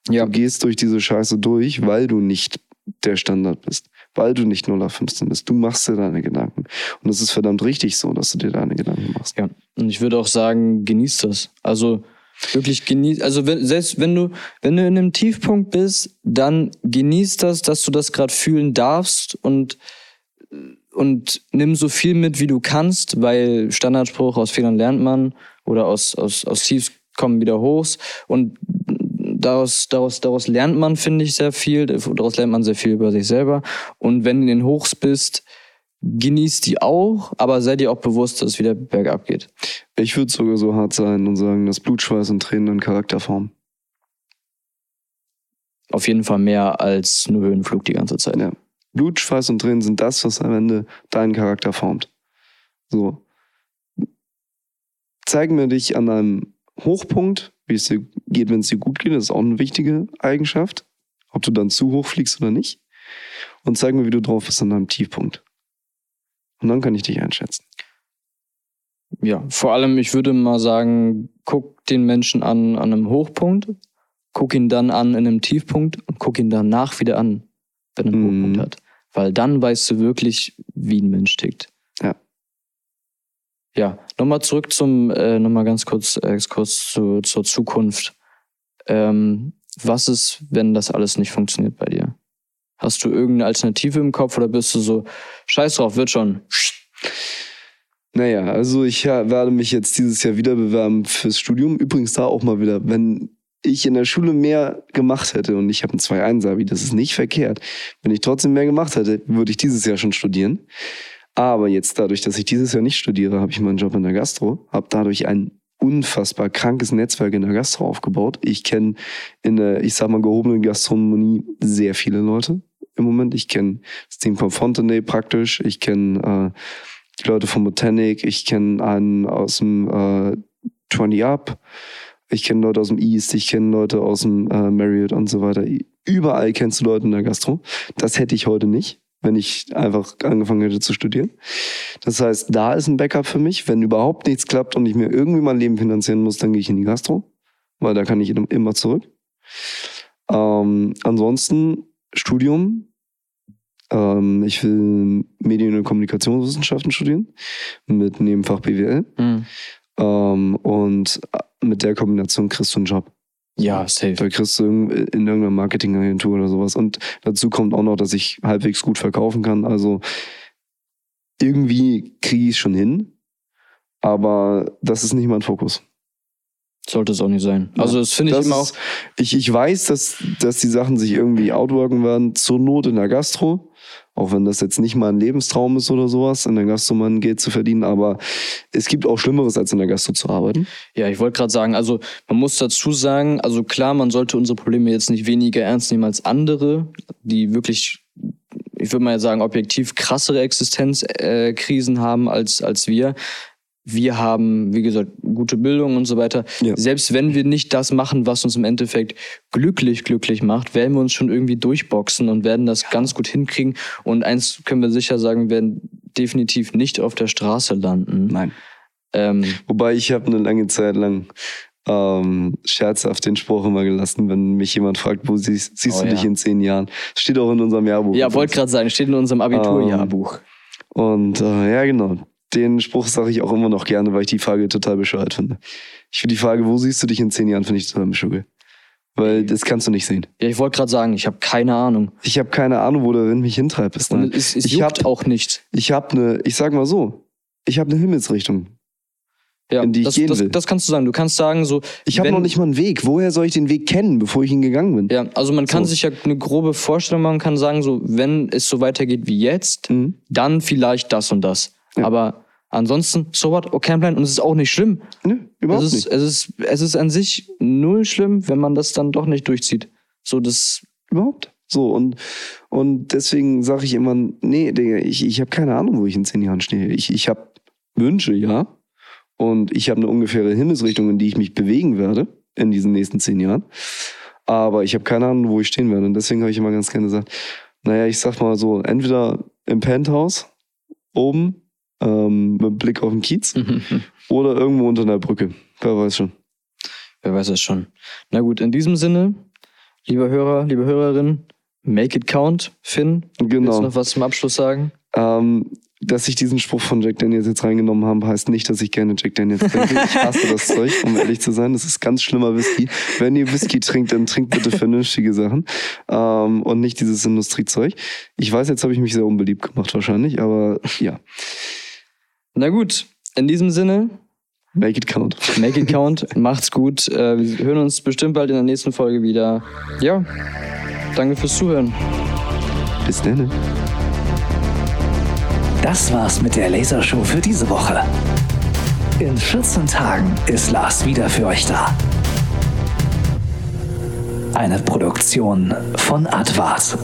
Ja. 0.10 0.26
Du 0.26 0.32
gehst 0.32 0.64
durch 0.64 0.76
diese 0.76 1.00
Scheiße 1.00 1.38
durch, 1.38 1.86
weil 1.86 2.08
du 2.08 2.20
nicht 2.20 2.60
der 3.04 3.18
Standard 3.18 3.62
bist. 3.62 3.90
Weil 4.16 4.34
du 4.34 4.46
nicht 4.46 4.68
0 4.68 4.82
auf 4.82 4.94
15 4.94 5.30
bist. 5.30 5.48
Du 5.48 5.54
machst 5.54 5.88
dir 5.88 5.96
deine 5.96 6.22
Gedanken. 6.22 6.64
Und 7.04 7.10
es 7.10 7.22
ist 7.22 7.32
verdammt 7.32 7.64
richtig 7.64 7.98
so, 7.98 8.14
dass 8.14 8.32
du 8.32 8.40
dir 8.40 8.52
deine 8.52 8.76
Gedanken 8.76 9.14
machst. 9.14 9.38
Ja, 9.38 9.50
und 9.78 9.90
ich 9.90 10.02
würde 10.02 10.18
auch 10.18 10.28
sagen, 10.28 10.86
genieß 10.86 11.18
das. 11.18 11.52
Also 11.62 12.04
wirklich 12.54 12.86
genieß, 12.86 13.22
also 13.22 13.46
wenn, 13.46 13.66
selbst 13.66 14.00
wenn 14.00 14.16
du, 14.16 14.30
wenn 14.62 14.76
du 14.76 14.86
in 14.86 14.98
einem 14.98 15.14
Tiefpunkt 15.14 15.72
bist, 15.72 16.18
dann 16.24 16.72
genieß 16.84 17.38
das, 17.38 17.62
dass 17.62 17.84
du 17.84 17.92
das 17.92 18.12
gerade 18.12 18.34
fühlen 18.34 18.74
darfst 18.74 19.36
und 19.42 19.78
und 20.94 21.42
nimm 21.52 21.76
so 21.76 21.90
viel 21.90 22.16
mit, 22.16 22.40
wie 22.40 22.48
du 22.48 22.60
kannst, 22.60 23.22
weil 23.22 23.72
Standardspruch 23.72 24.36
aus 24.36 24.50
Fehlern 24.50 24.78
lernt 24.78 25.00
man 25.00 25.36
oder 25.64 25.86
aus, 25.86 26.16
aus, 26.16 26.44
aus 26.46 26.64
Tiefs 26.64 26.92
kommen 27.16 27.40
wieder 27.40 27.60
Hochs 27.60 28.00
und 28.28 28.58
daraus, 29.38 29.88
daraus, 29.90 30.22
daraus 30.22 30.48
lernt 30.48 30.78
man, 30.78 30.96
finde 30.96 31.24
ich, 31.26 31.36
sehr 31.36 31.52
viel. 31.52 31.86
Daraus 31.86 32.38
lernt 32.38 32.52
man 32.52 32.64
sehr 32.64 32.76
viel 32.76 32.94
über 32.94 33.12
sich 33.12 33.28
selber. 33.28 33.62
Und 33.98 34.26
wenn 34.26 34.38
du 34.38 34.42
in 34.44 34.60
den 34.60 34.66
Hochs 34.66 34.96
bist, 34.96 35.44
genieß 36.02 36.62
die 36.62 36.82
auch, 36.82 37.34
aber 37.38 37.62
sei 37.62 37.76
dir 37.76 37.92
auch 37.92 38.00
bewusst, 38.00 38.42
dass 38.42 38.54
es 38.54 38.60
wieder 38.60 38.76
bergab 38.76 39.26
geht. 39.26 39.48
Ich 39.98 40.16
würde 40.16 40.32
sogar 40.32 40.58
so 40.58 40.74
hart 40.76 40.94
sein 40.94 41.28
und 41.28 41.36
sagen, 41.36 41.66
dass 41.66 41.80
Blut, 41.80 42.02
Schweiß 42.02 42.30
und 42.30 42.42
Tränen 42.42 42.70
einen 42.70 42.80
Charakter 42.80 43.20
formen. 43.20 43.52
Auf 45.92 46.08
jeden 46.08 46.24
Fall 46.24 46.40
mehr 46.40 46.82
als 46.82 47.30
nur 47.30 47.44
Höhenflug 47.44 47.86
die 47.86 47.94
ganze 47.94 48.18
Zeit. 48.18 48.38
Ja. 48.38 48.52
Blut, 48.94 49.20
Schweiß 49.20 49.50
und 49.50 49.60
Tränen 49.60 49.82
sind 49.82 50.00
das, 50.00 50.24
was 50.26 50.42
am 50.42 50.54
Ende 50.54 50.86
deinen 51.10 51.34
Charakter 51.34 51.72
formt. 51.74 52.12
So. 52.90 53.26
Zeig 55.26 55.52
mir 55.52 55.68
dich 55.68 55.96
an 55.96 56.10
einem 56.10 56.54
Hochpunkt, 56.82 57.54
wie 57.66 57.76
es 57.76 57.86
dir 57.86 58.06
geht, 58.28 58.50
wenn 58.50 58.60
es 58.60 58.68
dir 58.68 58.78
gut 58.78 59.00
geht. 59.00 59.14
Das 59.14 59.26
ist 59.26 59.32
auch 59.32 59.40
eine 59.40 59.60
wichtige 59.60 60.08
Eigenschaft. 60.20 60.86
Ob 61.32 61.42
du 61.42 61.52
dann 61.52 61.70
zu 61.70 61.92
hoch 61.92 62.06
fliegst 62.06 62.42
oder 62.42 62.52
nicht. 62.52 62.82
Und 63.64 63.78
zeig 63.78 63.96
mir, 63.96 64.06
wie 64.06 64.10
du 64.10 64.22
drauf 64.22 64.46
bist 64.46 64.62
an 64.62 64.72
einem 64.72 64.88
Tiefpunkt. 64.88 65.44
Und 66.62 66.70
dann 66.70 66.82
kann 66.82 66.96
ich 66.96 67.04
dich 67.04 67.22
einschätzen. 67.22 67.64
Ja, 69.22 69.44
vor 69.50 69.74
allem, 69.74 69.98
ich 69.98 70.14
würde 70.14 70.34
mal 70.34 70.60
sagen, 70.60 71.30
guck 71.46 71.86
den 71.86 72.04
Menschen 72.04 72.44
an 72.44 72.76
an 72.78 72.92
einem 72.94 73.10
Hochpunkt, 73.10 73.70
guck 74.34 74.54
ihn 74.54 74.70
dann 74.70 74.92
an 74.92 75.10
in 75.16 75.28
einem 75.28 75.42
Tiefpunkt 75.42 75.98
und 76.08 76.20
guck 76.20 76.40
ihn 76.40 76.50
danach 76.50 77.00
wieder 77.00 77.18
an, 77.18 77.44
wenn 77.96 78.08
er 78.08 78.14
einen 78.14 78.22
Mhm. 78.22 78.28
Hochpunkt 78.42 78.60
hat. 78.60 78.78
Weil 79.14 79.34
dann 79.34 79.62
weißt 79.62 79.90
du 79.92 80.00
wirklich, 80.00 80.58
wie 80.76 81.02
ein 81.02 81.10
Mensch 81.10 81.38
tickt. 81.38 81.70
Ja. 82.02 82.16
Ja, 83.76 83.98
nochmal 84.20 84.42
zurück 84.42 84.74
zum, 84.74 85.12
äh, 85.12 85.40
nochmal 85.40 85.64
ganz 85.64 85.86
kurz, 85.86 86.18
äh, 86.18 86.38
kurz 86.50 86.92
zu, 86.92 87.22
zur 87.22 87.44
Zukunft. 87.44 88.16
Ähm, 88.88 89.54
was 89.84 90.08
ist, 90.08 90.44
wenn 90.50 90.74
das 90.74 90.92
alles 90.92 91.18
nicht 91.18 91.32
funktioniert 91.32 91.78
bei 91.78 91.86
dir? 91.86 92.17
Hast 92.78 93.04
du 93.04 93.10
irgendeine 93.10 93.46
Alternative 93.46 94.00
im 94.00 94.12
Kopf 94.12 94.38
oder 94.38 94.48
bist 94.48 94.74
du 94.76 94.80
so, 94.80 95.04
scheiß 95.48 95.76
drauf, 95.76 95.96
wird 95.96 96.10
schon? 96.10 96.42
Naja, 98.14 98.46
also 98.46 98.84
ich 98.84 99.06
werde 99.06 99.52
mich 99.52 99.72
jetzt 99.72 99.98
dieses 99.98 100.24
Jahr 100.24 100.38
wieder 100.38 100.56
bewerben 100.56 101.06
fürs 101.06 101.40
Studium. 101.40 101.78
Übrigens 101.78 102.14
da 102.14 102.26
auch 102.26 102.44
mal 102.44 102.60
wieder, 102.60 102.88
wenn 102.88 103.30
ich 103.64 103.86
in 103.86 103.96
der 103.96 104.06
Schule 104.06 104.34
mehr 104.34 104.84
gemacht 104.94 105.34
hätte 105.34 105.58
und 105.58 105.70
ich 105.70 105.84
habe 105.84 105.94
ein 105.94 106.00
2-1-Abi, 106.00 106.66
das 106.66 106.84
ist 106.84 106.94
nicht 106.94 107.16
verkehrt. 107.16 107.60
Wenn 108.02 108.12
ich 108.12 108.22
trotzdem 108.22 108.54
mehr 108.54 108.66
gemacht 108.66 108.96
hätte, 108.96 109.22
würde 109.28 109.52
ich 109.52 109.58
dieses 109.58 109.86
Jahr 109.86 109.98
schon 109.98 110.14
studieren. 110.14 110.68
Aber 111.36 111.68
jetzt 111.68 112.00
dadurch, 112.00 112.22
dass 112.22 112.38
ich 112.38 112.46
dieses 112.46 112.74
Jahr 112.74 112.82
nicht 112.82 112.98
studiere, 112.98 113.40
habe 113.40 113.52
ich 113.52 113.60
meinen 113.60 113.78
Job 113.78 113.94
in 113.94 114.04
der 114.04 114.14
Gastro, 114.14 114.68
habe 114.72 114.88
dadurch 114.90 115.28
ein 115.28 115.60
unfassbar 115.80 116.50
krankes 116.50 116.92
Netzwerk 116.92 117.36
in 117.36 117.44
der 117.44 117.54
Gastro 117.54 117.88
aufgebaut. 117.88 118.40
Ich 118.42 118.64
kenne 118.64 118.96
in 119.44 119.58
der, 119.58 119.84
ich 119.84 119.94
sag 119.94 120.10
mal, 120.10 120.22
gehobenen 120.22 120.64
Gastronomie 120.64 121.44
sehr 121.62 121.94
viele 121.94 122.20
Leute 122.20 122.64
im 122.98 123.06
Moment. 123.06 123.34
Ich 123.34 123.48
kenne 123.48 123.80
das 124.08 124.18
Team 124.20 124.36
von 124.38 124.52
Fontenay 124.52 125.02
praktisch. 125.02 125.62
Ich 125.62 125.80
kenne 125.80 126.54
äh, 126.54 126.60
die 127.22 127.28
Leute 127.28 127.48
von 127.48 127.64
Botanic. 127.64 128.24
Ich 128.24 128.46
kenne 128.46 128.84
einen 128.84 129.26
aus 129.26 129.58
dem 129.58 129.90
äh, 129.90 130.38
20 130.94 131.26
Up. 131.26 131.60
Ich 132.30 132.44
kenne 132.44 132.62
Leute 132.62 132.82
aus 132.82 132.90
dem 132.90 132.98
East. 132.98 133.34
Ich 133.34 133.48
kenne 133.48 133.72
Leute 133.72 134.02
aus 134.02 134.22
dem 134.22 134.50
äh, 134.52 134.70
Marriott 134.70 135.14
und 135.14 135.30
so 135.30 135.42
weiter. 135.42 135.64
Überall 136.06 136.54
kennst 136.54 136.82
du 136.82 136.86
Leute 136.86 137.06
in 137.06 137.12
der 137.12 137.24
Gastro. 137.24 137.62
Das 137.98 138.20
hätte 138.20 138.36
ich 138.36 138.48
heute 138.48 138.68
nicht, 138.68 139.02
wenn 139.22 139.36
ich 139.36 139.66
einfach 139.76 140.16
angefangen 140.24 140.62
hätte 140.62 140.80
zu 140.80 140.94
studieren. 140.94 141.32
Das 142.02 142.20
heißt, 142.20 142.48
da 142.54 142.74
ist 142.74 142.88
ein 142.88 142.98
Backup 142.98 143.26
für 143.26 143.40
mich. 143.40 143.68
Wenn 143.68 143.82
überhaupt 143.82 144.28
nichts 144.28 144.46
klappt 144.46 144.76
und 144.76 144.86
ich 144.86 144.96
mir 144.96 145.12
irgendwie 145.12 145.42
mein 145.42 145.60
Leben 145.60 145.78
finanzieren 145.78 146.24
muss, 146.24 146.38
dann 146.38 146.54
gehe 146.54 146.60
ich 146.60 146.70
in 146.70 146.78
die 146.78 146.84
Gastro, 146.84 147.24
weil 147.80 147.94
da 147.94 148.04
kann 148.04 148.22
ich 148.22 148.30
immer 148.30 148.74
zurück. 148.74 149.04
Ähm, 150.30 150.94
ansonsten 151.04 151.87
Studium. 152.14 152.94
Ähm, 153.92 154.44
ich 154.44 154.64
will 154.64 155.26
Medien- 155.40 155.78
und 155.78 155.84
Kommunikationswissenschaften 155.84 156.92
studieren 156.92 157.34
mit 157.86 158.20
Nebenfach 158.20 158.60
BWL. 158.60 159.06
Hm. 159.18 159.46
Ähm, 160.00 160.56
und 160.58 161.20
mit 161.64 161.84
der 161.84 161.96
Kombination 161.96 162.50
kriegst 162.50 162.76
du 162.76 162.80
einen 162.80 162.86
Job. 162.86 163.12
Ja, 163.60 163.88
safe. 163.88 164.14
Da 164.14 164.30
kriegst 164.30 164.60
du 164.60 164.66
in 164.66 164.90
in 164.90 165.28
irgendeiner 165.28 165.50
Marketingagentur 165.50 166.36
oder 166.36 166.48
sowas. 166.48 166.76
Und 166.76 167.00
dazu 167.24 167.50
kommt 167.50 167.74
auch 167.74 167.82
noch, 167.82 167.96
dass 167.96 168.14
ich 168.14 168.38
halbwegs 168.44 168.82
gut 168.84 169.00
verkaufen 169.00 169.42
kann. 169.42 169.66
Also 169.66 170.02
irgendwie 171.42 172.18
kriege 172.22 172.44
ich 172.44 172.50
es 172.52 172.58
schon 172.58 172.76
hin. 172.76 173.14
Aber 174.02 174.78
das 174.82 175.04
ist 175.04 175.14
nicht 175.14 175.28
mein 175.28 175.42
Fokus. 175.42 175.84
Sollte 176.90 177.12
es 177.12 177.22
auch 177.22 177.28
nicht 177.28 177.44
sein. 177.44 177.70
Also 177.78 178.00
das 178.00 178.14
finde 178.14 178.32
ich 178.32 178.38
Das 178.38 178.46
immer 178.46 178.56
auch. 178.56 178.72
Ich, 179.18 179.36
ich 179.36 179.52
weiß, 179.52 179.86
dass, 179.86 180.18
dass 180.40 180.60
die 180.60 180.68
Sachen 180.68 180.98
sich 180.98 181.12
irgendwie 181.12 181.52
outworken 181.52 182.04
werden, 182.04 182.36
zur 182.36 182.60
Not 182.60 182.88
in 182.88 182.96
der 182.96 183.10
Gastro. 183.10 183.72
Auch 184.16 184.32
wenn 184.32 184.46
das 184.46 184.62
jetzt 184.62 184.80
nicht 184.80 184.96
mal 184.96 185.10
ein 185.10 185.20
Lebenstraum 185.20 185.78
ist 185.78 185.92
oder 185.92 186.08
sowas, 186.08 186.48
in 186.48 186.56
der 186.56 186.66
Gastro 186.66 186.96
mal 186.96 187.08
ein 187.08 187.22
Geld 187.22 187.40
zu 187.40 187.52
verdienen. 187.52 187.84
Aber 187.84 188.18
es 188.72 188.88
gibt 188.88 189.06
auch 189.06 189.18
Schlimmeres, 189.18 189.58
als 189.58 189.72
in 189.72 189.78
der 189.78 189.86
Gastro 189.86 190.14
zu 190.14 190.30
arbeiten. 190.30 190.66
Ja, 190.96 191.08
ich 191.08 191.20
wollte 191.20 191.38
gerade 191.38 191.52
sagen, 191.52 191.76
also 191.76 192.00
man 192.28 192.40
muss 192.40 192.58
dazu 192.58 192.94
sagen, 192.94 193.40
also 193.42 193.64
klar, 193.64 193.94
man 193.94 194.10
sollte 194.10 194.38
unsere 194.38 194.56
Probleme 194.56 194.90
jetzt 194.90 195.12
nicht 195.12 195.28
weniger 195.28 195.62
ernst 195.62 195.92
nehmen 195.92 196.04
als 196.04 196.26
andere, 196.26 196.88
die 197.22 197.54
wirklich, 197.54 198.04
ich 198.80 198.92
würde 198.92 199.04
mal 199.04 199.20
sagen, 199.20 199.42
objektiv 199.42 199.94
krassere 199.94 200.40
Existenzkrisen 200.42 201.98
äh, 201.98 202.00
haben 202.00 202.28
als, 202.28 202.64
als 202.64 202.88
wir. 202.88 203.14
Wir 203.90 204.18
haben, 204.18 204.74
wie 204.74 204.82
gesagt, 204.82 205.12
gute 205.22 205.56
Bildung 205.56 205.96
und 205.96 206.04
so 206.06 206.18
weiter. 206.18 206.44
Ja. 206.60 206.76
Selbst 206.76 207.14
wenn 207.14 207.34
wir 207.34 207.46
nicht 207.46 207.74
das 207.74 207.94
machen, 207.94 208.26
was 208.26 208.44
uns 208.44 208.58
im 208.58 208.66
Endeffekt 208.66 209.18
glücklich, 209.52 210.04
glücklich 210.04 210.44
macht, 210.44 210.76
werden 210.76 210.94
wir 210.94 211.00
uns 211.00 211.14
schon 211.14 211.30
irgendwie 211.30 211.56
durchboxen 211.56 212.28
und 212.28 212.44
werden 212.44 212.66
das 212.66 212.90
ganz 212.90 213.14
gut 213.16 213.28
hinkriegen. 213.28 213.76
Und 214.04 214.24
eins 214.24 214.62
können 214.66 214.82
wir 214.82 214.90
sicher 214.90 215.18
sagen, 215.20 215.50
wir 215.50 215.56
werden 215.56 215.90
definitiv 216.18 216.74
nicht 216.74 217.00
auf 217.00 217.16
der 217.16 217.28
Straße 217.28 217.76
landen. 217.76 218.28
Nein. 218.28 218.52
Ähm, 219.14 219.46
Wobei 219.68 219.94
ich 219.94 220.12
habe 220.12 220.28
eine 220.28 220.40
lange 220.40 220.68
Zeit 220.68 220.98
lang 220.98 221.28
ähm, 221.88 222.56
scherzhaft 222.66 223.26
den 223.26 223.38
Spruch 223.38 223.66
immer 223.66 223.86
gelassen, 223.86 224.28
wenn 224.28 224.56
mich 224.56 224.76
jemand 224.76 224.98
fragt, 224.98 225.30
wo 225.30 225.38
siehst, 225.38 225.78
siehst 225.78 226.02
Oh, 226.02 226.04
du 226.04 226.10
dich 226.10 226.24
ja. 226.24 226.28
in 226.28 226.36
zehn 226.36 226.60
Jahren? 226.60 226.90
Steht 227.18 227.38
auch 227.40 227.52
in 227.54 227.62
unserem 227.62 227.88
Jahrbuch. 227.88 228.16
Ja, 228.16 228.34
wollte 228.34 228.54
gerade 228.54 228.70
sagen, 228.70 228.90
steht 228.90 229.08
in 229.08 229.14
unserem 229.14 229.40
Abiturjahrbuch. 229.40 230.40
Und 230.90 231.40
äh, 231.40 231.74
ja, 231.74 231.86
genau. 231.86 232.18
Den 232.54 232.80
Spruch 232.80 233.08
sage 233.08 233.30
ich 233.30 233.42
auch 233.42 233.52
immer 233.52 233.70
noch 233.70 233.86
gerne, 233.86 234.14
weil 234.14 234.22
ich 234.22 234.28
die 234.28 234.40
Frage 234.40 234.70
total 234.70 234.98
bescheuert 234.98 235.34
finde. 235.34 235.58
Ich 236.12 236.20
finde 236.20 236.34
die 236.36 236.40
Frage, 236.40 236.66
wo 236.66 236.78
siehst 236.78 237.02
du 237.04 237.08
dich 237.08 237.20
in 237.20 237.30
zehn 237.30 237.48
Jahren, 237.50 237.64
finde 237.66 237.80
ich 237.80 237.88
total 237.92 238.08
bescheuert. 238.08 238.46
Weil 239.16 239.44
das 239.46 239.66
kannst 239.66 239.88
du 239.88 239.92
nicht 239.92 240.06
sehen. 240.06 240.28
Ja, 240.40 240.48
ich 240.48 240.58
wollte 240.60 240.78
gerade 240.78 240.92
sagen, 240.92 241.14
ich 241.14 241.26
habe 241.26 241.38
keine 241.40 241.74
Ahnung. 241.76 242.12
Ich 242.22 242.38
habe 242.38 242.50
keine 242.50 242.80
Ahnung, 242.80 243.04
wo 243.04 243.12
der 243.14 243.26
Wind 243.28 243.42
mich 243.42 243.56
hintreibt. 243.56 243.96
Bis 243.98 244.10
Und 244.12 244.20
dahin. 244.20 244.34
es, 244.34 244.56
es 244.56 244.66
ich 244.66 244.82
habe 244.82 245.06
auch 245.06 245.26
nicht. 245.26 245.64
ich 245.72 245.92
hab 245.92 246.14
eine, 246.14 246.40
ich 246.46 246.56
sag 246.56 246.72
mal 246.72 246.86
so, 246.86 247.26
ich 247.66 247.80
habe 247.80 247.90
eine 247.92 248.00
Himmelsrichtung. 248.00 248.68
Ja, 249.70 249.84
in 249.84 249.92
die 249.92 250.00
ich 250.02 250.06
das, 250.06 250.16
gehen 250.16 250.28
das, 250.28 250.40
will. 250.40 250.50
das 250.50 250.66
kannst 250.66 250.88
du 250.88 250.92
sagen. 250.92 251.04
Du 251.06 251.12
kannst 251.12 251.36
sagen, 251.36 251.66
so. 251.66 251.82
ich 252.06 252.20
habe 252.20 252.32
noch 252.32 252.40
nicht 252.40 252.56
mal 252.58 252.64
einen 252.64 252.78
Weg. 252.78 253.06
Woher 253.06 253.32
soll 253.32 253.48
ich 253.48 253.54
den 253.54 253.68
Weg 253.68 253.86
kennen, 253.88 254.18
bevor 254.20 254.44
ich 254.44 254.52
ihn 254.52 254.62
gegangen 254.62 254.96
bin? 254.96 255.08
Ja, 255.12 255.26
also 255.34 255.52
man 255.52 255.66
kann 255.66 255.84
So. 255.84 255.90
sich 255.90 256.04
ja 256.04 256.12
eine 256.24 256.38
grobe 256.38 256.74
Vorstellung 256.74 257.24
machen, 257.24 257.40
kann 257.40 257.58
sagen, 257.58 257.84
so, 257.84 258.00
wenn 258.04 258.48
es 258.50 258.70
so 258.70 258.80
weitergeht 258.80 259.28
wie 259.28 259.40
jetzt, 259.40 259.90
Mhm. 259.90 260.14
dann 260.30 260.62
vielleicht 260.62 261.12
das 261.12 261.32
und 261.34 261.42
das. 261.42 261.74
Aber 262.04 262.46
ansonsten, 262.70 263.28
so 263.32 263.52
what, 263.52 263.74
okay, 263.74 263.92
kein 263.92 264.00
Plan. 264.00 264.16
Und 264.16 264.24
es 264.24 264.32
ist 264.32 264.40
auch 264.40 264.56
nicht 264.56 264.72
schlimm. 264.72 265.02
Nö, 265.24 265.38
überhaupt 265.60 265.86
es, 265.86 265.94
ist, 265.94 266.06
nicht. 266.06 266.14
es, 266.14 266.24
ist, 266.24 266.54
es 266.60 266.82
ist 266.82 266.96
an 266.96 267.10
sich 267.10 267.50
null 267.60 268.06
schlimm, 268.06 268.48
wenn 268.48 268.60
man 268.60 268.76
das 268.76 268.94
dann 268.94 269.12
doch 269.12 269.26
nicht 269.26 269.48
durchzieht. 269.48 269.90
So, 270.24 270.40
das, 270.40 270.82
Überhaupt. 271.10 271.54
So, 271.68 271.92
und, 271.94 272.16
und 272.70 273.14
deswegen 273.14 273.62
sage 273.64 273.86
ich 273.86 273.94
immer, 273.94 274.16
nee, 274.16 274.72
Digga, 274.72 274.98
ich, 274.98 275.26
ich 275.26 275.40
habe 275.42 275.50
keine 275.50 275.76
Ahnung, 275.76 276.00
wo 276.00 276.06
ich 276.06 276.16
in 276.16 276.26
zehn 276.26 276.42
Jahren 276.42 276.62
stehe. 276.62 276.88
Ich, 276.88 277.14
ich 277.14 277.28
habe 277.28 277.52
Wünsche, 277.96 278.34
ja. 278.34 278.68
Und 279.38 279.76
ich 279.76 279.90
habe 279.90 280.02
eine 280.02 280.08
ungefähre 280.08 280.54
Himmelsrichtung, 280.54 281.10
in 281.10 281.18
die 281.18 281.28
ich 281.28 281.38
mich 281.38 281.54
bewegen 281.54 281.98
werde 281.98 282.28
in 282.56 282.72
diesen 282.72 282.92
nächsten 282.92 283.20
zehn 283.20 283.40
Jahren. 283.40 283.66
Aber 284.46 284.84
ich 284.84 284.96
habe 284.96 285.04
keine 285.04 285.28
Ahnung, 285.28 285.50
wo 285.50 285.60
ich 285.60 285.68
stehen 285.68 285.92
werde. 285.92 286.06
Und 286.06 286.14
deswegen 286.14 286.42
habe 286.42 286.52
ich 286.52 286.58
immer 286.58 286.72
ganz 286.72 286.90
gerne 286.90 287.08
gesagt, 287.08 287.32
naja, 287.84 288.08
ich 288.08 288.18
sag 288.18 288.40
mal 288.40 288.56
so, 288.56 288.82
entweder 288.82 289.44
im 289.66 289.82
Penthouse 289.82 290.48
oben 291.14 291.67
ähm, 292.02 292.58
mit 292.58 292.80
Blick 292.80 293.02
auf 293.04 293.12
den 293.12 293.22
Kiez 293.22 293.54
oder 294.30 294.56
irgendwo 294.56 294.88
unter 294.88 295.02
einer 295.04 295.20
Brücke. 295.20 295.52
Wer 295.82 295.98
weiß 295.98 296.16
schon. 296.18 296.32
wer 297.22 297.34
weiß 297.34 297.50
es 297.50 297.62
schon. 297.62 297.88
Na 298.32 298.42
gut, 298.42 298.62
in 298.62 298.72
diesem 298.72 298.96
Sinne, 298.96 299.34
lieber 300.06 300.30
Hörer, 300.30 300.66
liebe 300.66 300.86
Hörerin, 300.86 301.46
make 301.84 302.18
it 302.18 302.28
count. 302.28 302.72
Finn, 302.82 303.26
willst 303.40 303.52
Genau. 303.52 303.78
du 303.78 303.82
noch 303.88 303.96
was 303.96 304.10
zum 304.10 304.24
Abschluss 304.24 304.56
sagen? 304.56 304.92
Ähm, 305.16 305.72
dass 306.00 306.28
ich 306.28 306.36
diesen 306.36 306.60
Spruch 306.60 306.82
von 306.82 307.02
Jack 307.02 307.18
Daniels 307.18 307.48
jetzt 307.48 307.64
reingenommen 307.64 308.06
habe, 308.06 308.28
heißt 308.28 308.50
nicht, 308.50 308.70
dass 308.70 308.82
ich 308.82 308.92
gerne 308.92 309.16
Jack 309.18 309.34
Daniels 309.34 309.62
trinke. 309.62 309.96
Ich 309.96 310.16
hasse 310.16 310.48
das 310.48 310.68
Zeug, 310.76 310.92
um 311.04 311.18
ehrlich 311.18 311.40
zu 311.42 311.52
sein. 311.52 311.74
Das 311.74 311.86
ist 311.86 312.00
ganz 312.00 312.22
schlimmer 312.22 312.56
Whisky. 312.56 312.88
Wenn 313.18 313.36
ihr 313.36 313.52
Whisky 313.52 313.80
trinkt, 313.80 314.12
dann 314.12 314.28
trinkt 314.28 314.52
bitte 314.52 314.70
vernünftige 314.70 315.34
Sachen 315.34 315.66
ähm, 316.08 316.62
und 316.62 316.82
nicht 316.82 317.00
dieses 317.00 317.26
Industriezeug. 317.26 317.94
Ich 318.38 318.52
weiß, 318.52 318.70
jetzt 318.70 318.84
habe 318.84 318.94
ich 318.94 319.00
mich 319.00 319.14
sehr 319.14 319.26
unbeliebt 319.26 319.64
gemacht 319.74 319.92
wahrscheinlich, 319.96 320.40
aber 320.40 320.80
ja, 321.00 321.20
Na 322.58 322.70
gut, 322.70 323.06
in 323.36 323.48
diesem 323.48 323.70
Sinne, 323.70 324.10
make 324.74 324.98
it 324.98 325.06
count. 325.06 325.38
make 325.60 325.80
it 325.80 325.88
count, 325.88 326.26
macht's 326.36 326.72
gut. 326.72 327.08
Äh, 327.08 327.38
wir 327.38 327.66
hören 327.66 327.78
uns 327.78 328.02
bestimmt 328.02 328.34
bald 328.34 328.50
in 328.50 328.56
der 328.56 328.64
nächsten 328.64 328.92
Folge 328.92 329.22
wieder. 329.22 329.64
Ja, 330.02 330.26
danke 331.16 331.36
fürs 331.36 331.56
Zuhören. 331.56 331.94
Bis 333.06 333.22
dann. 333.22 333.52
Das 335.84 336.12
war's 336.12 336.42
mit 336.42 336.56
der 336.56 336.72
Lasershow 336.72 337.24
für 337.24 337.42
diese 337.42 337.70
Woche. 337.70 338.04
In 339.20 339.38
14 339.38 339.86
Tagen 339.86 340.34
ist 340.48 340.72
Lars 340.72 341.06
wieder 341.06 341.30
für 341.30 341.46
euch 341.46 341.68
da. 341.68 341.96
Eine 344.56 344.80
Produktion 344.80 345.76
von 345.96 346.26
Advart. 346.26 346.98